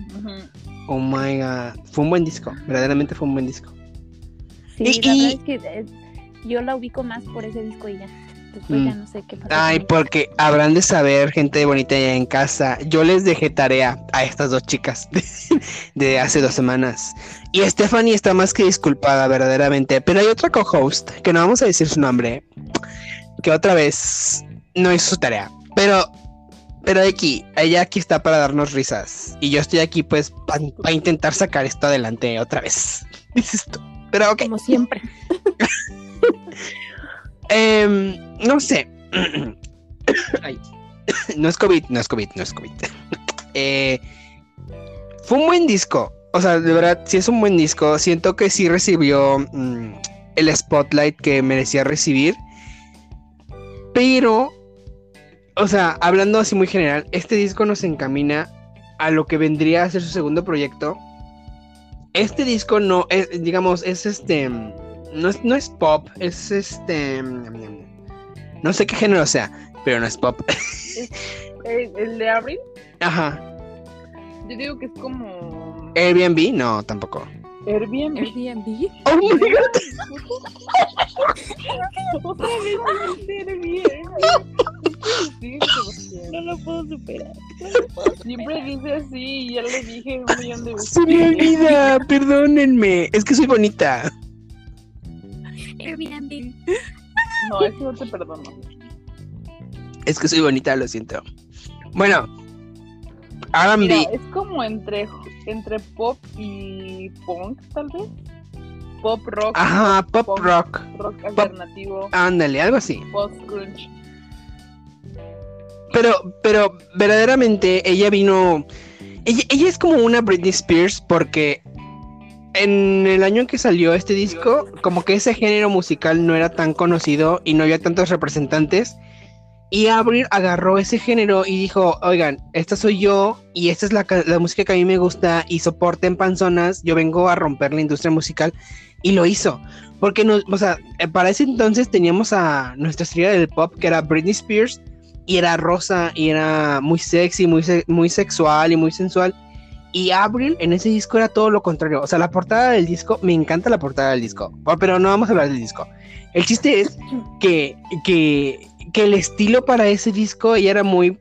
oh 0.89 0.99
my 1.01 1.39
god, 1.39 1.83
fue 1.91 2.05
un 2.05 2.11
buen 2.11 2.23
disco, 2.23 2.53
verdaderamente 2.67 3.15
fue 3.15 3.27
un 3.27 3.33
buen 3.33 3.47
disco. 3.47 3.73
Sí, 4.77 4.85
Y- 4.85 5.01
la 5.01 5.15
y- 5.15 5.19
verdad 5.23 5.33
es 5.33 5.45
que 5.45 5.55
eh, 5.55 5.87
yo 6.45 6.61
la 6.61 6.77
ubico 6.77 7.03
más 7.03 7.25
por 7.25 7.47
ese 7.47 7.63
disco 7.63 7.89
y 7.89 7.97
ya. 7.97 8.07
Después 8.57 8.81
Mm. 8.81 8.87
ya 8.89 8.95
no 8.95 9.07
sé 9.07 9.23
qué 9.29 9.37
pasó. 9.37 9.55
Ay, 9.55 9.81
porque 9.81 10.31
habrán 10.39 10.73
de 10.73 10.81
saber, 10.81 11.31
gente 11.31 11.65
bonita 11.67 11.95
allá 11.95 12.15
en 12.15 12.25
casa. 12.25 12.79
Yo 12.87 13.05
les 13.05 13.23
dejé 13.23 13.51
tarea 13.51 13.99
a 14.15 14.25
estas 14.25 14.51
dos 14.51 14.63
chicas 14.63 15.09
de, 15.13 15.23
de 15.95 16.19
hace 16.19 16.41
dos 16.41 16.55
semanas. 16.55 17.13
Y 17.53 17.61
Stephanie 17.69 18.15
está 18.15 18.33
más 18.33 18.55
que 18.55 18.65
disculpada, 18.65 19.29
verdaderamente. 19.29 20.01
Pero 20.01 20.21
hay 20.21 20.27
otra 20.27 20.49
co-host, 20.49 21.11
que 21.23 21.35
no 21.35 21.41
vamos 21.41 21.61
a 21.61 21.67
decir 21.67 21.87
su 21.87 22.01
nombre, 22.01 22.45
que 23.43 23.51
otra 23.51 23.75
vez 23.75 24.43
no 24.75 24.91
hizo 24.91 25.11
su 25.11 25.17
tarea. 25.19 25.51
Pero, 25.75 26.11
pero 26.85 27.03
aquí, 27.03 27.45
ella 27.57 27.83
aquí 27.83 27.99
está 27.99 28.23
para 28.23 28.39
darnos 28.39 28.73
risas. 28.73 29.37
Y 29.43 29.51
yo 29.51 29.61
estoy 29.61 29.81
aquí, 29.81 30.03
pues, 30.03 30.33
para 30.47 30.93
intentar 30.93 31.35
sacar 31.35 31.67
esto 31.67 31.89
adelante 31.89 32.41
otra 32.41 32.63
vez. 32.63 33.05
Dices 33.35 33.67
tú. 33.71 33.81
Pero 34.11 34.33
ok. 34.33 34.45
Como 34.45 34.59
siempre. 34.59 35.03
Em, 37.49 38.17
no 38.47 38.61
sé. 38.61 38.89
Ay. 40.43 40.59
No 41.37 41.49
es 41.49 41.57
COVID, 41.57 41.85
no 41.89 42.01
es 42.01 42.09
COVID, 42.09 42.29
no 42.35 42.43
es 42.43 42.53
COVID. 42.53 42.71
Eh, 43.59 43.99
fue 45.25 45.39
un 45.39 45.47
buen 45.47 45.67
disco. 45.67 46.13
O 46.35 46.43
sea, 46.43 46.61
de 46.61 46.75
verdad, 46.75 47.01
sí 47.07 47.17
es 47.17 47.27
un 47.27 47.41
buen 47.41 47.57
disco. 47.57 47.99
Siento 47.99 48.37
que 48.37 48.51
sí 48.51 48.69
recibió 48.69 49.39
mm, 49.51 49.95
el 50.37 50.55
spotlight 50.55 51.19
que 51.19 51.41
merecía 51.41 51.83
recibir. 51.83 52.35
Pero, 53.95 54.51
o 55.57 55.67
sea, 55.67 55.97
hablando 56.03 56.39
así 56.39 56.55
muy 56.55 56.67
general, 56.67 57.07
este 57.13 57.35
disco 57.35 57.65
nos 57.65 57.83
encamina 57.83 58.47
a 58.99 59.11
lo 59.11 59.25
que 59.25 59.39
vendría 59.39 59.85
a 59.85 59.91
ser 59.91 60.03
su 60.03 60.11
segundo 60.11 60.45
proyecto. 60.45 60.99
Este 62.13 62.45
disco 62.45 62.79
no 62.79 63.07
es, 63.09 63.43
digamos, 63.43 63.83
es 63.85 64.05
este. 64.05 64.51
No 65.17 65.31
es, 65.31 65.43
no 65.45 65.55
es 65.55 65.71
pop, 65.71 66.09
es 66.21 66.51
este. 66.51 67.23
No 68.63 68.73
sé 68.73 68.87
qué 68.87 68.97
género 68.97 69.25
sea, 69.27 69.51
pero 69.85 69.99
no 70.01 70.07
es 70.07 70.17
pop. 70.17 70.39
¿El, 71.65 71.91
el 71.97 72.19
de 72.19 72.29
Abril? 72.29 72.59
Ajá. 73.01 73.41
Yo 74.49 74.57
digo 74.57 74.79
que 74.79 74.87
es 74.87 74.93
como. 75.01 75.93
Airbnb, 75.97 76.53
no, 76.53 76.83
tampoco. 76.83 77.27
Airbnb. 77.67 78.19
Airbnb. 78.19 78.91
Oh 79.07 79.17
my 79.17 79.29
god. 79.29 79.51
No 86.33 86.41
lo 86.41 86.59
puedo 86.59 86.85
superar. 86.89 87.33
Siempre 88.23 88.65
dice 88.65 88.93
así 88.95 89.17
y 89.17 89.55
ya 89.55 89.63
le 89.63 89.83
dije 89.83 90.21
un 90.21 90.41
millón 90.41 90.65
de 90.65 90.75
veces. 90.75 90.91
Se 90.91 91.07
me 91.07 91.29
olvida, 91.29 91.99
perdónenme. 92.09 93.09
Es 93.13 93.25
que 93.25 93.35
soy 93.35 93.47
bonita. 93.47 94.11
Airbnb. 95.81 96.55
No, 97.51 97.61
eso 97.63 97.79
no 97.81 97.95
te 97.95 98.07
perdono. 98.07 98.43
Es 100.05 100.19
que 100.19 100.29
soy 100.29 100.41
bonita, 100.41 100.75
lo 100.77 100.87
siento. 100.89 101.23
Bueno, 101.93 102.27
R&B. 103.53 104.09
es 104.13 104.21
como 104.33 104.63
entre, 104.63 105.09
entre 105.47 105.79
pop 105.81 106.19
y 106.39 107.11
punk, 107.27 107.61
tal 107.75 107.89
vez. 107.89 108.09
Pop 109.03 109.21
rock, 109.27 109.53
Ajá, 109.57 110.05
pop 110.11 110.27
punk, 110.27 110.39
rock. 110.41 110.81
rock 110.99 111.25
alternativo, 111.25 112.09
Ándale, 112.13 112.61
algo 112.63 112.77
así. 112.79 113.01
post 113.13 113.35
grunge. 113.47 113.89
Pero, 115.93 116.35
pero 116.43 116.77
verdaderamente 116.97 117.89
ella 117.89 118.11
vino. 118.11 118.67
Ella, 119.25 119.43
ella 119.49 119.69
es 119.69 119.79
como 119.79 119.95
una 119.97 120.21
Britney 120.21 120.51
Spears 120.51 121.01
porque 121.01 121.63
en 122.59 123.07
el 123.07 123.23
año 123.23 123.43
en 123.43 123.47
que 123.47 123.59
salió 123.59 123.95
este 123.95 124.15
disco, 124.15 124.67
como 124.83 125.05
que 125.05 125.15
ese 125.15 125.35
género 125.35 125.71
musical 125.71 126.27
no 126.27 126.35
era 126.35 126.51
tan 126.51 126.75
conocido 126.75 127.41
y 127.45 127.55
no 127.55 127.65
había 127.65 127.79
tantos 127.79 128.09
representantes. 128.09 128.97
Y 129.71 129.89
Avril 129.89 130.27
agarró 130.31 130.79
ese 130.79 130.99
género 130.99 131.45
y 131.45 131.59
dijo, 131.59 131.99
oigan, 132.03 132.39
esta 132.53 132.77
soy 132.77 133.01
yo 133.01 133.41
y 133.53 133.71
esta 133.71 133.87
es 133.87 133.93
la, 133.93 134.07
la 134.27 134.39
música 134.39 134.65
que 134.65 134.73
a 134.73 134.77
mí 134.77 134.85
me 134.85 134.99
gusta 134.99 135.45
y 135.49 135.59
soporten 135.59 136.17
panzonas, 136.17 136.83
yo 136.85 136.95
vengo 136.95 137.29
a 137.29 137.35
romper 137.35 137.75
la 137.75 137.81
industria 137.81 138.11
musical 138.13 138.53
y 139.03 139.13
lo 139.13 139.27
hizo. 139.27 139.61
Porque, 139.99 140.25
no, 140.25 140.39
o 140.51 140.59
sea, 140.59 140.77
eh, 140.99 141.09
para 141.09 141.31
ese 141.31 141.45
entonces 141.45 141.91
teníamos 141.91 142.33
a 142.33 142.75
nuestra 142.77 143.05
estrella 143.05 143.33
del 143.33 143.49
pop 143.49 143.75
que 143.79 143.87
era 143.87 144.03
Britney 144.03 144.33
Spears 144.33 144.81
y 145.27 145.39
era 145.39 145.57
rosa 145.57 146.13
y 146.15 146.31
era 146.31 146.81
muy 146.81 146.99
sexy, 146.99 147.47
muy, 147.47 147.65
muy 147.87 148.09
sexual 148.09 148.73
y 148.73 148.77
muy 148.77 148.93
sensual. 148.93 149.35
Y 149.97 150.11
Avril 150.11 150.59
en 150.61 150.75
ese 150.75 150.91
disco 150.91 151.17
era 151.17 151.29
todo 151.29 151.49
lo 151.51 151.63
contrario. 151.63 152.03
O 152.03 152.07
sea, 152.07 152.19
la 152.19 152.31
portada 152.31 152.73
del 152.73 152.85
disco, 152.85 153.19
me 153.23 153.33
encanta 153.33 153.71
la 153.71 153.79
portada 153.79 154.11
del 154.11 154.21
disco, 154.21 154.53
pero 154.79 154.99
no 154.99 155.09
vamos 155.09 155.29
a 155.29 155.33
hablar 155.33 155.49
del 155.49 155.57
disco. 155.57 155.89
El 156.35 156.45
chiste 156.45 156.83
es 156.83 156.99
que, 157.41 157.77
que, 158.05 158.69
que 158.93 159.05
el 159.05 159.15
estilo 159.15 159.65
para 159.65 159.87
ese 159.89 160.13
disco 160.13 160.55
ya 160.59 160.71
era 160.73 160.83
muy, 160.83 161.17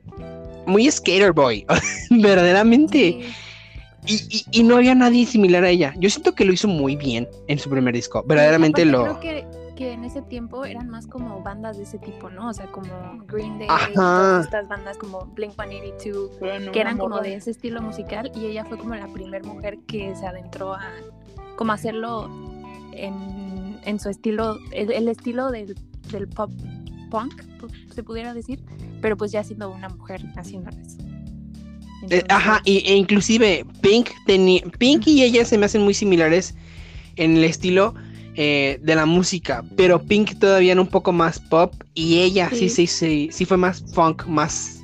muy 0.66 0.92
skater 0.92 1.32
boy, 1.32 1.66
verdaderamente. 2.10 3.22
Y, 4.08 4.16
y- 4.30 4.46
y 4.52 4.64
no 4.64 4.76
había 4.76 4.94
nadie 4.94 5.26
similar 5.26 5.64
a 5.64 5.70
ella. 5.70 5.94
Yo 5.98 6.10
siento 6.10 6.36
que 6.36 6.44
lo 6.44 6.52
hizo 6.52 6.68
muy 6.68 6.98
bien 6.98 7.28
en 7.48 7.58
su 7.58 7.70
primer 7.70 7.94
disco. 7.96 8.24
Verdaderamente 8.28 8.84
lo. 8.84 9.04
Creo 9.04 9.20
que, 9.22 9.46
que 9.76 9.92
en 9.92 10.04
ese 10.04 10.22
tiempo 10.22 10.66
eran 10.66 10.90
más 10.90 11.06
como 11.08 11.42
bandas 11.44 11.78
de 11.78 11.84
ese 11.84 11.98
tipo, 12.00 12.30
¿no? 12.30 12.50
O 12.50 12.54
sea, 12.54 12.68
como 12.72 12.88
Green 13.28 13.60
Day, 13.60 13.68
todas 13.94 14.46
estas 14.46 14.68
bandas 14.68 14.98
como 14.98 15.26
Blink 15.36 15.54
182, 15.56 16.32
Pero 16.40 16.60
no 16.60 16.72
que 16.72 16.80
eran 16.82 16.98
como 16.98 17.20
de 17.20 17.36
ese 17.36 17.52
estilo 17.52 17.82
musical 17.82 18.32
y 18.36 18.46
ella 18.46 18.66
fue 18.66 18.78
como 18.78 18.96
la 18.96 19.08
primera 19.08 19.44
mujer 19.48 19.78
que 19.88 20.16
se 20.16 20.26
adentró 20.26 20.74
a 20.74 20.82
como 21.58 21.72
hacerlo 21.74 22.30
en, 22.94 23.80
en 23.84 24.00
su 24.00 24.10
estilo, 24.10 24.58
el, 24.72 24.92
el 24.92 25.08
estilo 25.08 25.52
del, 25.52 25.76
del 26.12 26.28
pop 26.28 26.52
punk, 27.12 27.34
pu- 27.60 27.94
se 27.94 28.04
pudiera 28.04 28.34
decir, 28.34 28.64
pero 29.02 29.16
pues 29.18 29.32
ya 29.32 29.44
siendo 29.44 29.70
una 29.72 29.90
mujer 29.90 30.22
haciendo 30.36 30.70
eso. 30.72 30.98
Eh, 32.10 32.24
ajá, 32.30 32.62
y, 32.66 32.78
e 32.86 32.96
inclusive 32.96 33.66
Pink, 33.82 34.10
tenía, 34.26 34.62
Pink 34.78 35.08
y 35.08 35.24
ella 35.24 35.44
se 35.46 35.58
me 35.58 35.66
hacen 35.66 35.82
muy 35.82 35.94
similares 35.94 36.56
en 37.16 37.38
el 37.38 37.44
estilo 37.46 37.96
eh, 38.36 38.80
de 38.82 38.96
la 38.96 39.06
música, 39.06 39.64
pero 39.76 40.02
Pink 40.02 40.38
todavía 40.40 40.74
era 40.74 40.82
un 40.82 40.88
poco 40.88 41.12
más 41.12 41.40
pop 41.40 41.74
y 41.94 42.20
ella 42.20 42.50
sí, 42.50 42.70
sí, 42.70 42.88
Sí. 42.88 42.88
sí, 42.88 43.30
sí 43.32 43.46
fue 43.46 43.58
más 43.58 43.84
funk, 43.94 44.26
más, 44.26 44.82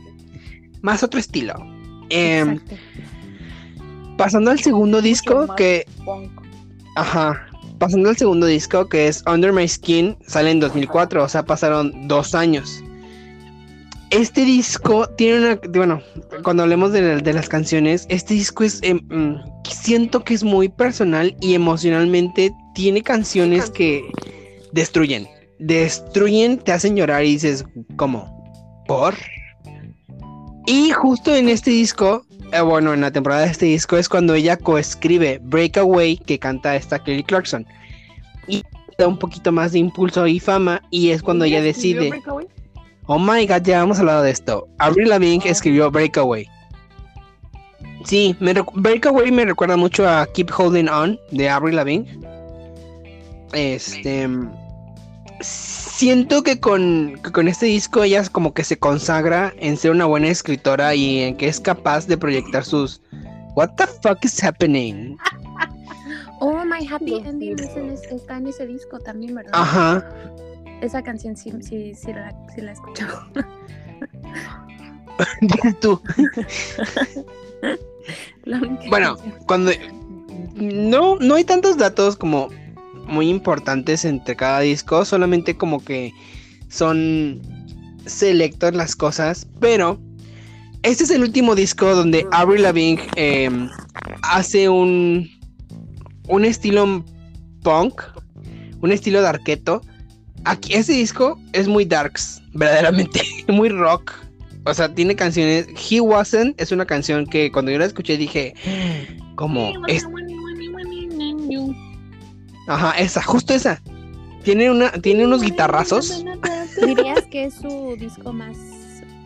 más 0.81 1.03
otro 1.03 1.19
estilo. 1.19 1.55
Em, 2.09 2.59
pasando 4.17 4.51
al 4.51 4.59
segundo 4.59 5.01
disco, 5.01 5.53
que, 5.55 5.85
ajá, 6.95 7.47
pasando 7.79 8.09
al 8.09 8.17
segundo 8.17 8.45
disco, 8.45 8.87
que 8.87 9.07
es 9.07 9.23
Under 9.25 9.51
My 9.51 9.67
Skin, 9.67 10.17
sale 10.27 10.51
en 10.51 10.59
2004, 10.59 11.23
o 11.23 11.29
sea, 11.29 11.43
pasaron 11.43 12.07
dos 12.07 12.35
años. 12.35 12.83
Este 14.12 14.43
disco 14.43 15.08
tiene 15.08 15.39
una, 15.39 15.60
bueno, 15.69 16.02
cuando 16.43 16.63
hablemos 16.63 16.91
de, 16.91 17.21
de 17.21 17.34
las 17.34 17.47
canciones, 17.47 18.06
este 18.10 18.34
disco 18.34 18.65
es, 18.65 18.80
em, 18.84 19.00
mm, 19.10 19.41
siento 19.69 20.24
que 20.24 20.34
es 20.34 20.43
muy 20.43 20.67
personal 20.67 21.36
y 21.39 21.54
emocionalmente 21.54 22.52
tiene 22.76 23.02
canciones 23.02 23.69
que 23.69 24.04
destruyen, 24.74 25.28
destruyen, 25.60 26.58
te 26.58 26.74
hacen 26.74 26.95
llorar 26.97 27.24
y 27.24 27.34
dices, 27.34 27.65
¿cómo? 27.95 28.84
¿Por? 28.88 29.15
Y 30.65 30.91
justo 30.91 31.34
en 31.34 31.50
este 31.50 31.71
disco, 31.71 32.26
eh, 32.52 32.62
bueno, 32.62 32.93
en 32.93 33.02
la 33.02 33.12
temporada 33.12 33.41
de 33.43 33.52
este 33.52 33.65
disco 33.65 33.97
es 33.97 34.10
cuando 34.10 34.36
ella 34.36 34.58
coescribe 34.58 35.39
Breakaway, 35.41 36.17
que 36.17 36.38
canta 36.38 36.76
esta 36.76 37.00
Kelly 37.00 37.24
Clarkson. 37.24 37.65
Y 38.47 38.63
da 38.97 39.08
un 39.08 39.17
poquito 39.17 39.52
más 39.52 39.71
de 39.71 39.80
impulso 39.80 40.28
y 40.28 40.39
fama, 40.39 40.82
y 40.91 41.10
es 41.10 41.24
cuando 41.24 41.45
ella 41.45 41.62
decide, 41.62 42.10
Breakaway? 42.10 42.47
Oh 43.13 43.19
my 43.19 43.45
god, 43.45 43.63
ya 43.63 43.82
hemos 43.82 44.00
hablado 44.00 44.24
de 44.24 44.32
esto. 44.32 44.67
Avril 44.80 45.10
Lavigne 45.10 45.43
Ah. 45.45 45.50
escribió 45.52 45.91
Breakaway. 45.91 46.47
Sí, 48.06 48.36
me 48.39 48.54
Breakaway 48.74 49.32
me 49.32 49.45
recuerda 49.45 49.78
mucho 49.78 50.08
a 50.08 50.26
Keep 50.26 50.50
Holding 50.58 50.89
On 50.89 51.19
de 51.32 51.50
Avril 51.50 51.76
Lavigne. 51.76 52.19
Este 53.54 54.28
siento 55.41 56.41
que 56.43 56.60
con, 56.60 57.19
que 57.24 57.32
con 57.32 57.47
este 57.47 57.65
disco 57.65 58.04
ella 58.04 58.24
como 58.32 58.54
que 58.54 58.63
se 58.63 58.78
consagra 58.78 59.54
en 59.58 59.76
ser 59.78 59.91
una 59.91 60.06
buena 60.06 60.28
escritora 60.30 60.93
y 60.95 61.19
en 61.24 61.36
que 61.36 61.47
es 61.47 61.60
capaz 61.60 62.08
de 62.08 62.17
proyectar 62.17 62.63
sus 62.63 63.02
What 63.56 63.71
the 63.76 63.86
fuck 64.02 64.24
is 64.24 64.41
happening? 64.43 65.17
Oh, 66.43 66.65
My 66.65 66.84
Happy 66.88 67.17
Ending 67.24 67.60
es 67.60 67.69
es- 67.78 68.12
está 68.12 68.38
en 68.38 68.47
ese 68.47 68.65
disco 68.65 68.97
también, 68.97 69.36
¿verdad? 69.36 69.52
Ajá. 69.54 70.10
Esa 70.81 71.01
canción 71.01 71.37
sí, 71.37 71.51
sí, 71.61 71.95
sí, 71.95 72.13
la, 72.13 72.35
sí 72.53 72.61
la. 72.61 72.73
Dices 75.41 75.79
tú. 75.79 76.01
Bueno. 78.89 79.15
Cuando 79.45 79.71
no, 80.55 81.15
no 81.19 81.35
hay 81.35 81.43
tantos 81.43 81.77
datos 81.77 82.17
como 82.17 82.49
muy 83.05 83.29
importantes 83.29 84.03
entre 84.03 84.35
cada 84.35 84.61
disco, 84.61 85.05
solamente 85.05 85.55
como 85.55 85.83
que 85.83 86.11
son 86.67 87.39
selectos 88.07 88.73
las 88.73 88.95
cosas, 88.95 89.47
pero 89.59 89.99
este 90.81 91.03
es 91.03 91.11
el 91.11 91.21
último 91.21 91.53
disco 91.53 91.95
donde 91.95 92.25
Avril 92.31 92.63
Lavigne 92.63 93.03
em, 93.15 93.69
hace 94.23 94.67
un 94.67 95.29
un 96.27 96.45
estilo 96.45 97.03
punk, 97.61 98.01
un 98.81 98.91
estilo 98.91 99.21
darketo. 99.21 99.81
Aquí 100.45 100.73
este 100.73 100.93
disco 100.93 101.39
es 101.54 101.67
muy 101.67 101.86
darks, 101.86 102.41
verdaderamente, 102.54 103.21
muy 103.47 103.69
rock. 103.69 104.13
O 104.65 104.73
sea, 104.73 104.93
tiene 104.93 105.15
canciones. 105.15 105.67
He 105.89 106.01
Wasn't 106.01 106.60
es 106.62 106.71
una 106.71 106.86
canción 106.86 107.25
que 107.25 107.51
cuando 107.51 107.71
yo 107.71 107.80
la 107.80 107.86
escuché 107.86 108.15
dije, 108.17 108.54
como 109.36 109.71
es, 109.88 110.06
ajá, 112.67 112.91
esa, 112.99 113.21
justo 113.23 113.54
esa. 113.54 113.82
Tiene 114.43 114.71
una, 114.71 114.91
tiene 114.93 115.23
unos 115.23 115.43
guitarrazos 115.43 116.23
¿Dirías 116.84 117.27
que 117.27 117.43
es 117.45 117.54
su 117.54 117.95
disco 117.99 118.34
más 118.34 118.58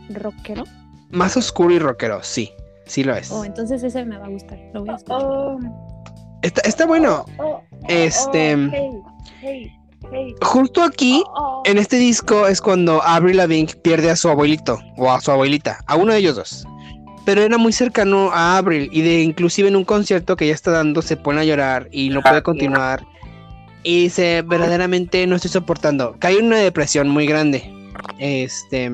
rockero? 0.09 0.65
más 1.11 1.37
oscuro 1.37 1.73
y 1.73 1.79
rockero, 1.79 2.21
sí, 2.23 2.51
sí 2.85 3.03
lo 3.03 3.15
es. 3.15 3.31
Oh, 3.31 3.45
entonces 3.45 3.81
ese 3.83 4.03
me 4.03 4.17
va 4.17 4.25
a 4.25 4.29
gustar. 4.29 4.59
Lo 4.73 4.81
voy 4.81 4.89
a 4.89 4.95
escuchar. 4.95 5.21
Oh, 5.23 5.59
Está, 6.41 6.61
está 6.61 6.85
bueno. 6.85 7.25
oh, 7.37 7.43
oh, 7.43 7.63
Este- 7.87 8.55
oh, 8.55 8.69
hey, 8.71 8.91
hey, 9.41 9.71
hey, 10.11 10.35
Justo 10.41 10.83
aquí, 10.83 11.23
oh, 11.27 11.33
oh. 11.35 11.63
en 11.65 11.77
este 11.77 11.97
disco 11.97 12.47
es 12.47 12.61
cuando 12.61 13.01
Avril 13.03 13.37
Lavigne 13.37 13.73
pierde 13.81 14.09
a 14.09 14.15
su 14.15 14.29
abuelito 14.29 14.79
o 14.97 15.11
a 15.11 15.21
su 15.21 15.31
abuelita, 15.31 15.79
a 15.87 15.95
uno 15.95 16.13
de 16.13 16.19
ellos 16.19 16.35
dos. 16.35 16.65
Pero 17.25 17.41
era 17.41 17.57
muy 17.57 17.73
cercano 17.73 18.29
a 18.31 18.57
Avril 18.57 18.89
y 18.91 19.01
de 19.01 19.21
inclusive 19.21 19.67
en 19.67 19.75
un 19.75 19.83
concierto 19.83 20.35
que 20.35 20.47
ya 20.47 20.53
está 20.53 20.71
dando 20.71 21.01
se 21.01 21.17
pone 21.17 21.41
a 21.41 21.43
llorar 21.43 21.87
y 21.91 22.09
no 22.09 22.21
puede 22.21 22.43
continuar. 22.43 23.05
Y 23.83 24.03
dice, 24.03 24.43
verdaderamente 24.43 25.25
no 25.27 25.35
estoy 25.35 25.51
soportando. 25.51 26.15
Cae 26.19 26.37
en 26.37 26.45
una 26.45 26.57
depresión 26.57 27.09
muy 27.09 27.25
grande. 27.25 27.71
Este. 28.19 28.91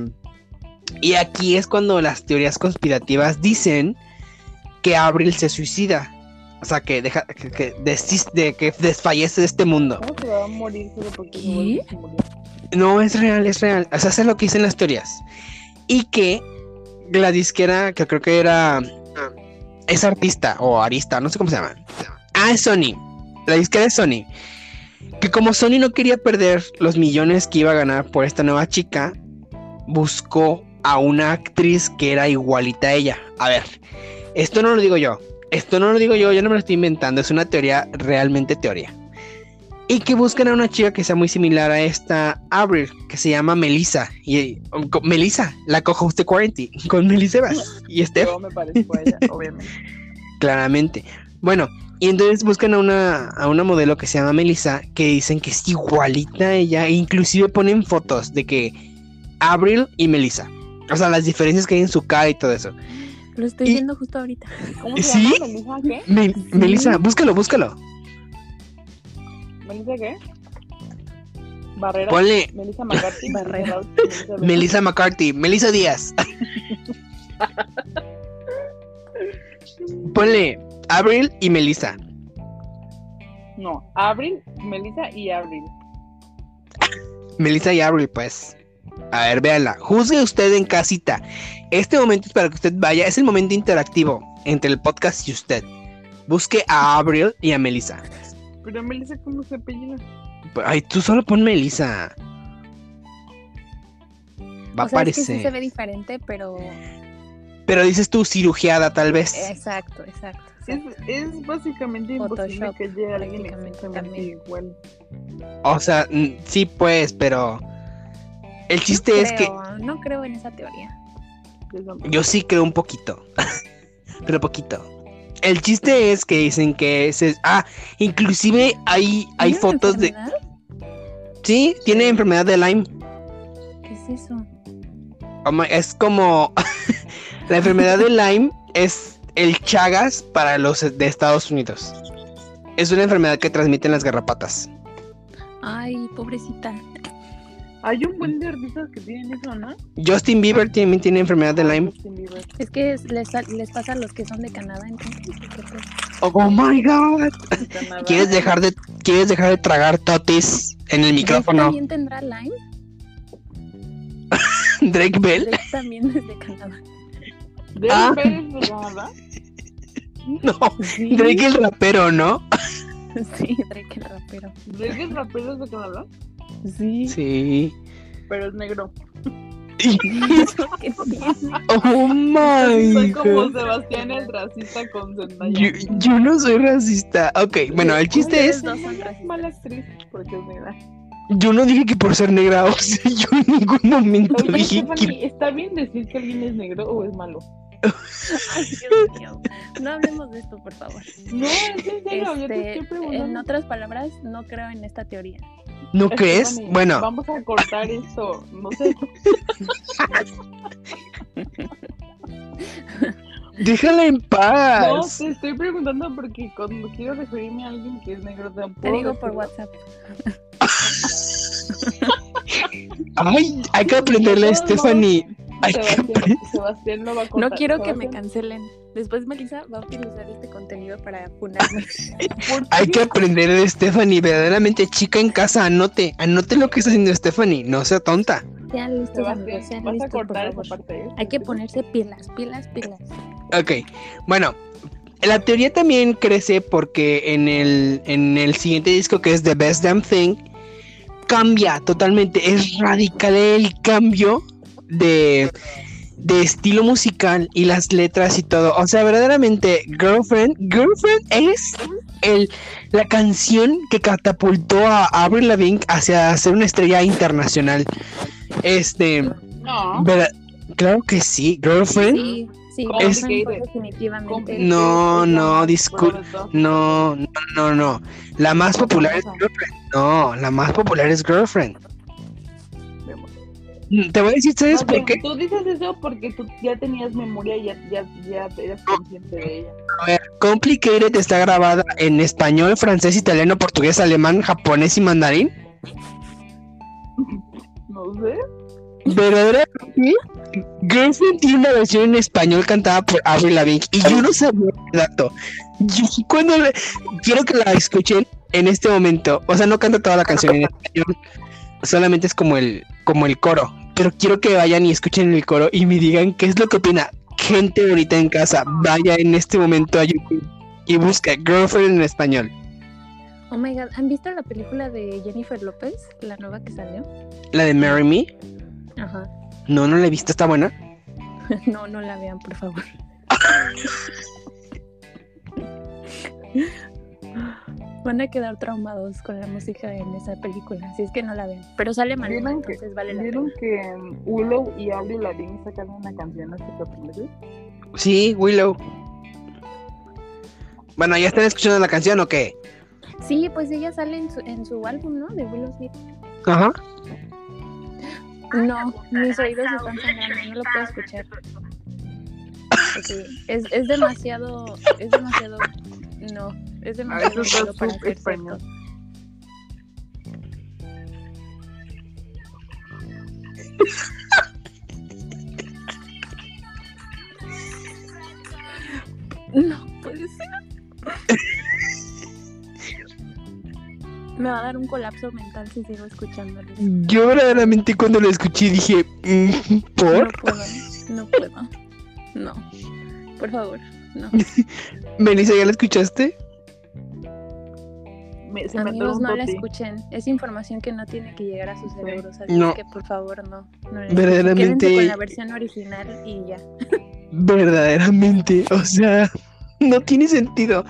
Y 1.02 1.13
aquí 1.13 1.58
es 1.58 1.67
cuando 1.67 2.02
las 2.02 2.26
teorías 2.26 2.58
conspirativas 2.58 3.41
dicen 3.41 3.95
que 4.82 4.95
Avril 4.95 5.34
se 5.34 5.50
suicida. 5.50 6.12
O 6.62 6.65
sea, 6.65 6.80
que 6.80 7.02
deja, 7.02 7.26
que, 7.26 7.50
que 7.50 7.76
desis- 7.84 8.32
de, 8.34 8.54
que 8.54 8.74
desfallece 8.80 9.41
de 9.41 9.45
este 9.45 9.65
mundo. 9.65 10.00
¿Cómo 10.00 10.15
se 10.21 10.28
va 10.28 10.43
a 10.45 10.47
morir 10.47 10.91
solo 10.95 11.10
porque 11.15 11.39
¿Qué? 11.39 11.82
se? 12.71 12.78
No, 12.78 13.02
es 13.02 13.19
real, 13.19 13.45
es 13.47 13.60
real. 13.62 13.88
O 13.91 13.97
sea, 14.00 14.10
es 14.12 14.19
lo 14.26 14.38
que 14.38 14.45
dicen 14.45 14.62
las 14.62 14.76
teorías. 14.76 15.10
Y 15.88 16.04
que 16.06 16.41
la 17.12 17.32
disquera, 17.32 17.93
que 17.93 18.06
creo 18.08 18.21
que 18.21 18.39
era. 18.39 18.78
ah, 18.78 18.82
Es 19.88 20.04
artista 20.04 20.56
o 20.60 20.82
arista, 20.82 21.19
no 21.19 21.30
sé 21.30 21.38
cómo 21.38 21.50
se 21.50 21.56
llama. 21.58 21.76
Ah, 22.34 22.52
es 22.52 22.62
Sony. 22.62 22.95
La 23.47 23.56
disquera 23.56 23.86
es 23.86 23.95
Sony. 23.95 24.24
Que 25.19 25.30
como 25.32 25.54
Sony 25.54 25.80
no 25.80 25.89
quería 25.91 26.17
perder 26.17 26.63
los 26.80 26.95
millones 26.97 27.47
que 27.47 27.60
iba 27.60 27.71
a 27.71 27.76
ganar 27.76 28.06
por 28.06 28.24
esta 28.24 28.43
nueva 28.43 28.67
chica, 28.67 29.13
buscó 29.88 30.63
a 30.84 30.97
una 31.00 31.32
actriz 31.34 31.89
que 31.97 32.12
era 32.12 32.30
igualita 32.30 32.88
a 32.89 32.93
ella. 32.93 33.17
A 33.39 33.50
ver, 33.50 33.63
esto 34.36 34.62
no 34.62 34.76
lo 34.76 34.82
digo 34.82 34.95
yo. 34.97 35.19
Esto 35.52 35.80
no 35.80 35.92
lo 35.94 36.00
digo 36.00 36.16
yo, 36.16 36.32
yo 36.32 36.42
no 36.42 36.50
me 36.50 36.56
lo 36.56 36.60
estoy 36.60 36.76
inventando. 36.76 37.22
Es 37.22 37.30
una 37.32 37.46
teoría, 37.46 37.88
realmente 37.94 38.56
teoría. 38.56 38.94
Y 39.88 40.00
que 40.00 40.16
buscan 40.16 40.48
a 40.48 40.54
una 40.54 40.70
chica 40.70 40.94
que 40.94 41.04
sea 41.04 41.16
muy 41.16 41.28
similar 41.28 41.70
a 41.70 41.82
esta 41.82 42.42
Avril, 42.50 42.90
que 43.10 43.18
se 43.18 43.30
llama 43.30 43.56
Melissa. 43.56 44.10
Y 44.24 44.60
um, 44.74 44.88
co- 44.90 45.02
Melissa, 45.02 45.54
la 45.68 45.82
cojo 45.82 46.06
usted 46.06 46.24
40, 46.26 46.64
con 46.88 47.08
Melissa 47.08 47.40
Evas 47.40 47.84
y 47.90 48.06
Steph, 48.06 48.28
Yo 48.30 48.40
me 48.40 48.50
parezco 48.50 48.96
a 48.98 49.02
ella, 49.02 49.18
obviamente. 49.30 49.66
claramente. 50.40 51.04
Bueno, 51.42 51.68
y 52.00 52.08
entonces 52.10 52.44
buscan 52.44 52.74
a 52.74 52.78
una, 52.80 53.28
a 53.30 53.48
una 53.50 53.64
modelo 53.64 53.98
que 53.98 54.08
se 54.08 54.18
llama 54.20 54.32
Melissa, 54.34 54.82
que 54.96 55.08
dicen 55.08 55.40
que 55.42 55.52
es 55.52 55.68
igualita 55.68 56.46
a 56.46 56.54
ella, 56.54 56.88
e 56.88 56.92
inclusive 56.92 57.50
ponen 57.50 57.84
fotos 57.84 58.34
de 58.34 58.46
que 58.46 58.74
Avril 59.40 59.88
y 59.98 60.08
Melissa. 60.08 60.50
O 60.90 60.96
sea, 60.96 61.10
las 61.10 61.26
diferencias 61.26 61.68
que 61.68 61.76
hay 61.76 61.82
en 61.82 61.88
su 61.90 62.02
cara 62.06 62.30
y 62.30 62.36
todo 62.36 62.54
eso. 62.54 62.72
Lo 63.36 63.46
estoy 63.48 63.70
y- 63.70 63.74
viendo 63.74 63.96
justo 63.96 64.20
ahorita. 64.20 64.48
¿Cómo 64.82 64.98
se 64.98 65.04
¿Sí? 65.04 65.34
llama? 65.34 65.48
¿Melissa 65.48 65.76
qué? 65.84 66.02
Me- 66.08 66.34
Melissa, 66.58 66.98
búscalo, 66.98 67.34
búscalo. 67.34 67.76
¿Melissa 69.67 69.94
qué? 69.98 70.17
Barrera. 71.78 72.10
Ponle 72.12 72.50
Melissa 72.54 72.84
McCarthy. 72.86 73.32
Barrera. 73.34 73.82
Melissa 74.39 74.82
McCarthy, 74.82 75.34
Melissa 75.34 75.72
Díaz. 75.72 76.13
Ponle 80.13 80.60
Avril 80.89 81.32
y 81.39 81.50
Melissa. 81.50 81.96
No, 83.58 83.84
Avril, 83.96 84.41
Melissa 84.63 85.10
y 85.12 85.30
Avril. 85.30 85.63
Melissa 87.38 87.74
y 87.74 87.82
Avril, 87.82 88.08
pues. 88.10 88.58
A 89.12 89.28
ver, 89.28 89.41
véanla. 89.41 89.78
Juzgue 89.80 90.22
usted 90.22 90.54
en 90.54 90.65
casita. 90.65 91.22
Este 91.72 91.98
momento 91.98 92.28
es 92.28 92.34
para 92.34 92.50
que 92.50 92.56
usted 92.56 92.74
vaya. 92.76 93.08
Es 93.08 93.18
el 93.18 93.24
momento 93.24 93.54
interactivo 93.54 94.22
entre 94.46 94.70
el 94.70 94.80
podcast 94.80 95.28
y 95.28 95.32
usted. 95.32 95.64
Busque 96.28 96.64
a 96.68 96.98
Abril 96.98 97.34
y 97.42 97.54
a 97.54 97.58
Melissa. 97.58 98.04
Pero 98.64 98.84
Melissa, 98.84 99.16
¿cómo 99.24 99.42
se 99.44 99.56
apellida? 99.56 99.96
Ay, 100.66 100.82
tú 100.82 101.02
solo 101.02 101.24
pon 101.24 101.44
Melissa. 101.44 102.14
Va 104.78 104.84
a 104.84 104.86
o 104.86 104.90
sea, 104.90 105.02
es 105.02 105.16
que 105.16 105.22
aparecer. 105.22 105.26
sí 105.26 105.42
se 105.42 105.52
ve 105.52 105.60
diferente, 105.60 106.20
pero... 106.20 106.58
Pero 107.66 107.84
dices 107.84 108.10
tú 108.10 108.26
cirugiada, 108.26 108.92
tal 108.94 109.14
vez. 109.14 109.34
Exacto, 109.50 110.04
exacto. 110.04 110.42
Es, 110.68 110.78
exacto. 110.78 111.04
es 111.08 111.46
básicamente 111.46 112.14
imposible 112.14 112.68
Photoshop, 112.68 112.78
que 112.78 112.88
llegue 112.90 113.14
alguien 113.14 113.46
exactamente 113.46 114.02
también. 114.02 114.40
igual. 114.46 114.78
O 115.64 115.80
sea, 115.80 116.08
sí, 116.46 116.66
pues, 116.66 117.14
pero. 117.14 117.60
El 118.68 118.82
chiste 118.82 119.12
no 119.12 119.18
es 119.18 119.32
que 119.32 119.46
creo, 119.46 119.78
No 119.80 120.00
creo 120.02 120.26
en 120.26 120.36
esa 120.36 120.52
teoría. 120.52 121.01
Yo 122.10 122.24
sí 122.24 122.44
creo 122.44 122.64
un 122.64 122.74
poquito. 122.74 123.26
pero 124.26 124.40
poquito. 124.40 124.84
El 125.42 125.62
chiste 125.62 126.12
es 126.12 126.26
que 126.26 126.38
dicen 126.38 126.74
que 126.74 127.12
se. 127.14 127.36
Ah, 127.44 127.66
inclusive 127.98 128.78
hay, 128.86 129.28
hay 129.38 129.54
¿Tiene 129.54 129.70
una 129.70 129.80
fotos 129.80 129.98
de. 129.98 130.14
Sí, 131.44 131.76
tiene 131.86 132.08
enfermedad 132.08 132.46
de 132.46 132.58
Lyme. 132.58 132.84
¿Qué 133.84 133.94
es 133.94 134.22
eso? 134.22 134.46
Es 135.70 135.96
como. 135.96 136.54
la 137.50 137.58
enfermedad 137.58 137.98
de 137.98 138.10
Lyme 138.10 138.52
es 138.76 139.20
el 139.36 139.58
Chagas 139.60 140.22
para 140.22 140.58
los 140.58 140.82
de 140.82 141.06
Estados 141.06 141.50
Unidos. 141.50 141.94
Es 142.78 142.92
una 142.92 143.04
enfermedad 143.04 143.40
que 143.40 143.50
transmiten 143.50 143.92
las 143.92 144.04
garrapatas. 144.04 144.70
Ay, 145.64 146.08
pobrecita. 146.16 146.74
Hay 147.84 148.04
un 148.06 148.17
buen 148.20 148.39
de 148.39 148.48
artistas 148.48 148.89
que 148.94 149.02
tienen 149.02 149.34
eso, 149.34 149.56
¿no? 149.56 149.70
Justin 150.06 150.41
Bieber 150.41 150.72
también 150.72 151.02
tiene 151.02 151.20
enfermedad 151.20 151.56
de 151.56 151.63
Lyme. 151.63 151.91
Justin 151.91 152.15
Bieber. 152.15 152.46
Es 152.60 152.70
que 152.70 152.94
es- 152.94 153.04
les, 153.12 153.30
les 153.50 153.72
pasa 153.72 153.94
a 153.94 153.96
los 153.96 154.13
que 154.13 154.24
son 154.26 154.41
de 154.41 154.52
Canadá, 154.52 154.86
entonces. 154.88 155.28
¿o 155.28 155.32
qué 155.50 155.63
pues? 155.63 155.84
Oh 156.22 156.50
my 156.52 156.82
god. 156.84 157.30
Canadá. 157.70 158.04
¿Quieres 158.06 158.30
dejar 158.30 158.62
de 158.62 158.74
quieres 159.04 159.30
dejar 159.30 159.50
de 159.50 159.58
tragar 159.58 159.98
totis 159.98 160.78
en 160.89 161.02
el 161.04 161.08
¿Drake 161.10 161.13
micrófono? 161.15 161.63
también 161.63 161.88
tendrá 161.88 162.22
Lyme? 162.22 162.56
Drake 164.82 165.20
Bell. 165.20 165.46
Drake 165.46 165.63
también 165.72 166.08
es 166.08 166.13
de 166.28 166.38
Canadá. 166.38 166.80
¿De 167.76 167.88
Ah. 167.91 168.12
Pérez 168.15 168.54
de 168.54 168.60
Canadá? 168.70 169.10
No, 170.44 170.54
Sí, 170.84 171.15
Drake 171.15 171.48
el 171.48 171.56
rapero, 171.56 172.12
¿no? 172.12 172.48
sí, 173.38 173.58
Drake 173.70 173.88
el 173.96 174.04
rapero. 174.04 174.54
¿Drake 174.67 175.04
es 175.04 175.10
rapero 175.13 175.56
de 175.56 175.67
Canadá? 175.70 176.06
Sí. 176.78 177.08
Sí. 177.08 177.74
Pero 178.30 178.47
es 178.47 178.54
negro. 178.54 178.91
Oh 181.84 182.08
my 182.08 182.93
Soy 182.93 183.12
como 183.12 183.34
god. 183.34 183.54
Sebastián 183.54 184.12
el 184.12 184.28
racista 184.32 184.88
con 184.91 185.15
Zendaya. 185.15 185.52
Yo, 185.60 185.69
yo 185.97 186.19
no 186.19 186.39
soy 186.39 186.58
racista. 186.58 187.32
Ok, 187.41 187.58
bueno, 187.76 187.95
el 187.95 188.08
chiste 188.10 188.45
es, 188.47 188.63
mala 189.26 189.47
actriz 189.47 189.86
porque 190.12 190.36
es 190.36 190.45
negra. 190.45 190.76
yo 191.32 191.54
no 191.54 191.65
dije 191.65 191.86
que 191.86 191.95
por 191.95 192.13
ser 192.15 192.32
negra, 192.32 192.65
o 192.65 192.71
sea, 192.74 193.10
yo 193.12 193.28
en 193.32 193.45
ningún 193.60 193.80
momento 193.84 194.36
Oye, 194.43 194.58
dije 194.58 194.86
que 194.95 195.26
¿está 195.26 195.50
bien 195.52 195.74
decir 195.76 196.08
que 196.08 196.17
alguien 196.19 196.43
es 196.43 196.54
negro 196.56 196.86
o 196.86 197.04
es 197.04 197.13
malo? 197.15 197.39
Ay, 197.84 198.63
Dios 198.65 199.19
mío. 199.19 199.41
No 199.82 199.89
hablemos 199.93 200.30
de 200.30 200.39
esto, 200.39 200.58
por 200.58 200.74
favor. 200.74 201.02
No, 201.34 201.47
es 201.47 201.88
en 201.88 202.04
serio, 202.04 202.36
yo 202.36 202.47
te 202.47 202.54
Este, 202.56 202.71
estoy 202.74 202.88
preguntando. 202.88 203.26
en 203.26 203.38
otras 203.38 203.65
palabras, 203.65 204.10
no 204.24 204.43
creo 204.43 204.69
en 204.69 204.84
esta 204.84 205.04
teoría. 205.06 205.39
¿No 205.94 206.10
crees? 206.10 206.60
Bueno, 206.72 207.00
Vamos 207.02 207.28
a 207.30 207.41
cortar 207.44 207.89
esto. 207.89 208.44
No 208.52 208.70
sé. 208.72 208.96
déjala 213.58 214.06
en 214.06 214.15
No, 214.15 214.22
paz. 214.30 215.17
te 215.17 215.28
estoy 215.30 215.54
preguntando 215.56 216.13
porque 216.15 216.52
cuando 216.56 216.88
quiero 216.89 217.15
referirme 217.15 217.65
a 217.65 217.70
alguien 217.70 218.00
que 218.02 218.13
es 218.13 218.24
negro, 218.24 218.52
te 218.52 218.62
Te 218.82 218.91
digo 218.91 219.13
por 219.15 219.32
WhatsApp. 219.32 219.70
Ay, 223.15 223.62
hay 223.74 223.86
que 223.86 223.96
aprenderle 223.96 224.50
a 224.50 224.56
Stephanie. 224.56 225.26
Sebastián, 226.52 227.06
lo 227.06 227.15
va 227.15 227.24
a 227.24 227.30
cortar. 227.30 227.50
No 227.50 227.56
quiero 227.56 227.82
que 227.82 227.93
me 227.93 228.10
cancelen. 228.10 228.62
Después 228.93 229.26
Melissa 229.26 229.63
va 229.74 229.78
a 229.80 229.82
utilizar 229.82 230.30
este 230.30 230.50
contenido 230.50 230.97
para 230.97 231.30
funarme. 231.39 231.86
¿por 232.50 232.67
Hay 232.71 232.88
que 232.88 233.04
aprender 233.04 233.50
de 233.50 233.67
Stephanie, 233.67 234.19
verdaderamente 234.19 234.86
chica 234.88 235.19
en 235.19 235.30
casa, 235.30 235.65
anote, 235.65 236.13
anote 236.17 236.58
lo 236.58 236.69
que 236.69 236.80
está 236.82 236.89
haciendo 236.89 237.13
Stephanie, 237.15 237.63
no 237.63 237.86
sea 237.86 238.02
tonta. 238.02 238.43
Sean 238.71 239.00
listos, 239.00 239.28
amigos, 239.28 239.65
Sebastián, 239.65 239.67
sean 239.67 239.84
vas 239.84 239.91
a 239.91 239.93
listos, 239.93 240.12
por 240.12 240.28
cortar 240.28 240.47
esa 240.47 240.56
favor. 240.56 240.67
parte. 240.67 240.95
¿eh? 240.97 241.08
Hay 241.17 241.28
que 241.28 241.39
ponerse 241.39 241.84
pilas, 241.84 242.28
pilas, 242.36 242.67
pilas. 242.69 243.00
Ok, 243.54 243.88
bueno, 244.28 244.54
la 245.21 245.39
teoría 245.39 245.71
también 245.71 246.13
crece 246.13 246.62
porque 246.62 247.34
en 247.34 247.47
el, 247.47 248.02
en 248.06 248.38
el 248.38 248.56
siguiente 248.56 248.89
disco 248.89 249.21
que 249.21 249.34
es 249.34 249.43
The 249.43 249.56
Best 249.56 249.84
Damn 249.84 250.02
Thing, 250.02 250.36
cambia 251.28 251.80
totalmente, 251.86 252.54
es 252.54 252.78
radical 252.80 253.36
el 253.36 253.74
cambio 253.84 254.43
de, 254.92 255.52
de 256.18 256.42
estilo 256.42 256.84
musical 256.84 257.50
y 257.54 257.66
las 257.66 257.92
letras 257.92 258.38
y 258.38 258.44
todo. 258.44 258.76
O 258.76 258.86
sea, 258.88 259.04
verdaderamente, 259.04 259.84
Girlfriend, 260.00 260.58
Girlfriend 260.72 261.26
es 261.32 261.74
el, 262.22 262.50
la 262.92 263.06
canción 263.08 263.80
que 263.90 264.00
catapultó 264.00 264.86
a 264.86 265.06
Avril 265.06 265.48
Lavigne 265.48 265.80
hacia 265.88 266.36
ser 266.38 266.54
una 266.54 266.66
estrella 266.66 267.02
internacional. 267.04 267.86
Este, 268.64 269.24
No. 269.62 270.04
vera- 270.04 270.30
claro 270.76 271.02
que 271.02 271.22
sí, 271.22 271.60
Girlfriend. 271.64 272.18
Sí, 272.18 272.48
sí, 272.76 272.86
Es- 273.00 273.22
definitivamente. 273.24 274.58
No, 274.60 275.26
no, 275.26 275.64
discul- 275.66 276.14
disculpa. 276.22 276.50
No, 276.54 277.16
no, 277.16 277.28
no, 277.56 277.76
no. 277.76 278.02
La 278.38 278.54
más 278.54 278.78
popular 278.78 279.16
es 279.18 279.24
Girlfriend. 279.24 279.74
No, 279.94 280.36
la 280.36 280.52
más 280.52 280.72
popular 280.74 281.08
es 281.08 281.24
Girlfriend. 281.26 281.78
Mm, 283.92 284.10
Te 284.12 284.22
voy 284.22 284.32
a 284.32 284.36
decir, 284.36 284.54
¿sabes 284.58 284.84
por 284.86 285.04
qué? 285.06 285.20
Tú 285.22 285.36
dices 285.36 285.62
eso 285.68 285.96
porque 286.02 286.32
tú 286.32 286.46
ya 286.64 286.76
tenías 286.78 287.14
memoria 287.14 287.58
y 287.58 287.66
ya, 287.66 287.76
ya, 287.92 288.06
ya 288.30 288.48
eras 288.64 288.82
consciente 288.84 289.36
de 289.36 289.60
ella. 289.60 289.70
A 290.02 290.06
ver, 290.08 290.22
Complicated 290.40 291.14
está 291.16 291.40
grabada 291.40 291.84
en 291.98 292.20
español, 292.22 292.78
francés, 292.78 293.18
italiano, 293.18 293.58
portugués, 293.58 294.00
alemán, 294.00 294.42
japonés 294.42 294.98
y 294.98 295.02
mandarín. 295.02 295.52
No 297.90 298.14
sé. 298.14 298.36
Verdaderamente, 299.04 300.14
Girlfriend 300.90 301.40
tiene 301.42 301.58
una 301.58 301.74
versión 301.74 302.04
en 302.06 302.16
español 302.16 302.66
cantada 302.66 303.02
por 303.02 303.20
Avril 303.26 303.56
Lavigne 303.56 303.86
y 303.92 304.00
yo 304.02 304.22
no 304.22 304.32
sabía 304.32 304.70
el 304.94 305.00
dato. 305.00 305.34
Yo 305.80 306.06
cuando 306.30 306.58
le- 306.58 306.72
quiero 307.24 307.44
que 307.44 307.56
la 307.56 307.74
escuchen 307.74 308.26
en 308.54 308.68
este 308.70 308.88
momento, 308.88 309.42
o 309.48 309.58
sea, 309.58 309.66
no 309.68 309.78
canta 309.78 310.00
toda 310.00 310.16
la 310.18 310.24
canción 310.24 310.56
en 310.56 310.64
español, 310.64 311.18
solamente 311.84 312.28
es 312.28 312.34
como 312.34 312.56
el 312.58 312.84
como 313.04 313.26
el 313.26 313.38
coro, 313.40 313.70
pero 313.96 314.12
quiero 314.12 314.40
que 314.40 314.56
vayan 314.56 314.86
y 314.86 314.92
escuchen 314.92 315.34
el 315.34 315.46
coro 315.46 315.70
y 315.72 315.86
me 315.86 315.96
digan 316.00 316.34
qué 316.34 316.48
es 316.48 316.60
lo 316.60 316.68
que 316.68 316.78
opina 316.78 317.10
gente 317.38 317.90
ahorita 317.90 318.18
en 318.18 318.30
casa. 318.30 318.64
Vaya 318.66 319.16
en 319.16 319.36
este 319.36 319.58
momento 319.58 320.00
a 320.00 320.04
YouTube 320.04 320.44
y 320.86 320.98
busca 320.98 321.32
Girlfriend 321.34 321.98
en 321.98 322.02
español. 322.02 322.52
Oh 323.52 323.58
my 323.58 323.74
god, 323.74 323.90
¿han 323.96 324.08
visto 324.08 324.32
la 324.32 324.44
película 324.44 324.90
de 324.90 325.22
Jennifer 325.26 325.62
López? 325.62 325.94
La 326.22 326.38
nueva 326.38 326.64
que 326.64 326.72
salió. 326.72 327.04
La 327.52 327.66
de 327.66 327.74
Marry 327.74 328.04
Me, 328.04 328.26
Ajá. 328.98 329.24
no, 329.68 329.88
no 329.88 329.98
la 329.98 330.08
he 330.08 330.10
visto, 330.10 330.32
está 330.32 330.46
buena. 330.46 330.72
No, 331.66 331.86
no 331.86 332.00
la 332.00 332.18
vean, 332.18 332.40
por 332.40 332.56
favor. 332.56 332.82
Van 338.04 338.20
a 338.20 338.28
quedar 338.28 338.58
traumados 338.58 339.22
con 339.22 339.40
la 339.40 339.46
música 339.48 339.94
en 339.94 340.16
esa 340.16 340.36
película, 340.38 340.88
así 340.92 341.04
es 341.04 341.12
que 341.12 341.22
no 341.22 341.36
la 341.36 341.46
vean. 341.46 341.62
Pero 341.78 341.94
sale 341.94 342.18
mal, 342.18 342.30
¿Vieron 342.32 342.62
que- 342.64 342.74
entonces 342.74 342.96
vale 342.96 343.14
la 343.14 343.22
¿Vieron 343.24 343.52
pena. 343.60 343.60
que 343.60 343.95
Willow 344.26 344.74
y 344.78 344.89
Avril 344.91 345.22
Lavigne 345.22 345.60
sacaron 345.64 345.95
una 345.95 346.14
canción 346.16 346.54
hace 346.54 346.64
cuatro 346.78 346.99
meses? 347.04 347.30
Sí, 347.95 348.36
Willow. 348.38 348.76
Bueno, 350.97 351.18
¿ya 351.18 351.28
están 351.28 351.43
escuchando 351.45 351.80
la 351.80 351.88
canción 351.88 352.20
o 352.20 352.28
qué? 352.28 352.56
Sí, 353.28 353.49
pues 353.54 353.70
ella 353.72 353.91
sale 353.91 354.18
en 354.18 354.32
su, 354.32 354.39
en 354.41 354.66
su 354.66 354.86
álbum, 354.86 355.20
¿no? 355.20 355.28
De 355.28 355.43
Willow 355.45 355.72
Smith. 355.78 355.91
Ajá. 356.47 356.74
No, 358.54 358.93
mis 359.12 359.38
oídos 359.39 359.66
están 359.78 359.97
sangrando, 359.97 360.49
no 360.49 360.56
lo 360.56 360.64
puedo 360.74 360.86
escuchar. 360.86 361.26
Sí, 363.04 363.16
es, 363.47 363.64
es 363.72 363.88
demasiado, 363.88 364.76
es 364.99 365.10
demasiado, 365.12 365.58
no, 366.34 366.49
es 366.82 366.98
demasiado 366.98 367.44
malo 367.44 367.74
para 367.76 367.94
ser 367.94 368.08
español. 368.10 368.58
No 379.54 379.86
puede 380.02 380.28
ser. 380.28 380.48
Me 384.38 384.50
va 384.50 384.60
a 384.60 384.64
dar 384.64 384.78
un 384.78 384.88
colapso 384.88 385.32
mental 385.32 385.68
si 385.72 385.84
sigo 385.84 386.06
escuchándolo. 386.06 386.68
Yo 386.78 387.28
verdaderamente 387.28 387.94
cuando 387.96 388.20
lo 388.20 388.30
escuché 388.30 388.72
dije, 388.72 389.06
mm, 389.24 389.76
No 389.76 389.82
¿por? 389.96 390.42
puedo, 390.42 390.64
no 391.10 391.28
puedo. 391.28 391.70
No. 392.34 392.54
Por 393.40 393.52
favor, 393.52 393.80
no. 394.16 394.32
Melissa, 395.20 395.54
¿ya 395.56 395.66
la 395.66 395.72
escuchaste? 395.72 396.38
Me, 398.52 398.68
se 398.68 398.76
me 398.78 398.89
atoró 398.89 398.89
Amigos, 399.12 399.20
no 399.22 399.36
la 399.36 399.43
escuchen. 399.45 400.04
Es 400.12 400.28
información 400.28 400.82
que 400.82 400.91
no 400.91 401.06
tiene 401.06 401.34
que 401.36 401.45
llegar 401.45 401.70
a 401.70 401.80
sus 401.80 401.93
cerebros. 401.93 402.39
Así 402.39 402.54
No. 402.54 402.74
que 402.74 402.84
por 402.86 403.06
favor, 403.06 403.47
no. 403.47 403.68
no. 403.91 403.99
Verdaderamente- 404.14 404.88
Quédense 404.88 404.95
con 404.95 405.08
la 405.08 405.16
versión 405.18 405.52
original 405.52 406.08
y 406.26 406.43
ya. 406.47 406.58
Verdaderamente, 407.32 408.66
o 408.72 408.80
sea, 408.84 409.30
no 409.80 410.02
tiene 410.02 410.28
sentido. 410.28 410.84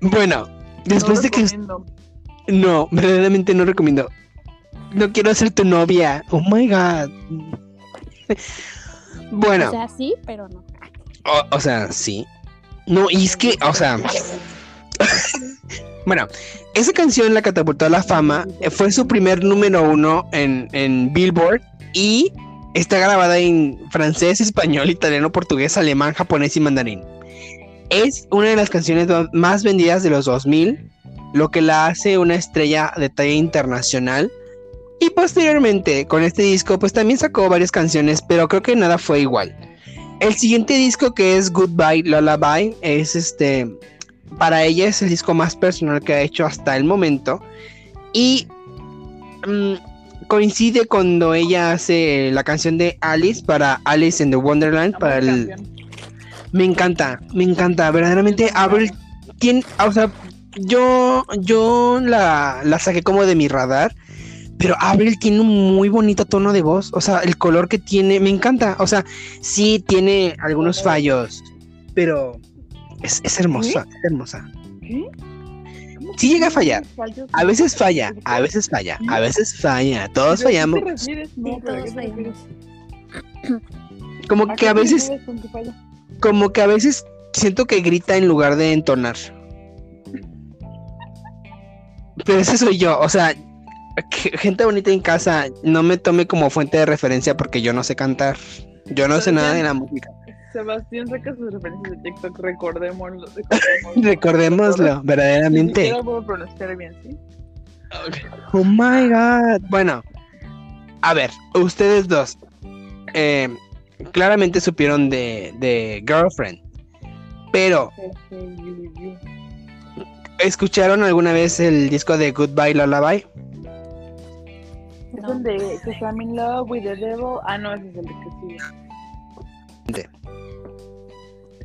Bueno, 0.00 0.46
después 0.86 1.18
No 1.18 1.22
de 1.22 1.30
que... 1.30 2.52
No, 2.52 2.88
verdaderamente 2.90 3.54
no 3.54 3.64
recomiendo. 3.64 4.08
No 4.94 5.12
quiero 5.12 5.34
ser 5.34 5.50
tu 5.50 5.64
novia. 5.64 6.24
Oh 6.30 6.40
my 6.40 6.68
god. 6.68 7.10
Bueno, 9.30 9.68
O 9.68 9.70
sea, 9.70 9.88
sí, 9.88 10.14
pero 10.26 10.48
no. 10.48 10.64
o, 11.26 11.56
o 11.56 11.60
sea, 11.60 11.92
sí. 11.92 12.26
No, 12.86 13.06
y 13.10 13.24
es 13.24 13.36
que, 13.36 13.56
o 13.62 13.74
sea. 13.74 13.98
bueno, 16.06 16.26
esa 16.74 16.92
canción 16.92 17.34
la 17.34 17.42
catapultó 17.42 17.86
a 17.86 17.90
la 17.90 18.02
fama. 18.02 18.46
Fue 18.70 18.90
su 18.92 19.06
primer 19.06 19.44
número 19.44 19.82
uno 19.82 20.28
en, 20.32 20.68
en 20.72 21.12
Billboard. 21.12 21.62
Y 21.92 22.32
está 22.74 22.98
grabada 22.98 23.38
en 23.38 23.78
francés, 23.90 24.40
español, 24.40 24.90
italiano, 24.90 25.32
portugués, 25.32 25.76
alemán, 25.76 26.14
japonés 26.14 26.56
y 26.56 26.60
mandarín. 26.60 27.02
Es 27.90 28.28
una 28.30 28.50
de 28.50 28.56
las 28.56 28.70
canciones 28.70 29.08
más 29.32 29.64
vendidas 29.64 30.02
de 30.02 30.10
los 30.10 30.24
2000, 30.26 30.90
lo 31.34 31.50
que 31.50 31.60
la 31.60 31.86
hace 31.86 32.18
una 32.18 32.36
estrella 32.36 32.92
de 32.96 33.08
talla 33.08 33.32
internacional. 33.32 34.30
Y 35.00 35.10
posteriormente, 35.10 36.06
con 36.06 36.22
este 36.22 36.42
disco, 36.42 36.78
pues 36.78 36.92
también 36.92 37.18
sacó 37.18 37.48
varias 37.48 37.72
canciones, 37.72 38.22
pero 38.22 38.48
creo 38.48 38.62
que 38.62 38.76
nada 38.76 38.98
fue 38.98 39.20
igual. 39.20 39.56
El 40.20 40.34
siguiente 40.34 40.74
disco 40.74 41.14
que 41.14 41.36
es 41.36 41.50
Goodbye 41.50 42.02
Lullaby 42.04 42.76
es 42.82 43.16
este 43.16 43.68
para 44.38 44.62
ella 44.62 44.86
es 44.86 45.02
el 45.02 45.08
disco 45.08 45.34
más 45.34 45.56
personal 45.56 46.00
que 46.00 46.14
ha 46.14 46.20
hecho 46.20 46.46
hasta 46.46 46.76
el 46.76 46.84
momento. 46.84 47.42
Y 48.12 48.46
mm, 49.46 50.26
coincide 50.28 50.86
cuando 50.86 51.34
ella 51.34 51.72
hace 51.72 52.30
la 52.32 52.44
canción 52.44 52.78
de 52.78 52.96
Alice 53.00 53.42
para 53.42 53.80
Alice 53.84 54.22
in 54.22 54.30
the 54.30 54.36
Wonderland 54.36 54.96
para 54.98 55.18
el 55.18 55.54
me 56.52 56.64
encanta, 56.64 57.20
me 57.32 57.44
encanta, 57.44 57.90
verdaderamente 57.90 58.50
Avril 58.54 58.90
tiene, 59.38 59.64
o 59.86 59.92
sea, 59.92 60.10
yo 60.56 61.24
yo 61.38 62.00
la, 62.02 62.60
la 62.64 62.78
saqué 62.78 63.02
como 63.02 63.24
de 63.24 63.36
mi 63.36 63.46
radar, 63.46 63.94
pero 64.60 64.76
Avril 64.78 65.18
tiene 65.18 65.40
un 65.40 65.74
muy 65.74 65.88
bonito 65.88 66.26
tono 66.26 66.52
de 66.52 66.60
voz, 66.60 66.90
o 66.92 67.00
sea, 67.00 67.20
el 67.20 67.38
color 67.38 67.66
que 67.66 67.78
tiene, 67.78 68.20
me 68.20 68.28
encanta, 68.28 68.76
o 68.78 68.86
sea, 68.86 69.06
sí 69.40 69.82
tiene 69.88 70.36
algunos 70.38 70.82
fallos, 70.82 71.42
pero 71.94 72.38
es, 73.02 73.22
es 73.24 73.40
hermosa, 73.40 73.86
es 73.88 74.04
hermosa. 74.04 74.46
¿Qué? 74.82 75.08
¿Cómo 75.96 76.12
Sí 76.18 76.28
llega 76.28 76.48
a 76.48 76.50
fallar. 76.50 76.84
A 77.32 77.44
veces 77.44 77.74
falla, 77.74 78.12
a 78.24 78.40
veces 78.40 78.68
falla, 78.68 78.98
a 79.08 79.20
veces 79.20 79.58
falla, 79.58 80.10
todos 80.12 80.42
¿Pero 80.42 80.50
a 80.50 80.52
qué 80.66 80.70
fallamos, 81.94 82.36
como 84.28 84.44
¿A 84.44 84.56
que 84.56 84.68
a 84.68 84.74
veces, 84.74 85.10
como 86.20 86.50
que 86.50 86.60
a 86.60 86.66
veces 86.66 87.06
siento 87.32 87.64
que 87.64 87.80
grita 87.80 88.18
en 88.18 88.28
lugar 88.28 88.56
de 88.56 88.74
entonar. 88.74 89.16
Pero 92.26 92.40
ese 92.40 92.58
soy 92.58 92.76
yo, 92.76 93.00
o 93.00 93.08
sea, 93.08 93.34
que- 94.08 94.36
gente 94.38 94.64
bonita 94.64 94.90
en 94.90 95.00
casa, 95.00 95.46
no 95.62 95.82
me 95.82 95.96
tome 95.96 96.26
como 96.26 96.50
fuente 96.50 96.78
de 96.78 96.86
referencia 96.86 97.36
porque 97.36 97.62
yo 97.62 97.72
no 97.72 97.82
sé 97.84 97.96
cantar. 97.96 98.36
Yo 98.86 99.06
no 99.08 99.20
sé 99.20 99.32
nada 99.32 99.54
de 99.54 99.62
la 99.62 99.74
música. 99.74 100.10
Sebastián 100.52 101.06
saca 101.06 101.34
sus 101.36 101.52
referencias 101.52 101.96
de 101.96 102.10
TikTok, 102.10 102.38
recordémoslo. 102.40 103.26
recordémoslo. 103.36 104.02
Recordémoslo, 104.02 105.02
verdaderamente. 105.04 105.80
siquiera 105.82 106.02
puedo 106.02 106.26
pronunciar 106.26 106.76
bien, 106.76 106.92
¿sí? 107.02 107.16
Oh 108.52 108.64
my 108.64 109.08
god. 109.08 109.60
Bueno, 109.68 110.02
a 111.02 111.14
ver, 111.14 111.30
ustedes 111.54 112.08
dos. 112.08 112.36
eh, 113.14 113.48
claramente 114.12 114.60
supieron 114.60 115.08
de, 115.10 115.52
de 115.58 116.02
Girlfriend. 116.06 116.58
Pero. 117.52 117.90
¿escucharon 120.38 121.02
alguna 121.04 121.32
vez 121.32 121.60
el 121.60 121.90
disco 121.90 122.16
de 122.16 122.32
Goodbye 122.32 122.74
Lullaby? 122.74 123.26
Es 125.20 125.26
No. 125.26 125.32
el 125.32 125.42
de 125.42 125.78
que 125.84 125.90
I'm 126.00 126.20
in 126.20 126.34
love 126.34 126.70
with 126.70 126.82
the 126.82 126.96
devil. 126.96 127.38
Ah, 127.44 127.58
no, 127.58 127.74
ese 127.74 127.88
es 127.90 127.96
el 127.96 128.04
de 128.04 128.08
que 128.08 128.30
sigue. 128.40 128.58
De- 129.86 130.08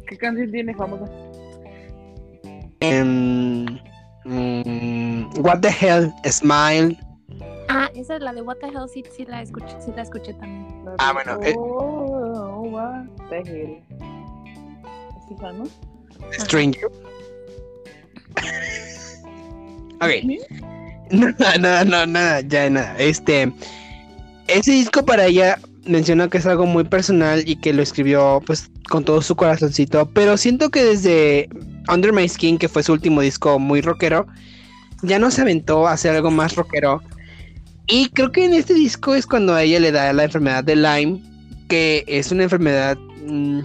¿Qué 0.07 0.17
canción 0.17 0.51
tiene 0.51 0.73
famosa? 0.75 1.05
Em, 2.81 3.65
mm, 4.25 5.39
what 5.41 5.59
the 5.61 5.69
hell, 5.69 6.13
Smile. 6.29 6.97
Ah, 7.69 7.89
esa 7.95 8.15
es 8.17 8.21
la 8.21 8.33
de 8.33 8.41
What 8.41 8.57
the 8.57 8.67
Hell, 8.67 8.87
sí, 8.93 9.03
sí 9.15 9.25
la 9.25 9.41
escuché, 9.41 9.75
sí 9.81 9.91
la 9.95 10.03
escuché 10.03 10.33
también. 10.35 10.85
La 10.85 10.95
Ah, 10.99 11.13
bueno, 11.13 11.39
eh. 11.43 11.55
Oh, 11.57 12.61
what 12.69 13.05
the 13.29 13.37
hell. 13.39 13.81
¿Es 15.17 15.31
esa, 15.37 15.51
no? 15.53 15.63
Stranger. 16.33 16.85
Ok. 20.01 20.09
¿Sí? 20.21 20.39
Nada, 21.11 21.57
nada, 21.59 21.85
no, 21.85 22.05
nada, 22.05 22.41
ya 22.41 22.69
nada. 22.69 22.95
Este, 22.97 23.51
ese 24.47 24.71
disco 24.71 25.05
para 25.05 25.25
ella 25.25 25.59
mencionó 25.85 26.29
que 26.29 26.37
es 26.37 26.45
algo 26.45 26.65
muy 26.65 26.83
personal 26.83 27.43
y 27.47 27.55
que 27.57 27.73
lo 27.73 27.81
escribió 27.81 28.41
pues 28.45 28.69
con 28.89 29.03
todo 29.03 29.21
su 29.21 29.35
corazoncito, 29.35 30.09
pero 30.13 30.37
siento 30.37 30.69
que 30.69 30.83
desde 30.83 31.49
Under 31.91 32.13
My 32.13 32.27
Skin, 32.27 32.57
que 32.57 32.69
fue 32.69 32.83
su 32.83 32.93
último 32.93 33.21
disco 33.21 33.59
muy 33.59 33.81
rockero, 33.81 34.27
ya 35.01 35.19
no 35.19 35.31
se 35.31 35.41
aventó 35.41 35.87
a 35.87 35.93
hacer 35.93 36.15
algo 36.15 36.31
más 36.31 36.55
rockero. 36.55 37.01
Y 37.87 38.09
creo 38.09 38.31
que 38.31 38.45
en 38.45 38.53
este 38.53 38.73
disco 38.73 39.13
es 39.13 39.27
cuando 39.27 39.53
a 39.53 39.63
ella 39.63 39.79
le 39.79 39.91
da 39.91 40.11
la 40.11 40.23
enfermedad 40.23 40.63
de 40.63 40.75
Lyme, 40.75 41.21
que 41.67 42.03
es 42.07 42.31
una 42.31 42.43
enfermedad 42.43 42.97
mm, 43.27 43.59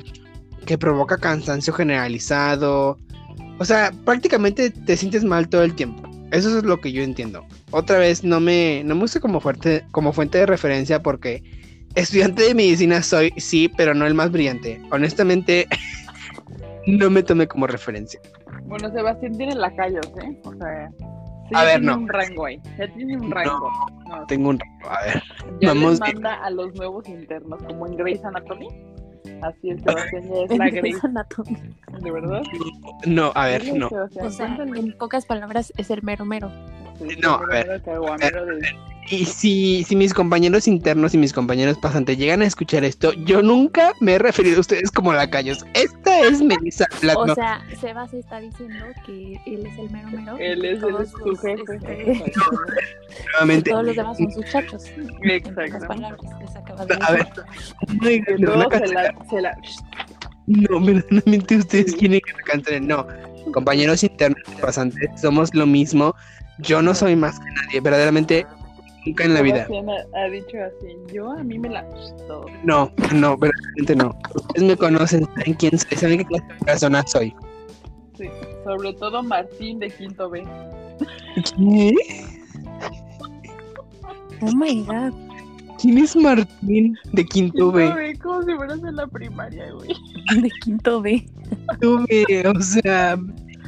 que 0.66 0.76
provoca 0.76 1.16
cansancio 1.16 1.72
generalizado. 1.72 2.98
O 3.58 3.64
sea, 3.64 3.92
prácticamente 4.04 4.70
te 4.70 4.96
sientes 4.96 5.24
mal 5.24 5.48
todo 5.48 5.62
el 5.62 5.74
tiempo. 5.74 6.09
Eso 6.32 6.58
es 6.58 6.64
lo 6.64 6.80
que 6.80 6.92
yo 6.92 7.02
entiendo. 7.02 7.44
Otra 7.72 7.98
vez 7.98 8.22
no 8.24 8.40
me, 8.40 8.82
no 8.84 8.94
me 8.94 9.04
uso 9.04 9.20
como 9.20 9.40
fuerte, 9.40 9.84
como 9.90 10.12
fuente 10.12 10.38
de 10.38 10.46
referencia 10.46 11.02
porque 11.02 11.42
estudiante 11.96 12.44
de 12.44 12.54
medicina 12.54 13.02
soy, 13.02 13.32
sí, 13.36 13.68
pero 13.76 13.94
no 13.94 14.06
el 14.06 14.14
más 14.14 14.30
brillante. 14.30 14.80
Honestamente, 14.92 15.66
no 16.86 17.10
me 17.10 17.22
tomé 17.22 17.46
como 17.48 17.66
referencia. 17.66 18.20
Bueno, 18.64 18.90
Sebastián 18.92 19.36
tiene 19.36 19.54
lacayos, 19.56 20.06
¿eh? 20.22 20.38
O 20.44 20.54
sea, 20.54 20.88
sí, 20.98 21.54
A 21.54 21.58
ya 21.58 21.64
ver, 21.64 21.80
tiene 21.80 21.86
no. 21.86 21.98
un 21.98 22.08
rango 22.08 22.46
ahí. 22.46 22.60
Ya 22.78 22.88
tiene 22.94 23.16
un 23.16 23.30
rango. 23.30 23.70
No, 24.08 24.26
Tengo 24.26 24.50
un 24.50 24.60
a 24.88 25.04
ver. 25.04 25.22
ya 25.60 25.68
vamos 25.68 25.90
les 25.92 26.00
bien. 26.00 26.14
manda 26.22 26.34
a 26.44 26.50
los 26.50 26.74
nuevos 26.76 27.08
internos, 27.08 27.60
como 27.64 27.86
en 27.88 27.96
Grey's 27.96 28.24
Anatomy. 28.24 28.68
Así 29.42 29.70
es, 29.70 29.80
Sebastián 29.82 30.22
ya 30.28 30.42
es 30.42 30.58
la 30.58 31.08
Anatomy. 31.08 31.56
¿de 32.00 32.10
verdad? 32.10 32.42
No, 33.06 33.32
a 33.34 33.46
ver, 33.46 33.74
no. 33.74 33.88
O 33.88 34.30
sea, 34.30 34.56
en 34.56 34.96
pocas 34.98 35.26
palabras, 35.26 35.72
es 35.76 35.90
el 35.90 36.02
mero 36.02 36.24
mero. 36.24 36.50
No, 37.22 37.40
el 37.52 37.72
a 38.06 38.24
ver. 38.24 38.80
Y 39.10 39.24
si, 39.24 39.82
si 39.82 39.96
mis 39.96 40.14
compañeros 40.14 40.68
internos 40.68 41.14
y 41.14 41.18
mis 41.18 41.32
compañeros 41.32 41.76
pasantes 41.78 42.16
llegan 42.16 42.42
a 42.42 42.46
escuchar 42.46 42.84
esto, 42.84 43.12
yo 43.12 43.42
nunca 43.42 43.92
me 44.00 44.14
he 44.14 44.18
referido 44.20 44.58
a 44.58 44.60
ustedes 44.60 44.92
como 44.92 45.12
lacayos. 45.12 45.64
Esta 45.74 46.20
es 46.20 46.40
Melissa 46.40 46.86
Blatno. 47.02 47.32
O 47.32 47.34
sea, 47.34 47.60
Sebas 47.80 48.14
está 48.14 48.38
diciendo 48.38 48.84
que 49.04 49.40
él 49.46 49.66
es 49.66 49.78
el 49.78 49.90
mero 49.90 50.08
mero. 50.12 50.36
Él 50.38 50.64
es, 50.64 50.80
es 50.82 51.10
su 51.10 51.36
jefe. 51.36 51.62
este, 51.74 52.32
nuevamente. 53.32 53.70
todos 53.70 53.84
los 53.84 53.96
demás 53.96 54.16
son 54.16 54.30
sus 54.32 54.44
chachos. 54.46 54.84
Palabras, 55.88 56.20
les 56.40 56.88
de 56.88 56.98
A 57.00 57.10
ver, 57.12 57.26
no, 58.38 58.68
todos 58.68 58.70
la 58.70 58.86
se 58.86 58.92
la, 58.94 59.14
se 59.28 59.40
la... 59.40 59.58
No, 60.46 60.80
verdaderamente 60.80 61.56
ustedes 61.56 61.92
Sí. 61.92 61.98
quieren 61.98 62.20
que 62.24 62.32
la 62.32 62.42
cancelen. 62.44 62.86
No, 62.86 63.06
compañeros 63.52 64.04
internos 64.04 64.42
y 64.56 64.60
pasantes, 64.60 65.20
somos 65.20 65.52
lo 65.54 65.66
mismo. 65.66 66.14
Yo 66.62 66.82
no 66.82 66.94
soy 66.94 67.16
más 67.16 67.38
que 67.38 67.46
nadie, 67.50 67.80
verdaderamente 67.80 68.46
nunca 69.06 69.24
en 69.24 69.34
la 69.34 69.42
vida. 69.42 69.66
Ha, 69.68 70.18
ha 70.18 70.28
dicho 70.28 70.56
así, 70.62 70.96
yo 71.12 71.30
a 71.30 71.42
mí 71.42 71.58
me 71.58 71.68
la... 71.68 71.88
Todo. 72.26 72.46
No, 72.64 72.92
no, 73.14 73.36
verdaderamente 73.36 73.96
no. 73.96 74.18
Ustedes 74.34 74.68
me 74.68 74.76
conocen, 74.76 75.26
saben 75.36 75.54
quién 75.54 75.78
soy, 75.78 75.96
saben 75.96 76.18
qué 76.18 76.24
clase 76.26 76.46
de 76.46 76.64
persona 76.64 77.06
soy. 77.06 77.34
Sí, 78.16 78.28
sobre 78.64 78.92
todo 78.94 79.22
Martín 79.22 79.78
de 79.78 79.90
Quinto 79.90 80.28
B. 80.28 80.44
¿Qué? 81.56 81.94
Oh 84.42 84.54
my 84.54 84.84
god. 84.84 85.12
¿Quién 85.80 85.98
es 85.98 86.14
Martín 86.14 86.94
de 87.12 87.24
Quinto 87.24 87.52
Quinto 87.54 87.72
B? 87.72 87.92
B, 87.92 88.18
como 88.18 88.42
si 88.42 88.54
fueras 88.54 88.78
en 88.80 88.96
la 88.96 89.06
primaria, 89.06 89.72
güey. 89.72 89.88
De 90.42 90.50
quinto 90.62 91.00
B. 91.00 91.26
Quinto 91.80 92.04
B, 92.06 92.52
o 92.54 92.60
sea, 92.60 93.18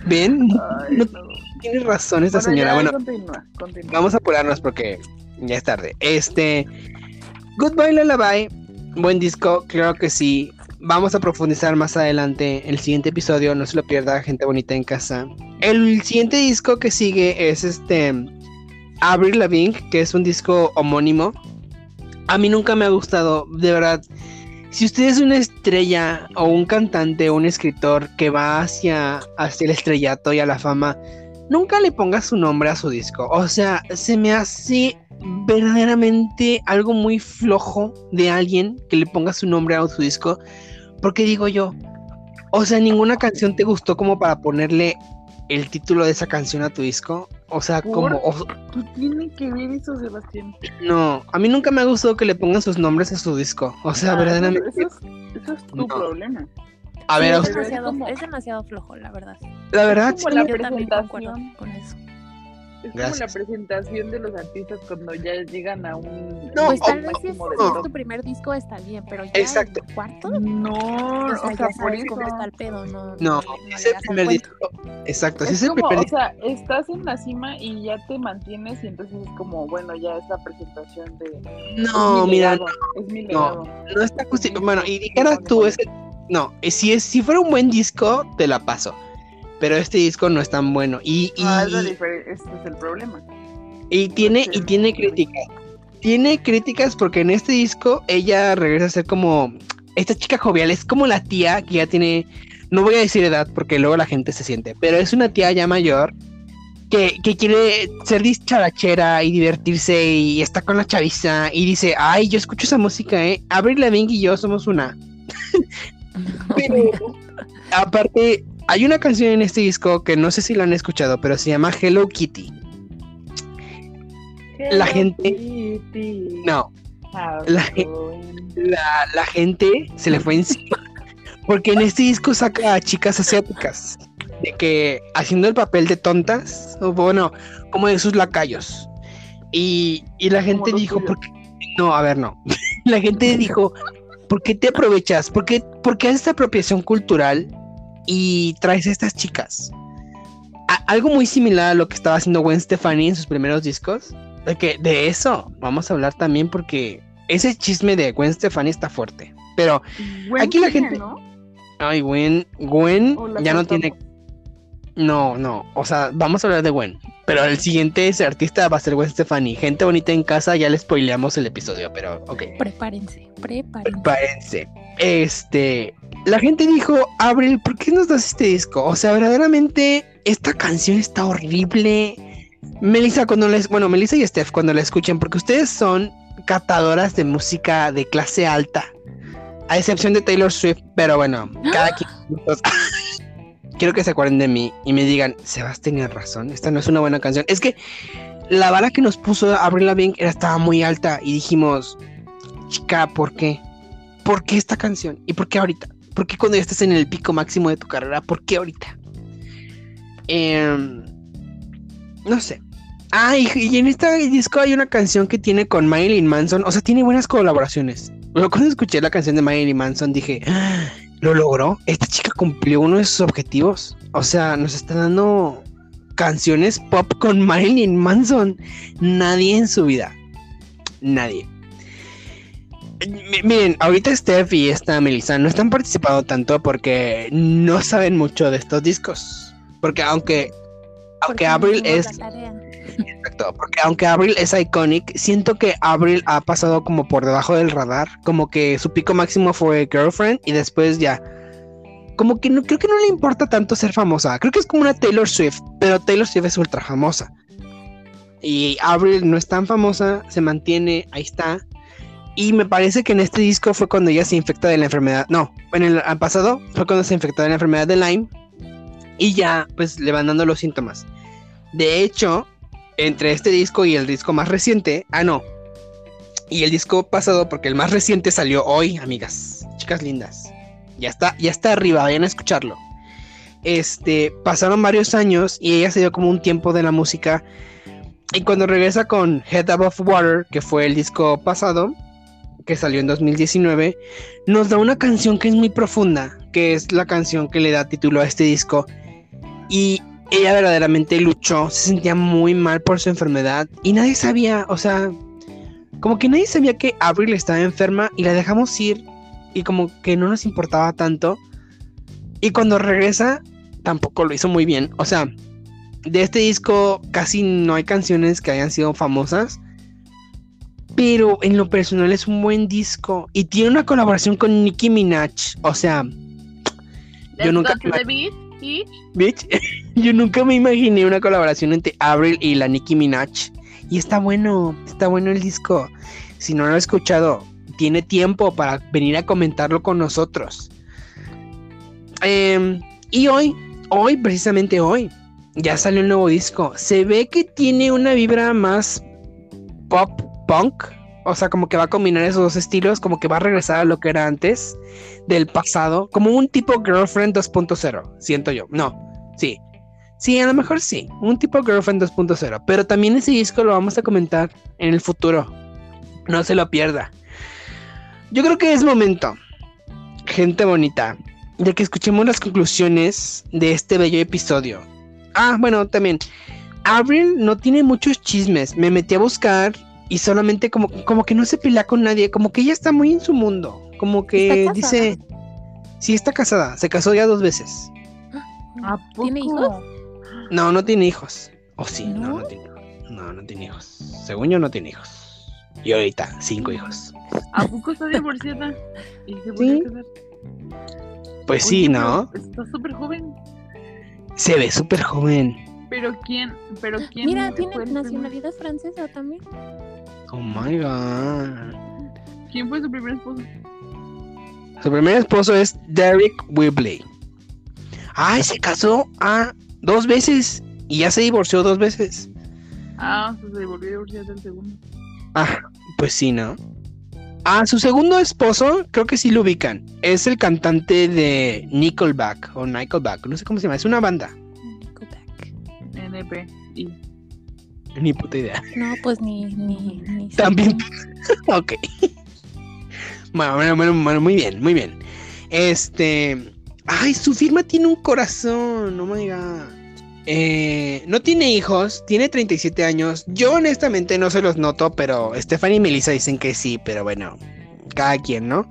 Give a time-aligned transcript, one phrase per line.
[0.07, 0.49] ¿Ven?
[0.53, 1.21] Ay, No no.
[1.63, 2.75] Tiene razón esta Bueno, señora.
[2.75, 3.93] Bueno, continúa, continúa.
[3.93, 4.99] vamos a apurarnos porque
[5.41, 5.97] ya es tarde.
[6.01, 6.67] Este.
[7.57, 8.49] Goodbye Lullaby.
[8.97, 10.53] Buen disco, claro que sí.
[10.81, 13.55] Vamos a profundizar más adelante en el siguiente episodio.
[13.55, 15.27] No se lo pierda, gente bonita en casa.
[15.61, 18.13] El siguiente disco que sigue es este.
[19.01, 21.33] Avril Lavigne, que es un disco homónimo.
[22.29, 24.03] A mí nunca me ha gustado, de verdad.
[24.71, 29.67] Si usted es una estrella o un cantante o un escritor que va hacia, hacia
[29.67, 30.97] el estrellato y a la fama,
[31.53, 33.29] nunca le ponga su nombre a su disco.
[33.31, 34.97] O sea, se me hace
[35.47, 40.39] verdaderamente algo muy flojo de alguien que le ponga su nombre a su disco.
[41.01, 41.73] Porque digo yo,
[42.51, 44.97] o sea, ninguna canción te gustó como para ponerle
[45.49, 47.29] el título de esa canción a tu disco.
[47.49, 47.93] O sea, ¿Por?
[47.93, 48.17] como...
[48.17, 50.55] o- ¿Qué tiene que ver eso, Sebastián?
[50.81, 53.75] no, a mí nunca me ha gustado que le pongan sus nombres a su disco.
[53.85, 54.69] O sea, Ah, verdaderamente...
[54.71, 55.87] Eso es, eso es tu No.
[55.87, 56.47] problema.
[57.09, 59.37] A ver, Sí, a es, usted- es demasiado, como- es demasiado flojo, la verdad.
[59.73, 61.55] la verdad, como sí, la Yo también concuerdo presentación.
[61.55, 61.97] con eso.
[62.83, 63.33] Es Gracias.
[63.33, 67.13] como la presentación de los artistas cuando ya llegan a un No, Pues tal vez
[67.21, 69.81] si es, es tu primer disco está bien, pero ya Exacto.
[69.87, 72.07] el cuarto, No, o sea, o sea, por eso.
[72.09, 73.15] cómo está el pedo, no.
[73.21, 74.49] no, le es el primer disco.
[75.07, 78.19] Exacto, si Es es el primer o sea, estás en la cima y ya te
[78.19, 81.31] mantienes y entonces es como, bueno, ya es la presentación de...
[81.77, 83.29] No, es mi mira, legado, es mi no.
[83.29, 83.65] legado.
[83.95, 84.65] no está justificado.
[84.67, 85.85] Bueno, y dijeras tú, ese.
[86.29, 88.95] No, eh, si, es, si fuera un buen disco, te la paso.
[89.61, 91.01] Pero este disco no es tan bueno.
[91.05, 93.23] Y, y, Ah, es este es el problema.
[93.91, 95.45] y tiene, y tiene críticas.
[96.01, 99.53] Tiene críticas porque en este disco ella regresa a ser como
[99.95, 100.71] esta chica jovial.
[100.71, 102.27] Es como la tía que ya tiene.
[102.71, 104.75] No voy a decir edad porque luego la gente se siente.
[104.81, 106.13] Pero es una tía ya mayor
[106.91, 112.29] que, que quiere ser dicharachera y divertirse y está con la chaviza y dice, ay,
[112.29, 113.43] yo escucho esa música, ¿eh?
[113.51, 114.97] Avril Lavigne y yo somos una.
[116.57, 116.91] Pero
[117.73, 121.37] aparte, hay una canción en este disco que no sé si la han escuchado, pero
[121.39, 122.53] se llama Hello Kitty.
[124.71, 126.71] La gente- Kitty, No,
[129.15, 130.77] la gente se le fue encima.
[131.47, 133.99] Porque en este disco saca a chicas asiáticas.
[134.43, 137.33] De que haciendo el papel de tontas, o bueno,
[137.71, 138.89] como de sus lacayos.
[139.53, 141.03] Y, y la gente dijo.
[141.79, 142.41] No, a ver, no.
[142.85, 143.73] La gente dijo,
[144.33, 145.29] ¿por qué te aprovechas?
[145.31, 147.47] ¿Por qué, por qué haces esta apropiación cultural
[148.07, 149.71] y traes a estas chicas?
[150.69, 154.15] A- algo muy similar a lo que estaba haciendo Gwen Stefani en sus primeros discos.
[154.47, 158.89] De que de eso vamos a hablar también porque ese chisme de Gwen Stefani está
[158.89, 159.35] fuerte.
[159.55, 159.83] Pero,
[160.31, 161.17] Gwen Aquí la gente- ¿no?
[161.79, 163.93] ay, Gwen, Gwen ¿O la ya no tiene.
[164.97, 166.99] No, no, o sea, vamos a hablar de Gwen.
[167.25, 169.55] Pero el siguiente ese artista va a ser Gwen Stefani.
[169.55, 172.43] Gente bonita en casa, ya le spoileamos el episodio, pero ok.
[172.59, 173.93] Prepárense, prepárense.
[173.93, 174.69] Prepárense.
[174.99, 175.95] Este.
[176.27, 178.85] La gente dijo, Abril, ¿por qué nos das este disco?
[178.85, 182.17] O sea, verdaderamente, esta canción está horrible.
[182.81, 183.69] Melissa, cuando les.
[183.69, 186.13] Bueno, Melissa y Steph, cuando la escuchen, porque ustedes son
[186.47, 188.85] catadoras de música de clase alta.
[189.69, 192.11] A excepción de Taylor Swift, pero bueno, cada quien.
[193.83, 196.87] Quiero que se acuerden de mí y me digan, Sebas tenía razón, esta no es
[196.87, 197.45] una buena canción.
[197.49, 197.75] Es que
[198.49, 201.99] la vara que nos puso Avril Lavigne era, estaba muy alta y dijimos,
[202.69, 203.59] chica, ¿por qué?
[204.25, 205.19] ¿Por qué esta canción?
[205.27, 205.89] ¿Y por qué ahorita?
[206.15, 208.21] ¿Por qué cuando ya estás en el pico máximo de tu carrera?
[208.21, 208.97] ¿Por qué ahorita?
[210.29, 211.05] Em,
[212.25, 212.63] no sé.
[213.11, 216.63] Ah, y, y en este disco hay una canción que tiene con Marilyn Manson.
[216.65, 218.13] O sea, tiene buenas colaboraciones.
[218.33, 220.85] Luego cuando escuché la canción de Marilyn Manson dije, "Ah,
[221.23, 221.79] lo logró.
[221.87, 223.97] Esta chica cumplió uno de sus objetivos.
[224.13, 225.63] O sea, nos está dando
[226.17, 228.57] canciones pop con Marilyn Manson.
[229.01, 230.15] Nadie en su vida.
[231.01, 231.49] Nadie.
[233.09, 238.51] Mi- Miren, ahorita Steph y esta Melissa no están participando tanto porque no saben mucho
[238.51, 239.55] de estos discos.
[239.81, 240.53] Porque aunque,
[241.23, 242.55] aunque Porque no Avril hicimos es la tarea.
[242.99, 247.71] Exacto, porque aunque Avril es iconic, siento que Avril ha pasado como por debajo del
[247.71, 251.23] radar, como que su pico máximo fue Girlfriend y después ya.
[252.17, 254.39] Como que no creo que no le importa tanto ser famosa.
[254.39, 257.33] Creo que es como una Taylor Swift, pero Taylor Swift es ultra famosa.
[258.43, 261.61] Y Avril no es tan famosa, se mantiene, ahí está.
[262.35, 265.27] Y me parece que en este disco fue cuando ella se infecta de la enfermedad.
[265.29, 268.29] No, en el pasado fue cuando se infectó de la enfermedad de Lyme.
[269.19, 271.07] Y ya, pues le van dando los síntomas.
[271.73, 272.47] De hecho,
[272.97, 275.43] entre este disco y el disco más reciente, ah no,
[276.53, 280.53] y el disco pasado, porque el más reciente salió hoy, amigas, chicas lindas,
[280.99, 282.77] ya está, ya está arriba, vayan a escucharlo.
[283.65, 287.43] Este, pasaron varios años y ella se dio como un tiempo de la música.
[288.35, 291.95] Y cuando regresa con Head Above Water, que fue el disco pasado,
[292.67, 293.97] que salió en 2019,
[294.47, 297.89] nos da una canción que es muy profunda, que es la canción que le da
[297.89, 298.87] título a este disco.
[299.69, 300.03] Y
[300.33, 305.13] ella verdaderamente luchó, se sentía muy mal por su enfermedad y nadie sabía, o sea,
[306.01, 309.05] como que nadie sabía que Avril estaba enferma y la dejamos ir
[309.55, 311.39] y como que no nos importaba tanto.
[312.41, 313.43] Y cuando regresa,
[313.83, 314.91] tampoco lo hizo muy bien.
[314.97, 315.31] O sea,
[316.03, 319.61] de este disco casi no hay canciones que hayan sido famosas.
[320.97, 323.29] Pero en lo personal es un buen disco.
[323.33, 325.31] Y tiene una colaboración con Nicki Minaj.
[325.63, 326.03] O sea,
[327.37, 327.75] Let's nunca
[329.15, 329.47] bitch,
[329.95, 333.31] yo nunca me imaginé una colaboración entre Avril y la Nicki Minaj.
[333.91, 335.89] Y está bueno, está bueno el disco.
[336.39, 337.45] Si no lo ha escuchado,
[337.77, 340.71] tiene tiempo para venir a comentarlo con nosotros.
[342.23, 342.81] Em,
[343.11, 343.55] y hoy,
[343.91, 345.11] hoy, precisamente hoy,
[345.57, 346.73] ya salió el nuevo disco.
[346.77, 349.03] Se ve que tiene una vibra más
[349.89, 350.11] pop
[350.49, 350.85] punk.
[351.25, 353.81] O sea, como que va a combinar esos dos estilos, como que va a regresar
[353.81, 354.77] a lo que era antes
[355.29, 358.67] del pasado, como un tipo Girlfriend 2.0, siento yo.
[358.71, 358.99] No,
[359.37, 359.59] sí.
[360.23, 363.99] Sí, a lo mejor sí, un tipo Girlfriend 2.0, pero también ese disco lo vamos
[363.99, 365.53] a comentar en el futuro.
[366.29, 367.11] No se lo pierda.
[368.31, 369.35] Yo creo que es momento,
[370.27, 371.17] gente bonita,
[371.59, 374.81] de que escuchemos las conclusiones de este bello episodio.
[375.35, 376.21] Ah, bueno, también.
[376.85, 378.77] Avril no tiene muchos chismes.
[378.77, 379.73] Me metí a buscar
[380.09, 382.31] y solamente como, como que no se pelea con nadie.
[382.31, 383.91] Como que ella está muy en su mundo.
[383.99, 385.19] Como que dice.
[385.99, 386.77] Sí, está casada.
[386.77, 387.91] Se casó ya dos veces.
[388.85, 389.65] ¿A ¿Tiene poco?
[389.65, 389.92] hijos?
[390.53, 391.51] No, no tiene hijos.
[391.77, 392.39] O sí, no, ¿No?
[392.41, 393.11] no tiene hijos.
[393.11, 393.85] No, no tiene hijos.
[394.27, 395.09] Según yo, no tiene hijos.
[395.83, 397.13] Y ahorita, cinco hijos.
[397.55, 398.73] ¿A poco está divorciada?
[399.27, 399.81] ¿Y se Sí.
[399.81, 400.05] a casar?
[401.47, 402.31] Pues sí, ¿no?
[402.35, 403.35] Está súper joven.
[404.37, 405.57] Se ve súper joven.
[405.91, 407.27] Pero quién, pero quién.
[407.27, 409.41] Mira, tiene nacionalidad francesa también.
[410.31, 411.75] Oh my god.
[412.51, 413.43] ¿Quién fue su primer esposo?
[414.83, 417.03] Su primer esposo es Derek Whibley.
[418.15, 419.53] Ay, se casó ah,
[419.83, 422.31] dos veces y ya se divorció dos veces.
[422.99, 424.75] Ah, se volvió a divorciar del segundo.
[425.35, 425.59] Ah,
[425.99, 426.57] pues sí, ¿no?
[427.45, 429.85] Ah, su segundo esposo, creo que sí lo ubican.
[430.03, 434.31] Es el cantante de Nickelback o Nickelback, no sé cómo se llama, es una banda.
[434.95, 435.53] Go back.
[435.95, 436.47] NP.
[436.77, 436.89] Y
[438.01, 438.63] Ni puta idea.
[438.77, 440.37] No, pues ni, ni, ni sé.
[440.37, 440.79] También.
[441.49, 441.73] ok.
[443.33, 444.99] Bueno, bueno, bueno, bueno, muy bien, muy bien.
[445.51, 446.53] Este.
[446.87, 448.99] Ay, su firma tiene un corazón.
[448.99, 449.83] Oh my god.
[450.27, 453.25] Eh, no tiene hijos, tiene 37 años.
[453.27, 457.37] Yo honestamente no se los noto, pero Stephanie y Melissa dicen que sí, pero bueno,
[457.95, 458.69] cada quien, ¿no?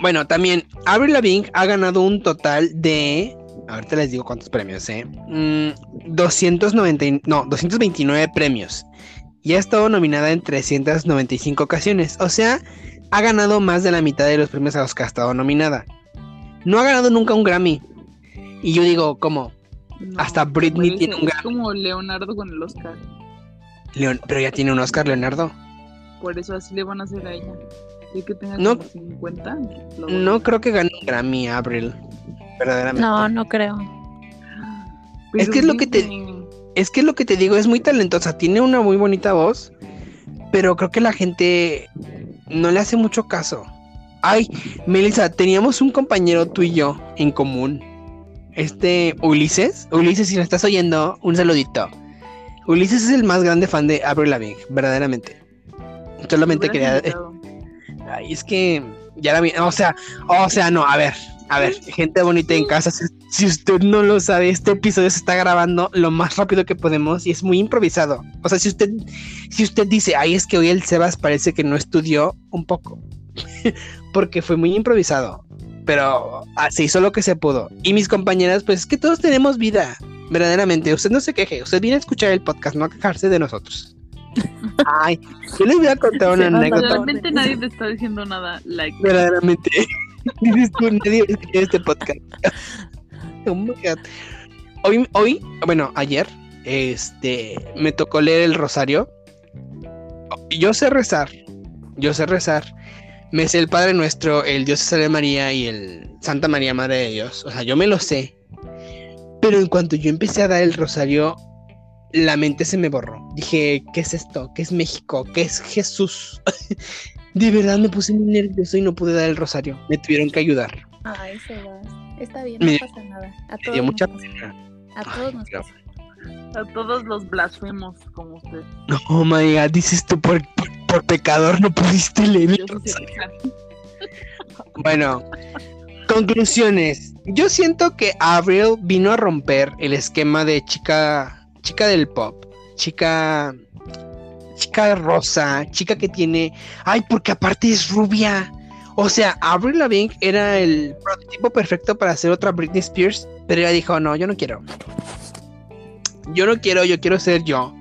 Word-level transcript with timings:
Bueno, 0.00 0.26
también 0.26 0.66
Avril 0.86 1.12
Lavigne 1.12 1.50
ha 1.52 1.66
ganado 1.66 2.00
un 2.02 2.22
total 2.22 2.70
de. 2.74 3.36
Ahorita 3.68 3.96
les 3.96 4.10
digo 4.10 4.24
cuántos 4.24 4.48
premios, 4.48 4.88
¿eh? 4.88 5.04
Mm, 5.28 5.70
290, 6.14 7.04
y- 7.04 7.20
no, 7.26 7.44
229 7.48 8.28
premios 8.34 8.84
y 9.42 9.54
ha 9.54 9.58
estado 9.58 9.88
nominada 9.88 10.32
en 10.32 10.42
395 10.42 11.64
ocasiones. 11.64 12.16
O 12.20 12.28
sea, 12.28 12.60
ha 13.10 13.20
ganado 13.20 13.60
más 13.60 13.82
de 13.82 13.90
la 13.90 14.02
mitad 14.02 14.26
de 14.26 14.38
los 14.38 14.48
premios 14.50 14.76
a 14.76 14.80
los 14.82 14.94
que 14.94 15.02
ha 15.02 15.06
estado 15.06 15.34
nominada. 15.34 15.84
No 16.64 16.78
ha 16.78 16.84
ganado 16.84 17.10
nunca 17.10 17.34
un 17.34 17.44
Grammy. 17.44 17.80
Y 18.62 18.72
yo 18.74 18.82
digo, 18.82 19.18
¿cómo? 19.18 19.52
no, 20.00 20.20
Hasta 20.20 20.44
Britney 20.44 20.96
tiene 20.96 21.14
un 21.16 21.22
es 21.22 21.28
Grammy. 21.28 21.42
como 21.42 21.72
Leonardo 21.72 22.34
con 22.36 22.48
el 22.50 22.62
Oscar. 22.62 22.94
Leon- 23.94 24.20
pero 24.26 24.40
ya 24.40 24.50
tiene 24.52 24.72
un 24.72 24.78
Oscar, 24.78 25.06
Leonardo. 25.06 25.50
Por 26.22 26.38
eso 26.38 26.54
así 26.54 26.74
le 26.74 26.84
van 26.84 27.00
a 27.00 27.04
hacer 27.04 27.26
a 27.26 27.32
ella. 27.32 27.52
Y 28.14 28.22
que 28.22 28.34
tenga 28.34 28.58
No. 28.58 28.76
como 28.76 28.88
50. 28.90 29.58
lo- 29.98 30.08
No 30.08 30.42
creo 30.42 30.60
que 30.60 30.70
gane 30.70 30.90
un 31.00 31.06
Grammy, 31.06 31.48
Abril. 31.48 31.94
Verdaderamente. 32.58 33.00
No, 33.00 33.28
no 33.28 33.46
creo. 33.46 33.78
Es 35.34 35.48
que 35.48 35.60
es 35.60 35.64
lo 35.64 35.76
que 35.76 35.86
te- 35.86 36.08
Es 36.76 36.90
que 36.90 37.02
lo 37.02 37.14
que 37.14 37.24
te 37.24 37.36
digo 37.36 37.56
es 37.56 37.66
muy 37.66 37.80
talentosa. 37.80 38.36
Tiene 38.38 38.60
una 38.60 38.80
muy 38.80 38.96
bonita 38.96 39.32
voz. 39.32 39.72
Pero 40.52 40.76
creo 40.76 40.90
que 40.90 41.00
la 41.00 41.12
gente 41.12 41.88
no 42.48 42.70
le 42.70 42.80
hace 42.80 42.96
mucho 42.96 43.26
caso. 43.28 43.64
Ay, 44.22 44.48
Melissa, 44.86 45.30
teníamos 45.30 45.80
un 45.80 45.90
compañero 45.90 46.46
tú 46.46 46.62
y 46.62 46.72
yo 46.72 47.00
en 47.16 47.30
común. 47.30 47.82
Este 48.52 49.16
Ulises. 49.22 49.88
Ulises, 49.92 50.28
si 50.28 50.36
lo 50.36 50.42
estás 50.42 50.64
oyendo, 50.64 51.18
un 51.22 51.36
saludito. 51.36 51.88
Ulises 52.66 53.04
es 53.04 53.10
el 53.10 53.24
más 53.24 53.42
grande 53.42 53.66
fan 53.66 53.86
de 53.86 54.02
Avril 54.04 54.30
Lavigne, 54.30 54.56
verdaderamente. 54.68 55.40
Solamente 56.28 56.66
me 56.66 56.72
quería. 56.72 57.02
Ay, 58.10 58.32
es 58.32 58.44
que 58.44 58.82
ya 59.16 59.32
la 59.32 59.40
vi. 59.40 59.52
O 59.58 59.72
sea, 59.72 59.94
o 60.28 60.50
sea, 60.50 60.70
no, 60.70 60.84
a 60.84 60.96
ver, 60.96 61.14
a 61.48 61.60
ver, 61.60 61.74
gente 61.84 62.22
bonita 62.22 62.54
en 62.54 62.66
casa. 62.66 62.90
Si, 62.90 63.04
si 63.30 63.46
usted 63.46 63.80
no 63.80 64.02
lo 64.02 64.20
sabe, 64.20 64.50
este 64.50 64.72
episodio 64.72 65.08
se 65.10 65.18
está 65.18 65.34
grabando 65.34 65.90
lo 65.94 66.10
más 66.10 66.36
rápido 66.36 66.66
que 66.66 66.74
podemos 66.74 67.26
y 67.26 67.30
es 67.30 67.42
muy 67.42 67.58
improvisado. 67.58 68.22
O 68.42 68.48
sea, 68.48 68.58
si 68.58 68.68
usted, 68.68 68.90
si 69.50 69.64
usted 69.64 69.86
dice, 69.86 70.16
ay, 70.16 70.34
es 70.34 70.46
que 70.46 70.58
hoy 70.58 70.68
el 70.68 70.82
Sebas 70.82 71.16
parece 71.16 71.54
que 71.54 71.64
no 71.64 71.76
estudió 71.76 72.36
un 72.50 72.66
poco. 72.66 73.00
Porque 74.12 74.42
fue 74.42 74.56
muy 74.56 74.74
improvisado. 74.74 75.44
Pero 75.86 76.44
ah, 76.56 76.70
se 76.70 76.84
hizo 76.84 77.00
lo 77.00 77.12
que 77.12 77.22
se 77.22 77.36
pudo. 77.36 77.68
Y 77.82 77.94
mis 77.94 78.08
compañeras, 78.08 78.62
pues 78.64 78.80
es 78.80 78.86
que 78.86 78.96
todos 78.96 79.20
tenemos 79.20 79.58
vida. 79.58 79.96
Verdaderamente, 80.30 80.94
usted 80.94 81.10
no 81.10 81.20
se 81.20 81.34
queje, 81.34 81.62
usted 81.62 81.80
viene 81.80 81.96
a 81.96 81.98
escuchar 81.98 82.30
el 82.30 82.40
podcast, 82.40 82.76
no 82.76 82.84
a 82.84 82.90
quejarse 82.90 83.28
de 83.28 83.38
nosotros. 83.38 83.96
Ay, 84.86 85.18
yo 85.58 85.66
les 85.66 85.76
voy 85.76 85.88
a 85.88 85.96
contar 85.96 86.32
una 86.32 86.46
anécdota. 86.46 86.88
Realmente 86.88 87.32
nadie 87.32 87.56
te 87.56 87.66
está 87.66 87.88
diciendo 87.88 88.24
nada. 88.24 88.60
Like, 88.64 88.96
Verdaderamente. 89.02 89.70
Dices 90.40 90.70
tú, 90.78 90.90
nadie 91.04 91.24
escucha 91.28 91.60
este 91.60 91.80
podcast. 91.80 92.20
Oh 93.46 93.54
my 93.54 93.70
God. 93.70 93.98
Hoy, 94.84 95.08
hoy, 95.12 95.40
bueno, 95.66 95.92
ayer, 95.94 96.26
este, 96.64 97.56
me 97.76 97.92
tocó 97.92 98.20
leer 98.20 98.42
el 98.42 98.54
rosario. 98.54 99.10
Yo 100.50 100.74
sé 100.74 100.90
rezar. 100.90 101.30
Yo 101.96 102.14
sé 102.14 102.26
rezar. 102.26 102.64
Me 103.32 103.46
sé 103.48 103.58
el 103.58 103.68
Padre 103.68 103.94
Nuestro, 103.94 104.44
el 104.44 104.64
Dios 104.64 104.80
salve 104.80 105.08
María 105.08 105.52
y 105.52 105.66
el 105.66 106.10
Santa 106.20 106.48
María 106.48 106.74
Madre 106.74 106.96
de 106.96 107.10
Dios. 107.10 107.44
O 107.44 107.50
sea, 107.50 107.62
yo 107.62 107.76
me 107.76 107.86
lo 107.86 107.98
sé. 107.98 108.36
Pero 109.40 109.58
en 109.58 109.66
cuanto 109.68 109.96
yo 109.96 110.10
empecé 110.10 110.42
a 110.42 110.48
dar 110.48 110.62
el 110.62 110.74
rosario, 110.74 111.36
la 112.12 112.36
mente 112.36 112.64
se 112.64 112.76
me 112.76 112.88
borró. 112.88 113.20
Dije, 113.36 113.82
¿qué 113.94 114.00
es 114.00 114.14
esto? 114.14 114.50
¿Qué 114.54 114.62
es 114.62 114.72
México? 114.72 115.24
¿Qué 115.32 115.42
es 115.42 115.60
Jesús? 115.60 116.42
De 117.34 117.50
verdad 117.52 117.78
me 117.78 117.88
puse 117.88 118.12
muy 118.12 118.32
nervioso 118.32 118.76
y 118.76 118.80
no 118.82 118.92
pude 118.94 119.12
dar 119.14 119.28
el 119.30 119.36
rosario. 119.36 119.78
Me 119.88 119.96
tuvieron 119.98 120.28
que 120.30 120.40
ayudar. 120.40 120.76
Ay, 121.04 121.38
Sebas. 121.46 121.86
Está 122.18 122.42
bien, 122.44 122.58
Me- 122.60 122.72
no 122.72 122.86
pasa 122.88 123.04
nada. 123.04 123.32
A 123.48 123.56
Me 123.56 123.62
todos 123.62 123.74
dio 123.74 123.82
nos 123.84 123.92
mucha 123.92 124.06
pasa. 124.08 124.20
pena. 124.20 124.70
A 124.96 125.02
todos 125.14 125.34
nos 125.34 125.46
Ay, 125.46 125.52
pasa. 125.52 126.60
a 126.60 126.72
todos 126.74 127.04
los 127.04 127.30
blasfemos 127.30 127.96
como 128.12 128.36
usted. 128.38 128.62
Oh 129.08 129.24
my 129.24 129.54
god, 129.54 129.70
dices 129.70 130.04
tú 130.04 130.20
por, 130.20 130.42
por, 130.56 130.68
por 130.90 131.04
pecador 131.04 131.60
no 131.60 131.70
pudiste 131.70 132.26
leer. 132.26 132.64
Bueno, 134.82 135.22
Conclusiones. 136.12 137.14
Yo 137.24 137.48
siento 137.48 137.96
que 137.96 138.14
Avril 138.18 138.74
vino 138.80 139.12
a 139.12 139.16
romper 139.16 139.72
el 139.78 139.92
esquema 139.92 140.44
de 140.44 140.60
chica, 140.64 141.46
chica 141.62 141.86
del 141.86 142.08
pop, 142.08 142.46
chica, 142.74 143.54
chica 144.56 144.96
rosa, 144.96 145.64
chica 145.70 145.96
que 145.96 146.08
tiene, 146.08 146.52
ay, 146.84 147.04
porque 147.08 147.30
aparte 147.30 147.70
es 147.70 147.88
rubia. 147.90 148.52
O 148.96 149.08
sea, 149.08 149.38
Avril 149.40 149.78
Lavigne 149.78 150.16
era 150.20 150.58
el 150.58 150.96
prototipo 151.04 151.50
perfecto 151.50 151.96
para 151.96 152.10
hacer 152.10 152.32
otra 152.32 152.50
Britney 152.50 152.80
Spears, 152.80 153.28
pero 153.46 153.60
ella 153.60 153.70
dijo, 153.70 154.00
no, 154.00 154.16
yo 154.16 154.26
no 154.26 154.36
quiero. 154.36 154.62
Yo 156.34 156.44
no 156.44 156.60
quiero, 156.60 156.84
yo 156.84 156.98
quiero 156.98 157.20
ser 157.20 157.44
yo. 157.44 157.72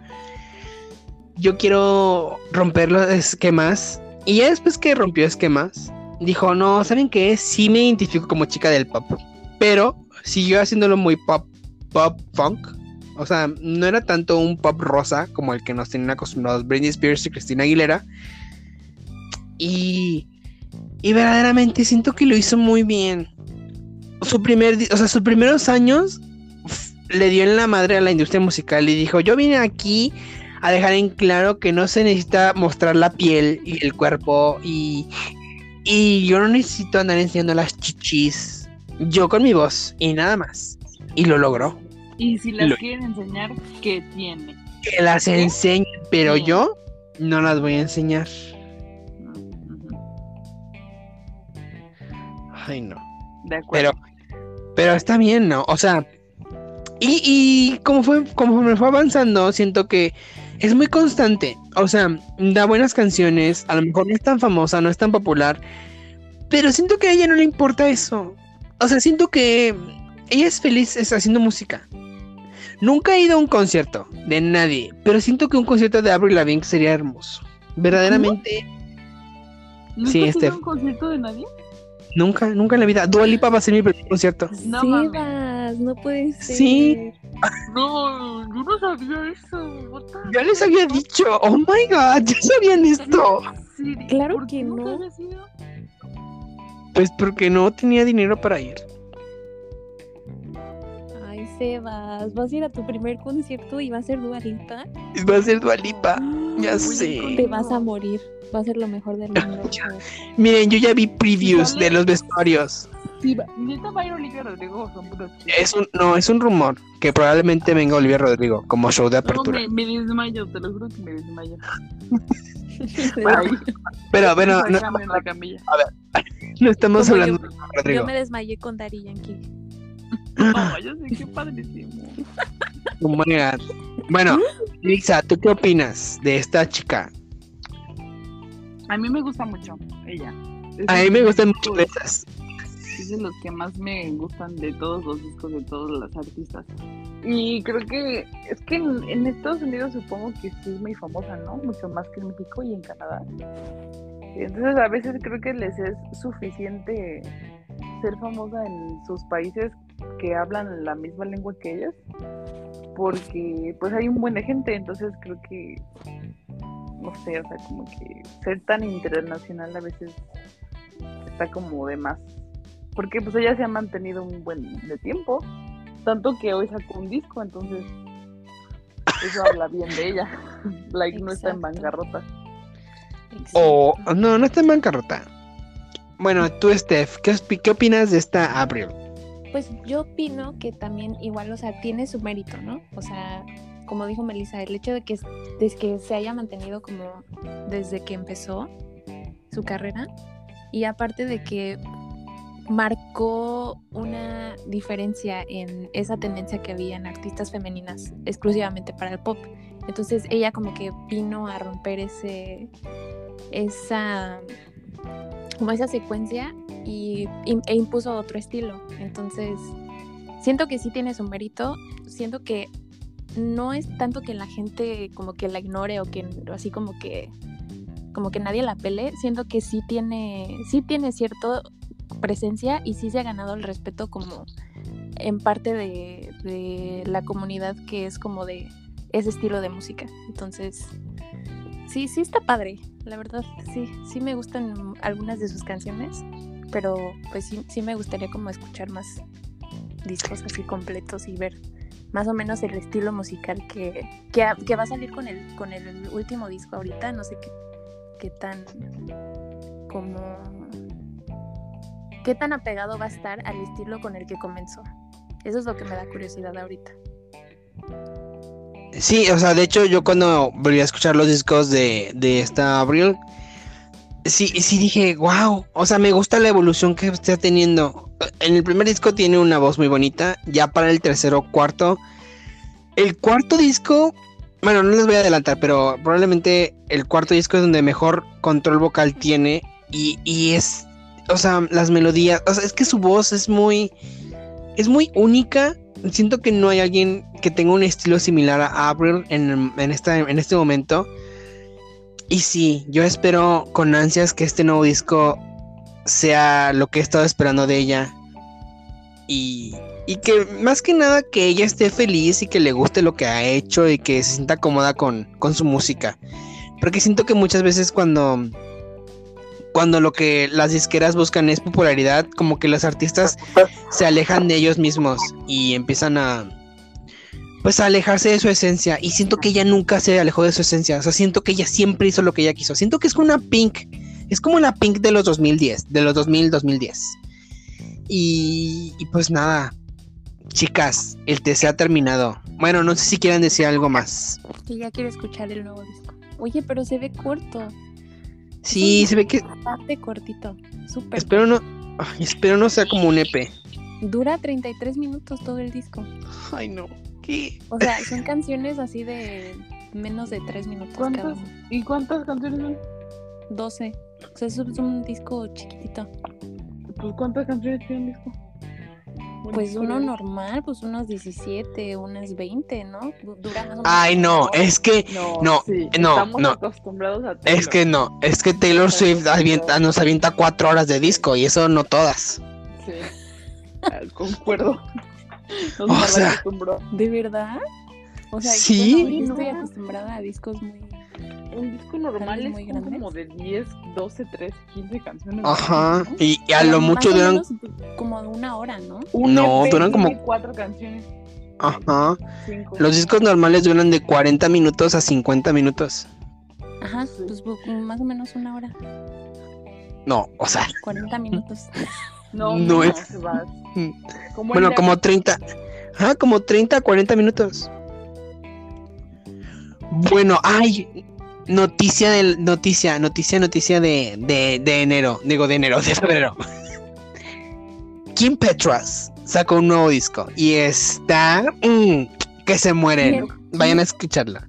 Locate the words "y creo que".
147.23-148.27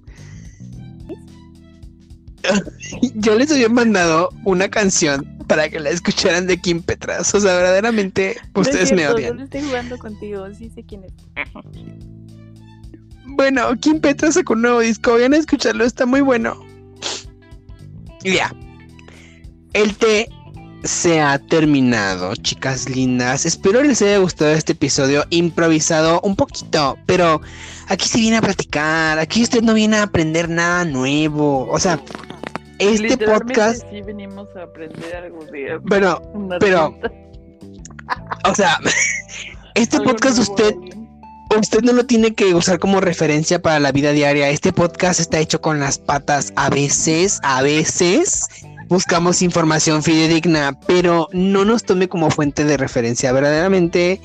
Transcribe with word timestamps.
Yo 3.15 3.35
les 3.35 3.51
había 3.51 3.71
mandado 3.71 4.29
una 4.45 4.69
canción 4.69 5.25
para 5.47 5.71
que 5.71 5.81
la 5.81 5.89
escucharan 5.89 6.47
de 6.47 6.59
Kim 6.61 6.83
Petras. 6.83 7.35
O 7.35 7.41
sea, 7.41 7.55
verdaderamente 7.55 8.37
No 8.55 8.61
ustedes 8.61 8.93
me 8.93 9.09
odian. 9.09 9.41
Estoy 9.41 9.63
jugando 9.63 9.99
contigo, 9.99 10.47
sí 10.55 10.71
sé 10.75 10.85
quién 10.85 11.05
es. 11.05 11.13
Bueno, 13.25 13.75
Kim 13.81 14.01
Petras 14.01 14.35
sacó 14.35 14.53
un 14.53 14.61
nuevo 14.61 14.81
disco. 14.81 15.13
Vayan 15.13 15.33
a 15.33 15.39
escucharlo, 15.39 15.85
está 15.87 16.05
muy 16.05 16.21
bueno. 16.21 16.69
Ya. 18.23 18.55
El 19.73 19.97
té 19.97 20.29
se 20.83 21.21
ha 21.21 21.39
terminado, 21.39 22.35
chicas 22.37 22.89
lindas. 22.89 23.45
Espero 23.47 23.83
les 23.83 24.01
haya 24.03 24.19
gustado 24.19 24.51
este 24.51 24.73
episodio 24.73 25.25
improvisado 25.31 26.21
un 26.23 26.37
poquito, 26.37 26.97
pero 27.07 27.41
aquí 27.89 28.09
se 28.09 28.19
viene 28.19 28.39
a 28.39 28.43
platicar. 28.43 29.19
Aquí 29.19 29.43
usted 29.43 29.63
no 29.63 29.75
viene 29.75 29.97
a 29.99 30.05
aprender 30.05 30.49
nada 30.49 30.85
nuevo. 30.85 31.69
O 31.71 31.79
sea, 31.79 32.01
este 32.79 33.19
podcast, 33.19 33.83
Sí, 33.91 34.01
venimos 34.03 34.49
a 34.57 34.63
aprender 34.63 35.15
algo 35.17 35.45
de. 35.47 35.79
bueno, 35.83 36.21
pero- 36.59 36.99
o 38.49 38.55
sea, 38.55 38.79
este 39.75 39.99
algo 39.99 40.11
podcast 40.13 40.39
usted. 40.39 40.75
Usted 41.59 41.83
no 41.83 41.93
lo 41.93 42.07
tiene 42.07 42.33
que 42.33 42.55
usar 42.55 42.79
como 42.79 43.01
referencia 43.01 43.61
para 43.61 43.81
la 43.81 43.91
vida 43.91 44.13
diaria. 44.13 44.51
Este 44.51 44.73
podcast 44.73 45.19
está 45.19 45.41
hecho 45.41 45.61
con 45.61 45.81
las 45.81 45.99
patas. 45.99 46.53
A 46.55 46.71
veces, 46.71 47.41
a 47.43 47.61
veces 47.61 48.47
buscamos 48.89 49.43
información 49.43 50.05
fidedigna, 50.05 50.79
pero 50.87 51.29
no 51.33 51.65
nos 51.65 51.85
tome 51.85 52.09
como 52.09 52.31
fuente 52.31 52.65
de 52.65 52.77
referencia. 52.77 53.33
Verdaderamente, 53.33 54.21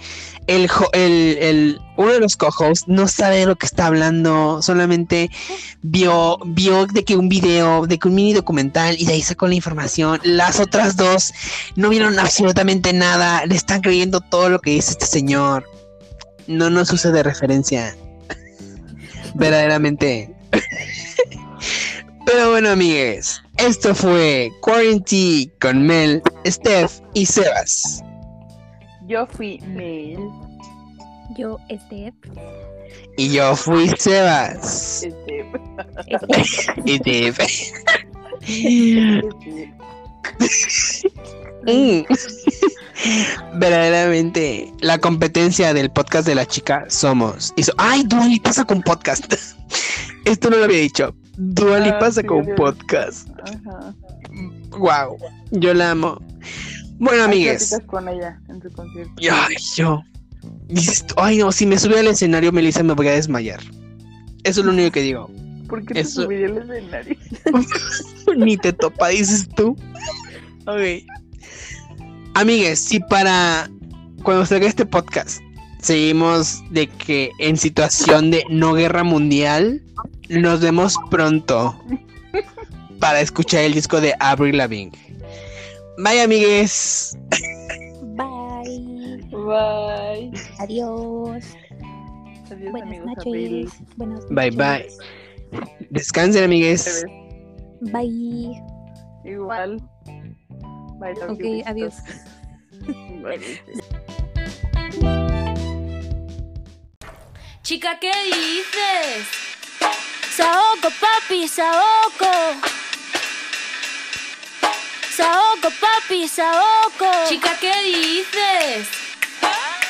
el, 0.46 1.82
uno 1.98 2.14
de 2.14 2.20
los 2.20 2.38
co-hosts 2.38 2.88
no 2.88 3.08
sabe 3.08 3.38
de 3.38 3.46
lo 3.48 3.56
que 3.56 3.66
está 3.66 3.88
hablando. 3.88 4.62
Solamente 4.62 5.32
vio, 5.82 6.38
vio 6.46 6.86
de 6.86 7.04
que 7.04 7.16
un 7.16 7.28
video, 7.28 7.88
de 7.88 7.98
que 7.98 8.08
un 8.08 8.16
mini 8.16 8.34
documental 8.34 8.98
y 9.00 9.06
de 9.08 9.14
ahí 9.14 9.24
sacó 9.24 9.48
la 9.48 9.56
información. 9.56 10.22
Las 10.24 10.60
otras 10.60 10.96
dos 10.96 11.34
no 11.76 11.90
vieron 11.90 12.20
absolutamente 12.20 12.94
nada. 12.94 13.46
Le 13.48 13.56
están 13.56 13.82
creyendo 13.82 14.22
todo 14.22 14.50
lo 14.50 14.60
que 14.60 14.72
dice 14.72 14.92
este 14.92 15.08
señor 15.08 15.66
no 16.48 16.70
nos 16.70 16.92
use 16.92 17.12
de 17.12 17.24
referencia. 17.24 17.96
Verdaderamente. 19.36 20.34
Pero 22.26 22.50
bueno, 22.50 22.70
amigues, 22.70 23.42
esto 23.58 23.94
fue 23.94 24.52
Quarantine 24.62 25.52
con 25.62 25.86
Mel, 25.86 26.24
Steph 26.48 27.00
y 27.14 27.26
Sebas. 27.26 28.04
Yo 29.08 29.28
fui 29.28 29.60
Mel. 29.60 30.18
Yo, 31.38 31.60
este, 31.70 32.14
Y 33.18 33.32
yo 33.32 33.56
fui 33.56 33.90
Sebas. 33.98 35.08
Y 36.86 37.00
Steph. 37.00 37.38
Verdaderamente, 43.56 44.72
la 44.82 44.98
competencia 45.00 45.74
del 45.74 45.90
podcast 45.92 46.28
de 46.28 46.36
la 46.36 46.46
chica 46.46 46.86
somos. 46.90 47.54
So- 47.62 47.74
¡Ay, 47.78 48.04
Dua 48.04 48.26
Lipa 48.28 48.54
sacó 48.54 48.74
un 48.76 48.82
podcast! 48.84 49.32
Esto 50.26 50.50
no 50.50 50.58
lo 50.58 50.66
había 50.66 50.80
dicho. 50.80 51.16
Dua 51.38 51.78
Ah, 51.78 51.82
sí, 52.12 52.36
un 52.36 52.44
obvio. 52.44 52.56
podcast. 52.56 53.28
Ajá. 53.44 53.94
Wow, 54.72 55.18
yo 55.52 55.74
la 55.74 55.92
amo. 55.92 56.20
Bueno, 56.98 57.24
Ahí 57.24 57.30
amigues. 57.30 57.78
con 57.88 58.08
ella 58.08 58.40
en 58.50 58.62
su 58.62 58.72
concierto. 58.72 59.14
Ay, 59.32 59.56
yo. 59.76 60.02
Ay, 61.18 61.38
no, 61.38 61.52
si 61.52 61.66
me 61.66 61.78
sube 61.78 62.00
al 62.00 62.08
escenario, 62.08 62.52
Melissa, 62.52 62.84
me 62.84 62.94
voy 62.94 63.08
a 63.08 63.12
desmayar. 63.12 63.60
Eso 64.44 64.62
es 64.62 64.66
lo 64.66 64.72
único 64.72 64.92
que 64.92 65.02
digo. 65.02 65.30
¿Por 65.76 65.86
qué 65.86 65.94
te 65.96 66.00
Eso- 66.02 66.24
subiría 66.24 66.48
al 66.48 66.58
escenario? 66.58 67.18
Ni 68.38 68.58
te 68.58 68.72
topa, 68.74 69.10
dices 69.10 69.48
tú. 69.56 69.76
Ok. 70.68 71.04
Amigues, 72.34 72.80
si 72.80 73.00
para 73.00 73.70
cuando 74.24 74.46
salga 74.46 74.68
este 74.68 74.86
podcast 74.86 75.42
seguimos 75.82 76.64
de 76.72 76.88
que 76.88 77.30
en 77.40 77.58
situación 77.58 78.32
de 78.32 78.44
no 78.50 78.74
guerra 78.74 79.04
mundial, 79.04 79.82
nos 80.30 80.60
vemos 80.62 80.96
pronto 81.12 81.80
para 83.00 83.22
escuchar 83.22 83.62
el 83.66 83.74
disco 83.74 84.02
de 84.02 84.16
Avril 84.20 84.58
Lavigne. 84.58 84.92
Bye, 85.98 86.22
amigues. 86.22 87.16
Bye. 88.16 89.20
Bye. 89.32 90.32
Adiós. 90.60 91.44
Adiós, 92.52 92.72
Buenas 92.72 92.82
amigos. 92.88 93.08
Noches. 93.18 93.74
Buenas 93.98 94.26
Bye 94.30 94.52
noches. 94.52 94.98
bye. 94.98 95.25
Descansen, 95.90 96.44
amigues. 96.44 97.06
Bye. 97.82 98.62
Igual. 99.24 99.82
Bye, 101.00 101.14
Ok, 101.28 101.66
adiós. 101.66 101.96
Bye. 103.22 103.62
Chica, 107.64 107.98
¿qué 108.00 108.12
dices? 108.26 109.28
Saoco, 110.36 110.90
papi, 111.00 111.48
saoco. 111.48 112.32
Saoco, 115.16 115.70
papi, 115.80 116.28
saoco. 116.28 117.10
Chica, 117.28 117.58
¿qué 117.60 117.74
dices? 117.86 119.05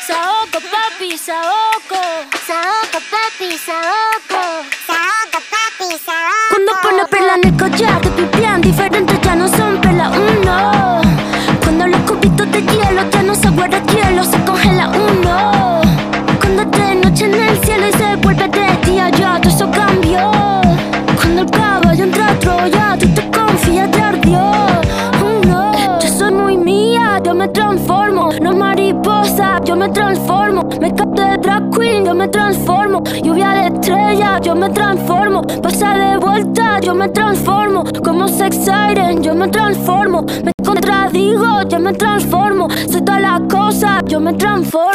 Saoco, 0.07 0.59
papi, 0.69 1.17
saoco. 1.17 1.99
Saoco, 2.45 2.99
papi, 3.09 3.57
saoco. 3.57 4.41
Saoco, 4.85 5.39
papi, 5.49 5.97
saoco. 5.97 6.49
Cuando 6.51 6.71
pone 6.83 7.05
perla 7.09 7.33
en 7.41 7.47
el 7.47 7.57
collar 7.57 7.99
te 8.01 8.09
pipián 8.09 8.61
diferentes 8.61 9.19
ya 9.21 9.35
no 9.35 9.47
son 9.47 9.81
perla 9.81 10.11
uno. 10.11 11.01
Cuando 11.59 11.87
los 11.87 11.99
cubitos 12.01 12.51
de 12.51 12.61
hielo 12.61 13.09
ya 13.09 13.23
no 13.23 13.33
se 13.33 13.49
guarda 13.49 13.81
hielo, 13.87 14.23
se 14.23 14.39
congela 14.45 14.89
uno. 14.89 15.81
Cuando 16.39 16.61
es 16.61 16.71
de 16.71 16.95
noche 16.95 17.25
en 17.25 17.33
el 17.33 17.65
cielo 17.65 17.87
y 17.87 17.93
se 17.93 18.15
vuelve 18.17 18.47
de 18.47 18.77
día 18.85 19.09
ya 19.09 19.41
todo 19.41 19.49
eso 19.49 19.71
cambió. 19.71 20.29
Cuando 21.15 21.41
el 21.41 21.49
caballo 21.49 22.03
entra 22.03 22.29
a 22.29 22.39
Troya, 22.39 22.95
tú 22.99 23.07
te 23.11 23.31
confías 23.31 23.91
de 23.91 24.01
ardió. 24.01 24.51
Uno. 25.23 25.99
Yo 25.99 26.07
soy 26.09 26.31
muy 26.31 26.57
mía, 26.57 27.19
yo 27.25 27.33
me 27.33 27.47
transformo. 27.47 28.24
Yo 29.65 29.75
me 29.75 29.89
transformo. 29.89 30.63
Me 30.79 30.91
de 30.91 31.37
drag 31.41 31.71
queen, 31.71 32.05
yo 32.05 32.13
me 32.13 32.27
transformo. 32.27 33.01
Lluvia 33.23 33.49
de 33.49 33.67
estrella, 33.67 34.39
yo 34.39 34.55
me 34.55 34.69
transformo. 34.69 35.41
Pasa 35.63 35.93
de 35.93 36.17
vuelta, 36.17 36.79
yo 36.81 36.93
me 36.93 37.09
transformo. 37.09 37.83
Como 38.03 38.27
sex 38.27 38.57
siren, 38.57 39.23
yo 39.23 39.33
me 39.33 39.47
transformo. 39.47 40.23
Me 40.43 40.51
contradigo, 40.63 41.63
yo 41.67 41.79
me 41.79 41.93
transformo. 41.93 42.67
Soy 42.91 43.01
todas 43.01 43.21
las 43.21 43.41
cosas, 43.49 44.03
yo 44.07 44.19
me 44.19 44.33
transformo. 44.33 44.85